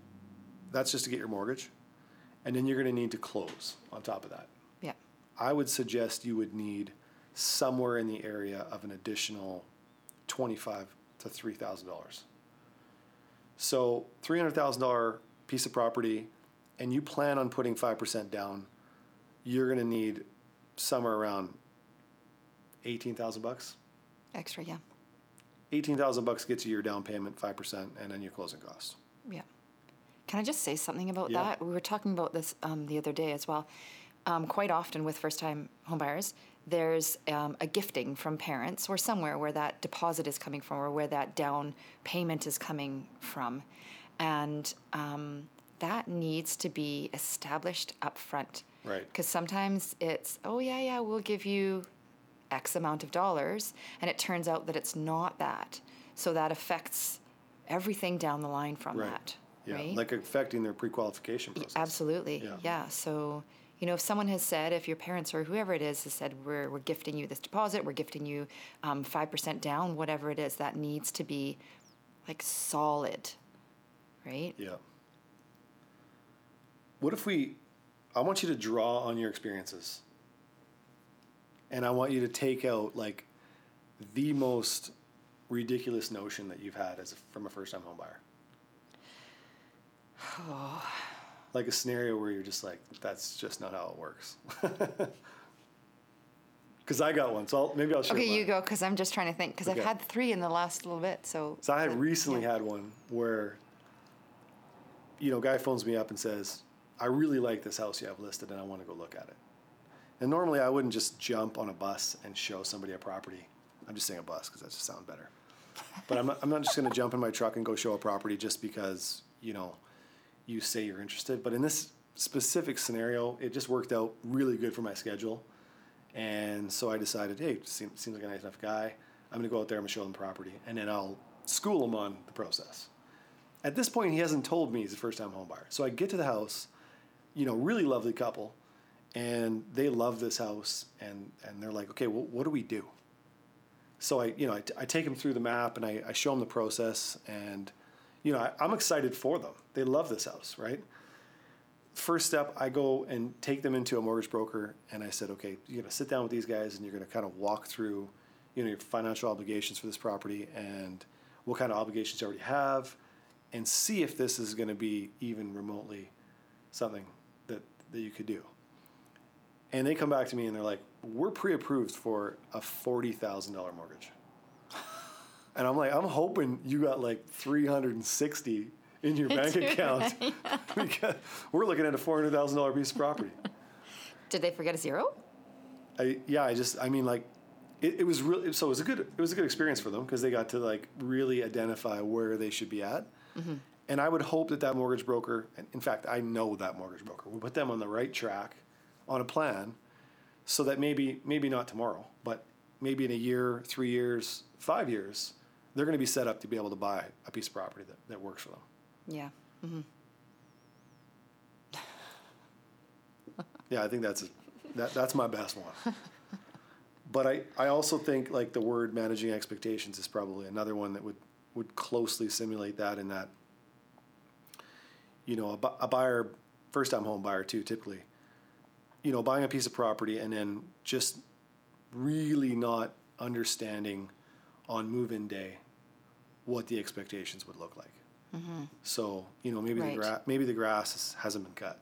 that's 0.72 0.90
just 0.92 1.04
to 1.04 1.10
get 1.10 1.18
your 1.18 1.28
mortgage 1.28 1.68
and 2.46 2.56
then 2.56 2.64
you're 2.66 2.82
going 2.82 2.94
to 2.94 2.98
need 2.98 3.10
to 3.10 3.18
close 3.18 3.76
on 3.92 4.00
top 4.00 4.24
of 4.24 4.30
that 4.30 4.46
Yep. 4.80 4.96
i 5.38 5.52
would 5.52 5.68
suggest 5.68 6.24
you 6.24 6.34
would 6.36 6.54
need 6.54 6.92
somewhere 7.34 7.98
in 7.98 8.06
the 8.06 8.24
area 8.24 8.64
of 8.70 8.84
an 8.84 8.92
additional 8.92 9.64
twenty-five 10.26 10.86
to 11.18 11.28
three 11.28 11.52
thousand 11.54 11.88
dollars. 11.88 12.22
So 13.58 14.06
three 14.22 14.38
hundred 14.38 14.54
thousand 14.54 14.80
dollar 14.80 15.20
piece 15.48 15.66
of 15.66 15.72
property, 15.72 16.28
and 16.78 16.92
you 16.92 17.02
plan 17.02 17.38
on 17.38 17.50
putting 17.50 17.74
five 17.74 17.98
percent 17.98 18.30
down, 18.30 18.64
you're 19.44 19.68
gonna 19.68 19.84
need 19.84 20.24
somewhere 20.76 21.14
around 21.14 21.52
eighteen 22.84 23.14
thousand 23.14 23.42
bucks. 23.42 23.76
Extra, 24.34 24.62
yeah. 24.64 24.76
Eighteen 25.72 25.96
thousand 25.96 26.24
bucks 26.24 26.44
gets 26.44 26.64
you 26.64 26.72
your 26.72 26.82
down 26.82 27.02
payment, 27.02 27.38
five 27.38 27.56
percent, 27.56 27.90
and 28.00 28.10
then 28.12 28.22
your 28.22 28.30
closing 28.32 28.60
costs. 28.60 28.94
Yeah. 29.30 29.42
Can 30.28 30.38
I 30.38 30.42
just 30.44 30.62
say 30.62 30.76
something 30.76 31.10
about 31.10 31.30
Yeah. 31.30 31.42
that? 31.42 31.60
We 31.60 31.72
were 31.72 31.80
talking 31.80 32.12
about 32.12 32.32
this 32.32 32.54
um, 32.62 32.86
the 32.86 32.96
other 32.98 33.12
day 33.12 33.32
as 33.32 33.48
well. 33.48 33.66
Um, 34.26 34.46
quite 34.46 34.70
often 34.70 35.02
with 35.04 35.18
first 35.18 35.38
time 35.40 35.68
homebuyers, 35.88 36.34
there's 36.68 37.18
um, 37.28 37.56
a 37.60 37.66
gifting 37.66 38.14
from 38.14 38.36
parents 38.36 38.88
or 38.88 38.96
somewhere 38.96 39.38
where 39.38 39.52
that 39.52 39.80
deposit 39.80 40.26
is 40.26 40.38
coming 40.38 40.60
from 40.60 40.78
or 40.78 40.90
where 40.90 41.06
that 41.06 41.34
down 41.34 41.74
payment 42.04 42.46
is 42.46 42.58
coming 42.58 43.06
from. 43.20 43.62
And 44.18 44.72
um, 44.92 45.48
that 45.78 46.08
needs 46.08 46.56
to 46.58 46.68
be 46.68 47.10
established 47.14 47.94
up 48.02 48.18
front. 48.18 48.64
Right. 48.84 49.06
Because 49.06 49.26
sometimes 49.26 49.94
it's, 50.00 50.38
oh, 50.44 50.58
yeah, 50.58 50.80
yeah, 50.80 51.00
we'll 51.00 51.20
give 51.20 51.44
you 51.44 51.84
X 52.50 52.76
amount 52.76 53.02
of 53.02 53.10
dollars. 53.10 53.74
And 54.00 54.10
it 54.10 54.18
turns 54.18 54.48
out 54.48 54.66
that 54.66 54.76
it's 54.76 54.96
not 54.96 55.38
that. 55.38 55.80
So 56.14 56.32
that 56.32 56.50
affects 56.50 57.20
everything 57.68 58.18
down 58.18 58.40
the 58.40 58.48
line 58.48 58.76
from 58.76 58.96
Right. 58.96 59.10
that. 59.10 59.36
Yeah, 59.66 59.74
right? 59.74 59.94
like 59.94 60.12
affecting 60.12 60.62
their 60.62 60.72
pre-qualification 60.72 61.52
process. 61.52 61.74
Absolutely. 61.76 62.42
Yeah. 62.42 62.56
Yeah. 62.62 62.88
So, 62.88 63.44
you 63.78 63.86
know, 63.86 63.94
if 63.94 64.00
someone 64.00 64.28
has 64.28 64.42
said, 64.42 64.72
if 64.72 64.88
your 64.88 64.96
parents 64.96 65.32
or 65.32 65.44
whoever 65.44 65.72
it 65.72 65.82
is 65.82 66.04
has 66.04 66.12
said, 66.12 66.34
we're, 66.44 66.68
we're 66.68 66.80
gifting 66.80 67.16
you 67.16 67.26
this 67.26 67.38
deposit, 67.38 67.84
we're 67.84 67.92
gifting 67.92 68.26
you 68.26 68.46
um, 68.82 69.04
5% 69.04 69.60
down, 69.60 69.96
whatever 69.96 70.30
it 70.30 70.38
is, 70.38 70.56
that 70.56 70.76
needs 70.76 71.12
to 71.12 71.24
be 71.24 71.58
like 72.26 72.42
solid, 72.42 73.30
right? 74.26 74.54
Yeah. 74.58 74.76
What 77.00 77.12
if 77.12 77.24
we, 77.24 77.54
I 78.16 78.20
want 78.20 78.42
you 78.42 78.48
to 78.48 78.56
draw 78.56 78.98
on 78.98 79.16
your 79.16 79.30
experiences. 79.30 80.00
And 81.70 81.86
I 81.86 81.90
want 81.90 82.10
you 82.10 82.20
to 82.20 82.28
take 82.28 82.64
out 82.64 82.96
like 82.96 83.24
the 84.14 84.32
most 84.32 84.90
ridiculous 85.48 86.10
notion 86.10 86.48
that 86.48 86.60
you've 86.60 86.74
had 86.74 86.98
as 86.98 87.12
a, 87.12 87.16
from 87.32 87.46
a 87.46 87.50
first 87.50 87.72
time 87.72 87.82
home 87.82 87.96
buyer. 87.96 88.18
Like 91.54 91.66
a 91.66 91.72
scenario 91.72 92.16
where 92.16 92.30
you're 92.30 92.42
just 92.42 92.62
like, 92.62 92.78
that's 93.00 93.36
just 93.36 93.60
not 93.60 93.72
how 93.72 93.92
it 93.94 93.98
works. 93.98 94.36
Because 96.84 97.02
I 97.02 97.12
got 97.12 97.34
one, 97.34 97.46
so 97.46 97.58
I'll, 97.66 97.74
maybe 97.74 97.92
I'll 97.94 98.02
share 98.02 98.16
Okay, 98.16 98.26
mine. 98.28 98.34
you 98.38 98.44
go, 98.46 98.62
because 98.62 98.82
I'm 98.82 98.96
just 98.96 99.12
trying 99.12 99.30
to 99.30 99.36
think, 99.36 99.54
because 99.54 99.68
Okay. 99.68 99.78
I've 99.78 99.86
had 99.86 100.00
three 100.00 100.32
in 100.32 100.40
the 100.40 100.48
last 100.48 100.86
little 100.86 101.00
bit. 101.02 101.26
So, 101.26 101.58
So 101.60 101.74
I 101.74 101.82
had 101.82 101.92
recently 102.00 102.40
yeah. 102.40 102.52
had 102.52 102.62
one 102.62 102.92
where, 103.10 103.56
you 105.18 105.30
know, 105.30 105.38
guy 105.38 105.58
phones 105.58 105.84
me 105.84 105.96
up 105.96 106.08
and 106.08 106.18
says, 106.18 106.62
"I 106.98 107.04
really 107.04 107.40
like 107.40 107.62
this 107.62 107.76
house 107.76 108.00
you 108.00 108.08
have 108.08 108.18
listed, 108.20 108.50
and 108.50 108.58
I 108.58 108.62
want 108.62 108.80
to 108.80 108.86
go 108.88 108.94
look 108.94 109.14
at 109.14 109.28
it." 109.28 109.36
And 110.22 110.30
normally 110.30 110.60
I 110.60 110.70
wouldn't 110.70 110.94
just 110.94 111.18
jump 111.18 111.58
on 111.58 111.68
a 111.68 111.74
bus 111.74 112.16
and 112.24 112.34
show 112.34 112.62
somebody 112.62 112.94
a 112.94 112.98
property. 112.98 113.46
I'm 113.86 113.94
just 113.94 114.06
saying 114.06 114.20
a 114.20 114.22
bus 114.22 114.48
because 114.48 114.62
that 114.62 114.70
just 114.70 114.84
sounds 114.86 115.02
better. 115.06 115.28
But 116.06 116.16
I'm 116.16 116.26
not, 116.28 116.38
I'm 116.42 116.48
not 116.48 116.62
just 116.62 116.74
going 116.74 116.88
to 116.88 116.94
jump 116.94 117.12
in 117.12 117.20
my 117.20 117.30
truck 117.30 117.56
and 117.56 117.66
go 117.66 117.76
show 117.76 117.92
a 117.92 117.98
property 117.98 118.38
just 118.38 118.62
because 118.62 119.20
you 119.42 119.52
know 119.52 119.76
you 120.48 120.60
say 120.60 120.82
you're 120.82 121.00
interested. 121.00 121.44
But 121.44 121.52
in 121.52 121.62
this 121.62 121.90
specific 122.16 122.78
scenario, 122.78 123.38
it 123.40 123.52
just 123.52 123.68
worked 123.68 123.92
out 123.92 124.12
really 124.24 124.56
good 124.56 124.74
for 124.74 124.82
my 124.82 124.94
schedule. 124.94 125.44
And 126.14 126.72
so 126.72 126.90
I 126.90 126.96
decided, 126.96 127.38
hey, 127.38 127.58
seems, 127.64 128.08
like 128.08 128.22
a 128.22 128.26
nice 128.26 128.40
enough 128.40 128.60
guy. 128.60 128.94
I'm 129.30 129.38
going 129.38 129.48
to 129.48 129.54
go 129.54 129.60
out 129.60 129.68
there, 129.68 129.76
I'm 129.76 129.82
going 129.82 129.88
to 129.88 129.92
show 129.92 130.02
him 130.04 130.12
the 130.12 130.18
property, 130.18 130.54
and 130.66 130.78
then 130.78 130.88
I'll 130.88 131.18
school 131.44 131.84
him 131.84 131.94
on 131.94 132.16
the 132.26 132.32
process. 132.32 132.88
At 133.62 133.76
this 133.76 133.90
point, 133.90 134.12
he 134.12 134.18
hasn't 134.18 134.44
told 134.44 134.72
me 134.72 134.80
he's 134.80 134.94
a 134.94 134.96
first 134.96 135.18
time 135.18 135.30
homebuyer. 135.30 135.66
So 135.68 135.84
I 135.84 135.90
get 135.90 136.08
to 136.10 136.16
the 136.16 136.24
house, 136.24 136.68
you 137.34 137.44
know, 137.44 137.54
really 137.54 137.82
lovely 137.82 138.14
couple, 138.14 138.54
and 139.14 139.64
they 139.74 139.90
love 139.90 140.18
this 140.18 140.38
house, 140.38 140.86
and, 141.00 141.30
and 141.44 141.62
they're 141.62 141.72
like, 141.72 141.90
okay, 141.90 142.06
well, 142.06 142.24
what 142.24 142.44
do 142.44 142.50
we 142.50 142.62
do? 142.62 142.86
So 143.98 144.20
I, 144.20 144.32
you 144.36 144.46
know, 144.46 144.54
I, 144.54 144.62
I 144.78 144.84
take 144.86 145.04
him 145.04 145.14
through 145.14 145.34
the 145.34 145.40
map 145.40 145.76
and 145.76 145.84
I, 145.84 146.02
I 146.08 146.12
show 146.14 146.32
him 146.32 146.40
the 146.40 146.46
process, 146.46 147.18
and, 147.28 147.70
you 148.22 148.32
know, 148.32 148.38
I, 148.38 148.52
I'm 148.60 148.72
excited 148.72 149.14
for 149.14 149.38
them. 149.38 149.52
They 149.74 149.84
love 149.84 150.08
this 150.08 150.24
house, 150.24 150.56
right? 150.58 150.82
first 151.98 152.26
step, 152.26 152.54
I 152.56 152.68
go 152.68 153.04
and 153.08 153.34
take 153.42 153.62
them 153.62 153.74
into 153.74 153.98
a 153.98 154.00
mortgage 154.00 154.30
broker, 154.30 154.74
and 154.92 155.02
I 155.02 155.10
said, 155.10 155.30
okay, 155.30 155.58
you're 155.66 155.82
gonna 155.82 155.90
sit 155.90 156.08
down 156.08 156.22
with 156.22 156.30
these 156.30 156.46
guys, 156.46 156.76
and 156.76 156.84
you're 156.84 156.92
gonna 156.92 157.04
kind 157.04 157.26
of 157.26 157.36
walk 157.36 157.66
through, 157.66 158.08
you 158.54 158.62
know, 158.62 158.68
your 158.68 158.78
financial 158.78 159.30
obligations 159.30 159.78
for 159.78 159.86
this 159.86 159.96
property, 159.96 160.48
and 160.54 161.04
what 161.44 161.58
kind 161.58 161.72
of 161.72 161.78
obligations 161.78 162.20
you 162.20 162.26
already 162.26 162.42
have, 162.42 162.94
and 163.52 163.66
see 163.66 164.02
if 164.02 164.16
this 164.16 164.38
is 164.38 164.54
gonna 164.54 164.74
be 164.74 165.10
even 165.20 165.52
remotely 165.52 166.10
something 166.70 167.04
that 167.46 167.62
that 167.92 168.00
you 168.00 168.10
could 168.10 168.26
do. 168.26 168.42
And 169.72 169.86
they 169.86 169.94
come 169.94 170.10
back 170.10 170.28
to 170.28 170.36
me 170.36 170.46
and 170.46 170.56
they're 170.56 170.62
like, 170.62 170.80
we're 171.02 171.30
pre-approved 171.30 171.90
for 171.90 172.36
a 172.54 172.60
forty 172.60 173.12
thousand 173.12 173.54
dollar 173.54 173.72
mortgage. 173.72 174.10
And 175.58 175.66
I'm 175.66 175.76
like, 175.76 175.92
I'm 175.92 176.04
hoping 176.04 176.60
you 176.64 176.80
got 176.80 177.00
like 177.00 177.28
360 177.28 178.68
in 179.02 179.16
your 179.16 179.28
bank 179.28 179.56
account. 179.56 180.14
because 180.74 181.16
we're 181.52 181.66
looking 181.66 181.84
at 181.84 181.94
a 181.94 181.98
$400,000 181.98 182.74
piece 182.74 182.92
of 182.92 182.96
property. 182.96 183.30
Did 184.30 184.40
they 184.40 184.52
forget 184.52 184.74
a 184.74 184.78
zero? 184.78 185.14
I, 185.98 186.18
yeah, 186.28 186.44
I 186.44 186.54
just, 186.54 186.78
I 186.80 186.88
mean, 186.88 187.04
like, 187.04 187.26
it, 187.80 188.00
it 188.00 188.04
was 188.04 188.22
really, 188.22 188.52
so 188.52 188.66
it 188.66 188.68
was 188.68 188.80
a 188.80 188.84
good, 188.84 189.00
it 189.00 189.20
was 189.20 189.32
a 189.32 189.34
good 189.34 189.44
experience 189.44 189.80
for 189.80 189.90
them 189.90 190.04
because 190.04 190.22
they 190.22 190.30
got 190.30 190.48
to 190.50 190.58
like 190.58 190.88
really 191.00 191.42
identify 191.42 192.00
where 192.00 192.36
they 192.36 192.50
should 192.50 192.70
be 192.70 192.82
at. 192.82 193.06
Mm-hmm. 193.36 193.54
And 193.88 194.00
I 194.00 194.08
would 194.08 194.22
hope 194.22 194.50
that 194.50 194.60
that 194.60 194.76
mortgage 194.76 195.04
broker, 195.04 195.48
and 195.56 195.66
in 195.72 195.80
fact, 195.80 196.06
I 196.08 196.20
know 196.20 196.54
that 196.56 196.78
mortgage 196.78 197.04
broker, 197.04 197.30
will 197.30 197.40
put 197.40 197.54
them 197.54 197.70
on 197.70 197.80
the 197.80 197.88
right 197.88 198.12
track 198.12 198.56
on 199.08 199.20
a 199.20 199.24
plan 199.24 199.74
so 200.44 200.62
that 200.64 200.78
maybe, 200.78 201.20
maybe 201.24 201.48
not 201.48 201.66
tomorrow, 201.66 202.06
but 202.22 202.44
maybe 202.80 203.04
in 203.04 203.10
a 203.10 203.14
year, 203.14 203.62
three 203.66 203.90
years, 203.90 204.44
five 204.58 204.88
years, 204.88 205.34
they're 205.74 205.84
going 205.84 205.94
to 205.94 205.98
be 205.98 206.06
set 206.06 206.26
up 206.26 206.40
to 206.40 206.48
be 206.48 206.56
able 206.56 206.70
to 206.70 206.76
buy 206.76 207.04
a 207.26 207.30
piece 207.30 207.46
of 207.46 207.54
property 207.54 207.84
that, 207.88 207.96
that 208.08 208.20
works 208.20 208.42
for 208.42 208.50
them. 208.50 208.58
Yeah. 209.06 209.28
Mm-hmm. 209.64 209.80
Yeah, 213.70 213.84
I 213.84 213.88
think 213.88 214.02
that's 214.02 214.24
that, 214.76 214.94
that's 214.94 215.14
my 215.14 215.26
best 215.26 215.58
one. 215.58 215.94
but 217.12 217.26
I, 217.26 217.40
I 217.58 217.68
also 217.68 217.98
think 217.98 218.30
like 218.30 218.52
the 218.52 218.60
word 218.60 218.94
managing 218.94 219.30
expectations 219.30 219.98
is 219.98 220.08
probably 220.08 220.46
another 220.46 220.74
one 220.74 220.94
that 220.94 221.04
would, 221.04 221.16
would 221.54 221.76
closely 221.76 222.28
simulate 222.28 222.76
that 222.78 222.98
in 222.98 223.08
that 223.08 223.28
you 225.26 225.36
know 225.36 225.58
a, 225.62 225.84
a 225.84 225.88
buyer 225.88 226.28
first 226.72 226.90
time 226.90 227.04
home 227.04 227.22
buyer 227.22 227.44
too 227.44 227.62
typically 227.62 227.98
you 229.02 229.12
know 229.12 229.22
buying 229.22 229.44
a 229.44 229.48
piece 229.48 229.66
of 229.66 229.72
property 229.72 230.18
and 230.18 230.32
then 230.32 230.62
just 230.84 231.18
really 231.92 232.54
not 232.54 232.92
understanding 233.18 234.10
on 234.68 234.88
move 234.90 235.12
in 235.12 235.28
day 235.28 235.54
what 236.44 236.66
the 236.66 236.78
expectations 236.78 237.46
would 237.46 237.56
look 237.56 237.76
like 237.76 237.92
mm-hmm. 238.34 238.64
so 238.82 239.26
you 239.42 239.52
know 239.52 239.60
maybe 239.60 239.80
Right. 239.80 239.90
the 239.90 239.96
gra- 239.96 240.22
maybe 240.26 240.44
the 240.44 240.52
grass 240.52 240.94
is, 240.96 241.16
hasn't 241.18 241.44
been 241.44 241.54
cut 241.54 241.78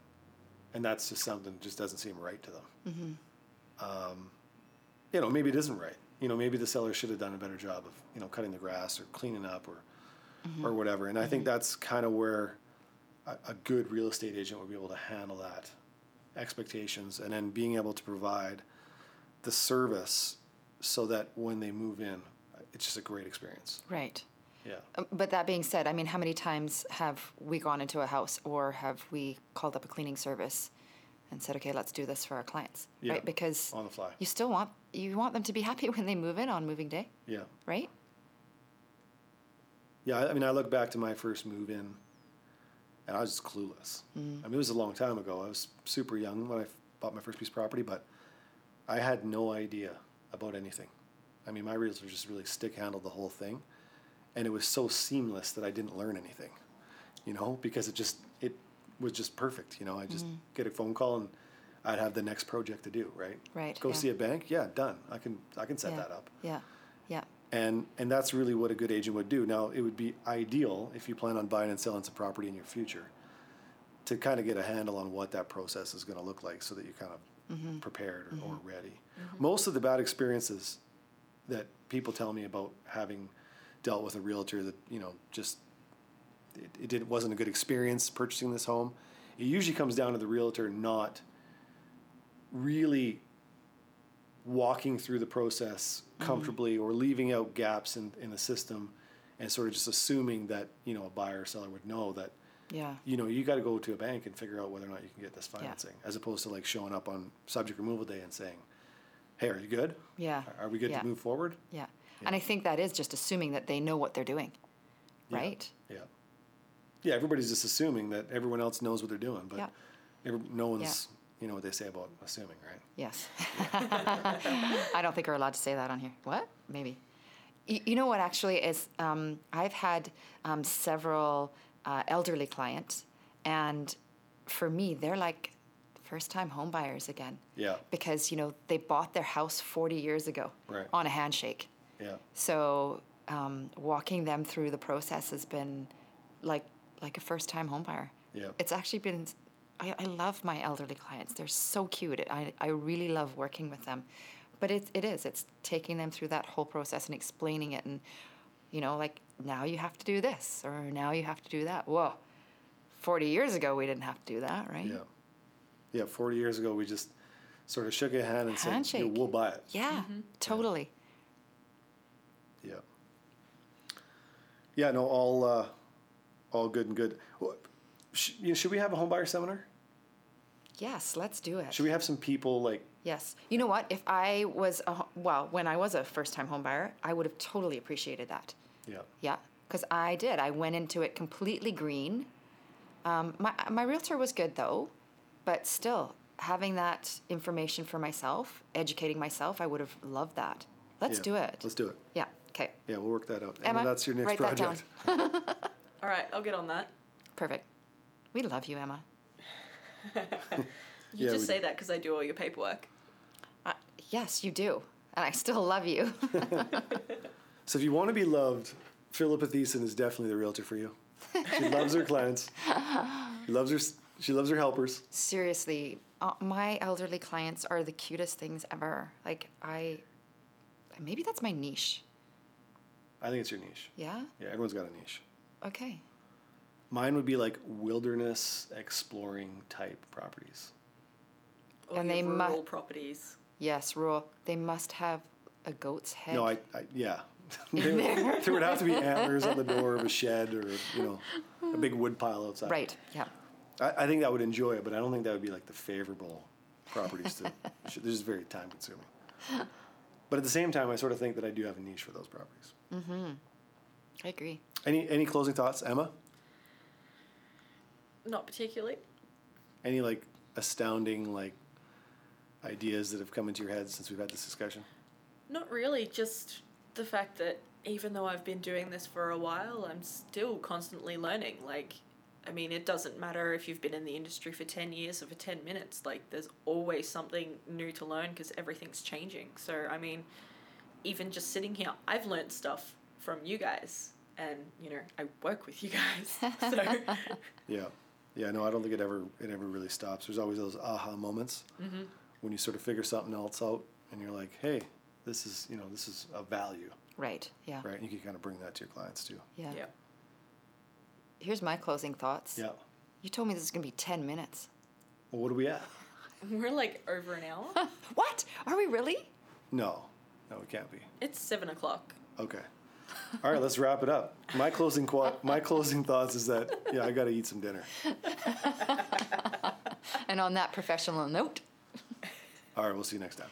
and 0.76 0.84
that's 0.84 1.09
just 1.09 1.24
something 1.24 1.53
that 1.53 1.61
just 1.62 1.78
doesn't 1.78 1.97
seem 1.97 2.18
right 2.20 2.41
to 2.43 2.51
them. 2.51 2.62
Mm-hmm. 2.87 4.12
Um, 4.12 4.30
you 5.11 5.22
know, 5.22 5.30
maybe 5.30 5.49
it 5.49 5.57
isn't 5.57 5.78
right. 5.78 5.97
You 6.20 6.28
know, 6.28 6.37
maybe 6.37 6.59
the 6.59 6.66
seller 6.66 6.93
should 6.93 7.09
have 7.09 7.18
done 7.18 7.32
a 7.32 7.39
better 7.39 7.57
job 7.57 7.84
of 7.87 7.93
you 8.14 8.20
know 8.20 8.28
cutting 8.28 8.53
the 8.53 8.59
grass 8.59 9.01
or 9.01 9.05
cleaning 9.05 9.47
up 9.47 9.66
or 9.68 9.78
mm-hmm. 10.47 10.66
or 10.66 10.74
whatever. 10.74 11.09
And 11.09 11.18
I 11.18 11.26
think 11.26 11.47
that's 11.47 11.76
kind 11.76 12.05
of 12.05 12.12
where 12.12 12.59
a, 13.26 13.37
a 13.49 13.55
good 13.64 13.91
real 13.91 14.09
estate 14.09 14.34
agent 14.37 14.61
would 14.61 14.68
be 14.68 14.76
able 14.76 14.89
to 14.89 14.97
handle 14.97 15.37
that 15.39 15.70
expectations 16.37 17.20
and 17.20 17.32
then 17.32 17.49
being 17.49 17.76
able 17.76 17.95
to 17.95 18.03
provide 18.03 18.61
the 19.43 19.53
service 19.53 20.37
so 20.80 21.07
that 21.07 21.28
when 21.37 21.59
they 21.61 21.70
move 21.70 22.01
in, 22.01 22.20
it's 22.77 22.85
just 22.85 22.99
a 22.99 23.01
great 23.01 23.27
experience. 23.27 23.83
Right. 23.89 24.22
Yeah. 24.64 24.74
Um, 24.97 25.07
But 25.11 25.31
that 25.31 25.47
being 25.47 25.62
said, 25.62 25.87
I 25.87 25.93
mean, 25.95 26.07
how 26.07 26.18
many 26.18 26.35
times 26.35 26.85
have 26.91 27.33
we 27.41 27.59
gone 27.59 27.81
into 27.81 28.01
a 28.03 28.07
house 28.07 28.39
or 28.45 28.72
have 28.72 29.03
we 29.11 29.39
called 29.55 29.74
up 29.77 29.85
a 29.87 29.89
cleaning 29.89 30.16
service 30.16 30.70
and 31.31 31.43
said, 31.43 31.57
okay, 31.57 31.72
let's 31.72 31.91
do 31.91 32.05
this 32.05 32.24
for 32.27 32.37
our 32.37 32.43
clients, 32.45 32.87
Yeah, 33.01 33.14
right? 33.14 33.24
Because 33.24 33.72
on 33.72 33.85
the 33.85 33.91
fly. 33.91 34.11
you 34.18 34.27
still 34.27 34.51
want 34.51 34.68
you 34.93 35.16
want 35.16 35.33
them 35.33 35.43
to 35.45 35.53
be 35.55 35.62
happy 35.70 35.89
when 35.89 36.05
they 36.07 36.14
move 36.14 36.39
in 36.39 36.49
on 36.51 36.66
moving 36.66 36.89
day, 36.91 37.09
Yeah. 37.27 37.45
right? 37.64 37.89
Yeah, 40.05 40.27
I 40.27 40.33
mean, 40.35 40.45
I 40.45 40.51
look 40.51 40.70
back 40.70 40.91
to 40.93 40.99
my 40.99 41.14
first 41.14 41.47
move 41.47 41.68
in, 41.70 41.87
and 43.09 43.16
I 43.16 43.20
was 43.20 43.31
just 43.31 43.43
clueless. 43.45 44.03
I 44.14 44.18
mean, 44.20 44.55
it 44.55 44.57
was 44.57 44.70
a 44.70 44.74
long 44.83 44.93
time 44.93 45.16
ago. 45.18 45.43
I 45.43 45.49
was 45.49 45.68
super 45.85 46.16
young 46.16 46.49
when 46.49 46.61
I 46.61 46.66
bought 47.01 47.14
my 47.14 47.20
first 47.22 47.39
piece 47.39 47.49
of 47.49 47.55
property, 47.55 47.83
but 47.83 48.05
I 48.89 48.99
had 49.01 49.24
no 49.24 49.51
idea 49.53 49.93
about 50.33 50.55
anything. 50.55 50.87
I 51.47 51.53
mean, 51.53 51.64
my 51.64 51.74
realtor 51.74 52.07
just 52.07 52.28
really 52.28 52.44
stick 52.44 52.74
handled 52.74 53.05
the 53.05 53.11
whole 53.11 53.28
thing, 53.28 53.62
and 54.34 54.47
it 54.47 54.51
was 54.51 54.66
so 54.66 54.88
seamless 54.88 55.53
that 55.53 55.64
I 55.64 55.70
didn't 55.70 55.97
learn 55.97 56.16
anything, 56.16 56.51
you 57.24 57.34
know, 57.34 57.59
because 57.62 57.88
it 57.88 57.94
just 57.94 58.18
it 58.40 58.57
was 59.01 59.12
just 59.12 59.36
perfect. 59.36 59.78
You 59.80 59.86
know, 59.86 59.99
I 59.99 60.07
just 60.07 60.26
mm. 60.26 60.36
get 60.55 60.66
a 60.66 60.70
phone 60.70 60.94
call 60.94 61.16
and 61.16 61.28
I'd 61.84 61.99
have 61.99 62.14
the 62.14 62.22
next 62.22 62.44
project 62.44 62.82
to 62.84 62.90
do. 62.90 63.12
Right. 63.14 63.38
Right, 63.55 63.78
Go 63.78 63.90
yeah. 63.90 63.94
see 63.94 64.09
a 64.11 64.14
bank. 64.14 64.47
Yeah, 64.49 64.66
done. 64.74 64.97
I 65.11 65.18
can 65.18 65.38
I 65.57 65.64
can 65.66 65.78
set 65.78 65.92
yeah. 65.92 65.99
that 65.99 66.11
up. 66.11 66.30
Yeah. 66.42 66.61
Yeah. 67.09 67.22
And, 67.53 67.86
and 67.99 68.11
that's 68.11 68.34
really 68.34 68.55
what 68.55 68.70
a 68.70 68.74
good 68.74 68.90
agent 68.90 69.14
would 69.14 69.28
do. 69.28 69.47
Now, 69.47 69.70
it 69.70 69.80
would 69.80 69.97
be 69.97 70.14
ideal 70.26 70.90
if 70.94 71.09
you 71.09 71.14
plan 71.14 71.36
on 71.36 71.47
buying 71.47 71.70
and 71.70 71.78
selling 71.78 72.03
some 72.03 72.14
property 72.14 72.49
in 72.49 72.55
your 72.55 72.64
future 72.64 73.09
to 74.07 74.16
kind 74.16 74.40
of 74.40 74.47
get 74.47 74.57
a 74.57 74.62
handle 74.62 74.99
on 74.99 75.12
what 75.12 75.30
that 75.32 75.49
process 75.49 75.94
is 75.94 76.05
going 76.05 76.18
to 76.18 76.24
look 76.24 76.42
like 76.42 76.62
so 76.62 76.74
that 76.74 76.84
you're 76.84 76.94
kind 76.94 77.12
of 77.12 77.57
mm-hmm. 77.57 77.78
prepared 77.78 78.26
or, 78.32 78.49
or 78.49 78.55
mm-hmm. 78.55 78.68
ready. 78.68 79.01
Mm-hmm. 79.20 79.42
Most 79.42 79.66
of 79.66 79.74
the 79.74 79.80
bad 79.80 80.01
experiences 80.01 80.78
that 81.49 81.66
people 81.88 82.12
tell 82.12 82.32
me 82.32 82.44
about 82.44 82.72
having 82.86 83.28
dealt 83.82 84.03
with 84.03 84.16
a 84.16 84.20
realtor 84.20 84.62
that, 84.62 84.74
you 84.90 84.99
know, 84.99 85.14
just 85.30 85.59
it, 86.57 86.70
it 86.82 86.88
did, 86.88 87.09
wasn't 87.09 87.32
a 87.32 87.36
good 87.36 87.49
experience 87.49 88.11
purchasing 88.11 88.53
this 88.53 88.64
home, 88.64 88.92
it 89.38 89.44
usually 89.44 89.76
comes 89.76 89.94
down 89.94 90.12
to 90.12 90.18
the 90.18 90.26
realtor 90.26 90.68
not 90.68 91.20
really 92.53 93.20
walking 94.44 94.99
through 94.99 95.18
the 95.18 95.26
process 95.26 96.03
mm-hmm. 96.03 96.26
comfortably 96.26 96.78
or 96.78 96.92
leaving 96.92 97.32
out 97.32 97.55
gaps 97.55 97.97
in, 97.97 98.12
in 98.20 98.30
the 98.30 98.38
system 98.38 98.90
and 99.38 99.51
sort 99.51 99.68
of 99.68 99.74
just 99.74 99.88
assuming 99.88 100.47
that, 100.47 100.68
you 100.84 100.94
know, 100.94 101.05
a 101.05 101.11
buyer 101.11 101.42
or 101.42 101.44
seller 101.44 101.68
would 101.68 101.84
know 101.84 102.12
that, 102.12 102.30
Yeah. 102.72 102.94
you 103.05 103.16
know, 103.16 103.26
you 103.26 103.44
got 103.44 103.57
to 103.57 103.61
go 103.61 103.78
to 103.78 103.92
a 103.92 103.97
bank 103.97 104.24
and 104.26 104.34
figure 104.34 104.61
out 104.61 104.70
whether 104.70 104.86
or 104.86 104.90
not 104.90 105.03
you 105.03 105.11
can 105.12 105.22
get 105.22 105.34
this 105.34 105.47
financing, 105.47 105.92
as 106.05 106.16
opposed 106.16 106.42
to 106.44 106.49
like 106.49 106.64
showing 106.64 106.94
up 106.94 107.09
on 107.09 107.30
subject 107.47 107.78
removal 107.78 108.05
day 108.05 108.20
and 108.20 108.32
saying, 108.32 108.57
"Hey, 109.39 109.49
are 109.51 109.59
you 109.59 109.68
good? 109.68 109.95
Yeah. 110.16 110.43
Are 110.61 110.68
we 110.68 110.78
good 110.78 110.91
Yeah. 110.91 111.01
to 111.01 111.07
move 111.07 111.18
forward?" 111.20 111.57
Yeah. 111.72 111.87
And 112.24 112.34
I 112.34 112.39
think 112.39 112.64
that 112.64 112.78
is 112.78 112.93
just 112.93 113.12
assuming 113.12 113.53
that 113.53 113.66
they 113.66 113.78
know 113.80 113.97
what 113.97 114.14
they're 114.14 114.24
doing, 114.24 114.53
right? 115.30 115.68
Yeah. 115.91 115.99
Yeah. 117.03 117.14
Everybody's 117.14 117.51
just 117.51 117.64
assuming 117.64 118.11
that 118.11 118.30
everyone 118.32 118.61
else 118.61 118.80
knows 118.82 119.03
what 119.03 119.11
they're 119.11 119.18
doing, 119.18 119.43
but 119.49 119.59
Yeah. 119.59 119.68
every, 120.24 120.41
no 120.51 120.68
one's, 120.68 121.09
you 121.41 121.47
know, 121.49 121.55
what 121.55 121.62
they 121.62 121.70
say 121.70 121.89
about 121.89 122.09
assuming, 122.24 122.57
right? 122.66 122.80
Yes. 122.97 123.28
I 123.72 125.01
don't 125.03 125.14
think 125.14 125.26
we're 125.26 125.34
allowed 125.34 125.55
to 125.55 125.61
say 125.61 125.74
that 125.74 125.91
on 125.91 126.01
here. 126.01 126.12
What? 126.24 126.49
Maybe. 126.68 126.97
You, 127.66 127.80
you 127.84 127.95
know 127.97 128.07
what 128.07 128.20
actually 128.20 128.57
is? 128.62 128.89
Um, 128.99 129.39
I've 129.53 129.72
had 129.72 130.11
um, 130.45 130.64
several 130.64 131.53
uh, 131.84 132.03
elderly 132.09 132.47
clients, 132.47 133.05
and 133.45 133.95
for 134.47 134.70
me, 134.70 134.95
they're 134.95 135.16
like 135.16 135.53
first-time 136.11 136.50
homebuyers 136.50 137.09
again. 137.09 137.38
Yeah. 137.57 137.76
Because 137.90 138.30
you 138.30 138.36
know 138.36 138.54
they 138.68 138.78
bought 138.78 139.12
their 139.12 139.22
house 139.38 139.61
40 139.61 139.96
years 139.96 140.28
ago 140.28 140.50
Right. 140.68 140.86
on 140.92 141.07
a 141.07 141.09
handshake. 141.20 141.68
Yeah. 142.00 142.16
So 142.34 143.00
um, 143.28 143.70
walking 143.76 144.24
them 144.24 144.44
through 144.44 144.70
the 144.70 144.78
process 144.78 145.30
has 145.30 145.44
been 145.44 145.86
like 146.42 146.64
like 147.02 147.16
a 147.18 147.20
first 147.20 147.48
time 147.48 147.68
homebuyer. 147.68 148.09
Yeah. 148.34 148.48
It's 148.59 148.72
actually 148.72 149.00
been. 149.00 149.26
I, 149.78 149.94
I 149.98 150.04
love 150.04 150.42
my 150.44 150.62
elderly 150.62 150.94
clients. 150.94 151.34
They're 151.34 151.46
so 151.72 151.86
cute. 151.88 152.20
I, 152.30 152.54
I 152.61 152.68
really 152.68 153.09
love 153.09 153.36
working 153.36 153.68
with 153.68 153.84
them. 153.84 154.04
But 154.59 154.70
it, 154.70 154.84
it 154.94 155.04
is. 155.04 155.26
It's 155.26 155.44
taking 155.62 155.98
them 155.98 156.11
through 156.11 156.28
that 156.28 156.46
whole 156.46 156.64
process 156.64 157.07
and 157.07 157.14
explaining 157.14 157.72
it. 157.72 157.84
And, 157.84 158.00
you 158.70 158.80
know, 158.80 158.96
like, 158.96 159.20
now 159.44 159.64
you 159.64 159.76
have 159.76 159.98
to 159.98 160.04
do 160.07 160.22
this 160.22 160.62
or 160.64 160.80
now 161.02 161.11
you 161.11 161.24
have 161.24 161.42
to 161.42 161.50
do 161.50 161.64
that. 161.64 161.86
Whoa. 161.86 162.14
40 163.00 163.26
years 163.26 163.54
ago, 163.54 163.76
we 163.76 163.84
didn't 163.84 164.04
have 164.04 164.18
to 164.24 164.32
do 164.34 164.40
that, 164.40 164.72
right? 164.72 164.86
Yeah. 164.86 165.04
Yeah. 165.97 166.05
40 166.07 166.36
years 166.36 166.59
ago, 166.59 166.74
we 166.74 166.84
just 166.86 167.11
sort 167.66 167.86
of 167.86 167.94
shook 167.94 168.14
a 168.14 168.22
hand 168.24 168.49
and 168.49 168.59
said, 168.59 168.86
"Yeah, 168.94 169.05
we'll 169.07 169.26
buy 169.28 169.49
it. 169.51 169.62
Yeah, 169.70 170.03
totally. 170.40 170.90
Yeah. 172.62 172.74
Yeah, 174.74 174.90
no, 174.90 175.07
all, 175.07 175.44
uh, 175.44 175.66
all 176.53 176.68
good 176.68 176.86
and 176.86 176.97
good. 176.97 177.18
Wha- 177.40 177.55
sh- 178.12 178.32
you 178.40 178.49
know, 178.49 178.55
should 178.55 178.70
we 178.70 178.78
have 178.78 178.92
a 178.92 178.97
home 178.97 179.09
buyer 179.09 179.24
seminar? 179.26 179.64
Yes, 180.78 181.16
let's 181.16 181.40
do 181.40 181.59
it. 181.59 181.72
Should 181.72 181.84
we 181.84 181.90
have 181.90 182.03
some 182.05 182.16
people 182.16 182.61
like, 182.62 182.84
Yes. 183.03 183.36
You 183.51 183.59
know 183.59 183.68
what? 183.68 183.86
If 183.88 184.03
I 184.07 184.47
was, 184.47 184.82
a, 184.88 185.05
well, 185.14 185.47
when 185.53 185.68
I 185.68 185.76
was 185.76 185.94
a 185.94 186.03
first 186.03 186.34
time 186.34 186.49
homebuyer, 186.49 186.90
I 187.05 187.12
would 187.12 187.24
have 187.24 187.38
totally 187.38 187.78
appreciated 187.78 188.28
that. 188.28 188.53
yeah, 188.86 188.99
Yeah. 189.20 189.36
Because 189.68 189.84
I 189.92 190.16
did. 190.16 190.38
I 190.40 190.51
went 190.51 190.74
into 190.76 191.03
it 191.03 191.14
completely 191.14 191.70
green. 191.72 192.26
Um, 193.05 193.34
my, 193.38 193.53
my 193.70 193.82
realtor 193.84 194.16
was 194.18 194.32
good 194.32 194.57
though, 194.57 194.88
but 195.47 195.66
still, 195.66 196.14
having 196.38 196.74
that 196.74 197.20
information 197.30 197.86
for 197.86 197.99
myself, 197.99 198.62
educating 198.74 199.18
myself, 199.18 199.62
I 199.62 199.66
would 199.66 199.80
have 199.80 199.97
loved 200.03 200.36
that. 200.36 200.66
Let's 201.01 201.16
Yeah, 201.18 201.22
do 201.22 201.34
it. 201.36 201.61
Let's 201.62 201.74
do 201.74 201.86
it. 201.88 201.97
Yeah. 202.14 202.26
Okay. 202.51 202.72
Yeah, 202.86 202.99
we'll 202.99 203.11
work 203.12 203.26
that 203.28 203.42
out. 203.42 203.59
Emma, 203.64 203.80
Emma, 203.80 203.88
that's 203.88 204.07
your 204.07 204.16
next 204.16 204.26
write 204.26 204.38
that 204.38 204.57
down. 204.57 204.76
project. 205.05 205.38
All 206.03 206.09
right, 206.11 206.26
I'll 206.34 206.42
get 206.42 206.53
on 206.55 206.66
that. 206.68 206.88
Perfect. 207.36 207.64
We 208.34 208.42
love 208.42 208.66
you, 208.66 208.76
Emma. 208.76 209.03
You 211.12 211.26
Yeah, 211.26 211.32
just 211.32 211.42
we 211.42 211.47
say 211.55 211.61
that 211.61 211.76
because 211.76 211.88
I 211.88 211.97
do 211.97 212.14
all 212.14 212.22
your 212.22 212.34
paperwork. 212.34 212.88
Uh, 213.64 213.72
yes, 214.11 214.44
you 214.44 214.51
do. 214.51 214.82
And 215.14 215.24
I 215.24 215.30
still 215.30 215.62
love 215.64 215.86
you. 215.86 216.12
So 217.68 217.78
if 217.78 217.82
you 217.82 217.90
want 217.90 218.09
to 218.09 218.14
be 218.14 218.24
loved, 218.24 218.74
Philippa 219.11 219.47
Thiessen 219.49 219.82
is 219.82 219.94
definitely 219.94 220.28
the 220.28 220.36
realtor 220.36 220.62
for 220.62 220.76
you. 220.76 220.92
She 221.59 221.68
loves 221.68 221.94
her 221.94 222.05
clients. 222.05 222.49
She 223.44 223.51
loves 223.53 223.72
her. 223.72 223.78
She 224.18 224.32
loves 224.32 224.50
her 224.50 224.56
helpers. 224.56 225.02
Seriously, 225.10 225.98
uh, 226.20 226.32
my 226.40 226.78
elderly 226.80 227.18
clients 227.18 227.64
are 227.64 227.82
the 227.82 227.92
cutest 227.92 228.38
things 228.38 228.64
ever. 228.70 229.10
Like, 229.24 229.48
I, 229.62 229.98
maybe 230.98 231.22
that's 231.22 231.42
my 231.42 231.52
niche. 231.52 232.02
I 233.20 233.28
think 233.28 233.40
it's 233.40 233.50
your 233.50 233.60
niche. 233.60 233.90
Yeah? 233.96 234.22
Yeah, 234.40 234.48
everyone's 234.48 234.72
got 234.72 234.86
a 234.88 234.96
niche. 234.98 235.22
Okay. 235.64 236.00
Mine 236.90 237.14
would 237.16 237.24
be 237.24 237.36
like 237.36 237.58
wilderness 237.66 238.68
exploring 238.76 239.50
type 239.68 239.98
properties. 240.10 240.72
All 241.90 241.98
And 241.98 242.08
your 242.08 242.16
they 242.16 242.22
mu- 242.22 242.36
rural 242.36 242.62
properties. 242.62 243.36
Yes, 243.58 243.96
rural. 243.96 244.28
They 244.44 244.56
must 244.56 244.92
have 244.92 245.20
a 245.64 245.72
goat's 245.72 246.12
head. 246.12 246.34
No, 246.36 246.46
I, 246.46 246.52
I 246.74 246.84
yeah. 246.94 247.20
there, 247.72 248.40
there 248.40 248.52
would 248.54 248.62
have 248.62 248.78
to 248.80 248.84
be 248.84 248.94
antlers 248.94 249.44
on 249.46 249.56
the 249.56 249.64
door 249.64 249.94
of 249.94 250.04
a 250.04 250.08
shed 250.08 250.52
or 250.52 250.68
you 250.96 251.02
know 251.02 251.20
a 251.72 251.76
big 251.76 251.94
wood 251.94 252.18
pile 252.18 252.46
outside. 252.46 252.70
Right. 252.70 252.96
Yeah. 253.14 253.26
I, 253.81 253.93
I 253.99 254.07
think 254.07 254.24
I 254.24 254.29
would 254.29 254.41
enjoy 254.41 254.72
it, 254.72 254.85
but 254.85 254.93
I 254.93 254.97
don't 254.97 255.12
think 255.12 255.24
that 255.24 255.33
would 255.33 255.43
be 255.43 255.51
like 255.51 255.66
the 255.66 255.72
favorable 255.72 256.47
properties 256.87 257.35
to. 257.35 257.45
They're 258.03 258.11
just 258.11 258.24
very 258.24 258.45
time 258.45 258.70
consuming. 258.70 259.05
But 260.29 260.39
at 260.39 260.43
the 260.43 260.51
same 260.51 260.72
time, 260.72 260.91
I 260.91 260.97
sort 260.97 261.12
of 261.12 261.18
think 261.18 261.37
that 261.37 261.45
I 261.45 261.51
do 261.51 261.64
have 261.64 261.79
a 261.79 261.81
niche 261.81 262.03
for 262.03 262.12
those 262.12 262.27
properties. 262.27 262.72
Mm-hmm. 262.93 263.33
I 264.24 264.29
agree. 264.29 264.61
Any 264.85 265.09
any 265.09 265.24
closing 265.24 265.55
thoughts, 265.55 265.83
Emma? 265.83 266.11
Not 268.24 268.47
particularly. 268.47 268.97
Any 269.85 270.01
like 270.01 270.22
astounding 270.57 271.33
like 271.33 271.55
ideas 272.64 273.12
that 273.12 273.20
have 273.20 273.31
come 273.31 273.49
into 273.49 273.62
your 273.62 273.72
head 273.72 273.89
since 273.89 274.11
we've 274.11 274.18
had 274.18 274.31
this 274.31 274.45
discussion? 274.45 274.83
Not 275.49 275.70
really. 275.70 276.07
Just 276.07 276.62
the 276.95 277.05
fact 277.05 277.39
that 277.39 277.61
even 277.85 278.12
though 278.12 278.27
I've 278.27 278.45
been 278.45 278.59
doing 278.59 278.91
this 278.91 279.07
for 279.07 279.31
a 279.31 279.39
while, 279.39 279.87
I'm 279.89 280.03
still 280.03 280.57
constantly 280.59 281.16
learning. 281.16 281.59
Like, 281.64 281.95
I 282.47 282.53
mean, 282.53 282.72
it 282.72 282.86
doesn't 282.86 283.18
matter 283.18 283.53
if 283.55 283.68
you've 283.68 283.80
been 283.80 283.94
in 283.94 284.05
the 284.05 284.14
industry 284.16 284.53
for 284.53 284.64
10 284.64 284.92
years 284.92 285.22
or 285.22 285.26
for 285.26 285.34
10 285.34 285.64
minutes. 285.64 286.03
Like, 286.05 286.22
there's 286.30 286.49
always 286.64 287.09
something 287.09 287.51
new 287.68 287.92
to 287.92 288.05
learn 288.05 288.30
because 288.30 288.53
everything's 288.57 289.03
changing. 289.03 289.49
So, 289.57 289.86
I 289.90 289.99
mean, 289.99 290.24
even 291.05 291.30
just 291.30 291.53
sitting 291.53 291.74
here, 291.74 291.90
I've 292.07 292.26
learned 292.26 292.53
stuff 292.53 292.94
from 293.18 293.38
you 293.44 293.59
guys. 293.59 294.11
And, 294.38 294.59
you 294.82 294.90
know, 294.90 294.99
I 295.18 295.24
work 295.42 295.66
with 295.66 295.82
you 295.82 295.90
guys. 295.90 296.53
So, 296.61 296.97
Yeah, 297.68 297.86
yeah. 298.34 298.51
No, 298.51 298.64
I 298.66 298.70
don't 298.70 298.82
think 298.82 298.94
it 298.94 299.01
ever 299.01 299.22
it 299.40 299.51
ever 299.51 299.66
really 299.66 299.88
stops. 299.88 300.26
There's 300.26 300.38
always 300.38 300.59
those 300.59 300.76
aha 300.76 301.16
moments 301.16 301.64
mm-hmm. 301.82 302.03
when 302.42 302.53
you 302.53 302.59
sort 302.59 302.76
of 302.76 302.82
figure 302.82 303.03
something 303.03 303.32
else 303.34 303.62
out, 303.62 303.82
and 304.12 304.20
you're 304.20 304.30
like, 304.30 304.51
hey, 304.61 304.82
this 305.24 305.47
is 305.47 305.66
you 305.70 305.76
know 305.76 305.84
this 305.90 306.07
is 306.07 306.26
a 306.34 306.42
value, 306.42 306.90
Right. 307.16 307.49
Yeah. 307.64 307.80
right? 307.82 307.94
And 307.94 308.03
you 308.03 308.09
can 308.09 308.20
kind 308.20 308.36
of 308.36 308.42
bring 308.42 308.59
that 308.61 308.74
to 308.76 308.84
your 308.84 308.88
clients 308.88 309.24
too. 309.24 309.40
Yeah. 309.57 309.72
yeah. 309.76 309.84
Here's 311.39 311.62
my 311.62 311.76
closing 311.76 312.14
thoughts. 312.14 312.59
Yeah. 312.59 312.70
You 313.22 313.30
told 313.30 313.49
me 313.49 313.55
this 313.55 313.62
is 313.62 313.70
going 313.70 313.82
to 313.82 313.87
be 313.87 313.93
10 313.93 314.26
minutes. 314.26 314.68
Well, 315.30 315.43
what 315.43 315.51
are 315.53 315.55
we 315.55 315.66
at? 315.66 315.82
We're 316.51 316.70
like 316.70 317.03
over 317.09 317.34
an 317.34 317.45
hour. 317.45 317.66
What? 318.14 318.45
Are 318.66 318.76
we 318.76 318.87
really? 318.87 319.16
No, 319.72 320.05
no, 320.51 320.57
it 320.59 320.68
can't 320.68 320.91
be. 320.91 320.99
it's 321.20 321.39
seven 321.41 321.68
o'clock. 321.70 322.14
Okay. 322.39 322.61
All 323.43 323.51
right, 323.53 323.61
let's 323.61 323.78
wrap 323.78 324.03
it 324.03 324.09
up. 324.09 324.37
My 324.55 324.70
closing 324.70 325.07
qua- 325.07 325.32
my 325.43 325.59
closing 325.61 326.05
thoughts 326.05 326.34
is 326.34 326.47
that 326.47 326.70
yeah, 326.93 327.05
I 327.05 327.11
got 327.12 327.24
to 327.24 327.30
eat 327.30 327.47
some 327.47 327.61
dinner. 327.61 327.82
And 330.28 330.41
on 330.41 330.55
that 330.55 330.72
professional 330.72 331.28
note, 331.28 331.61
All 332.76 332.84
right, 332.84 332.95
we'll 332.95 333.05
see 333.05 333.16
you 333.16 333.20
next 333.20 333.37
time. 333.37 333.49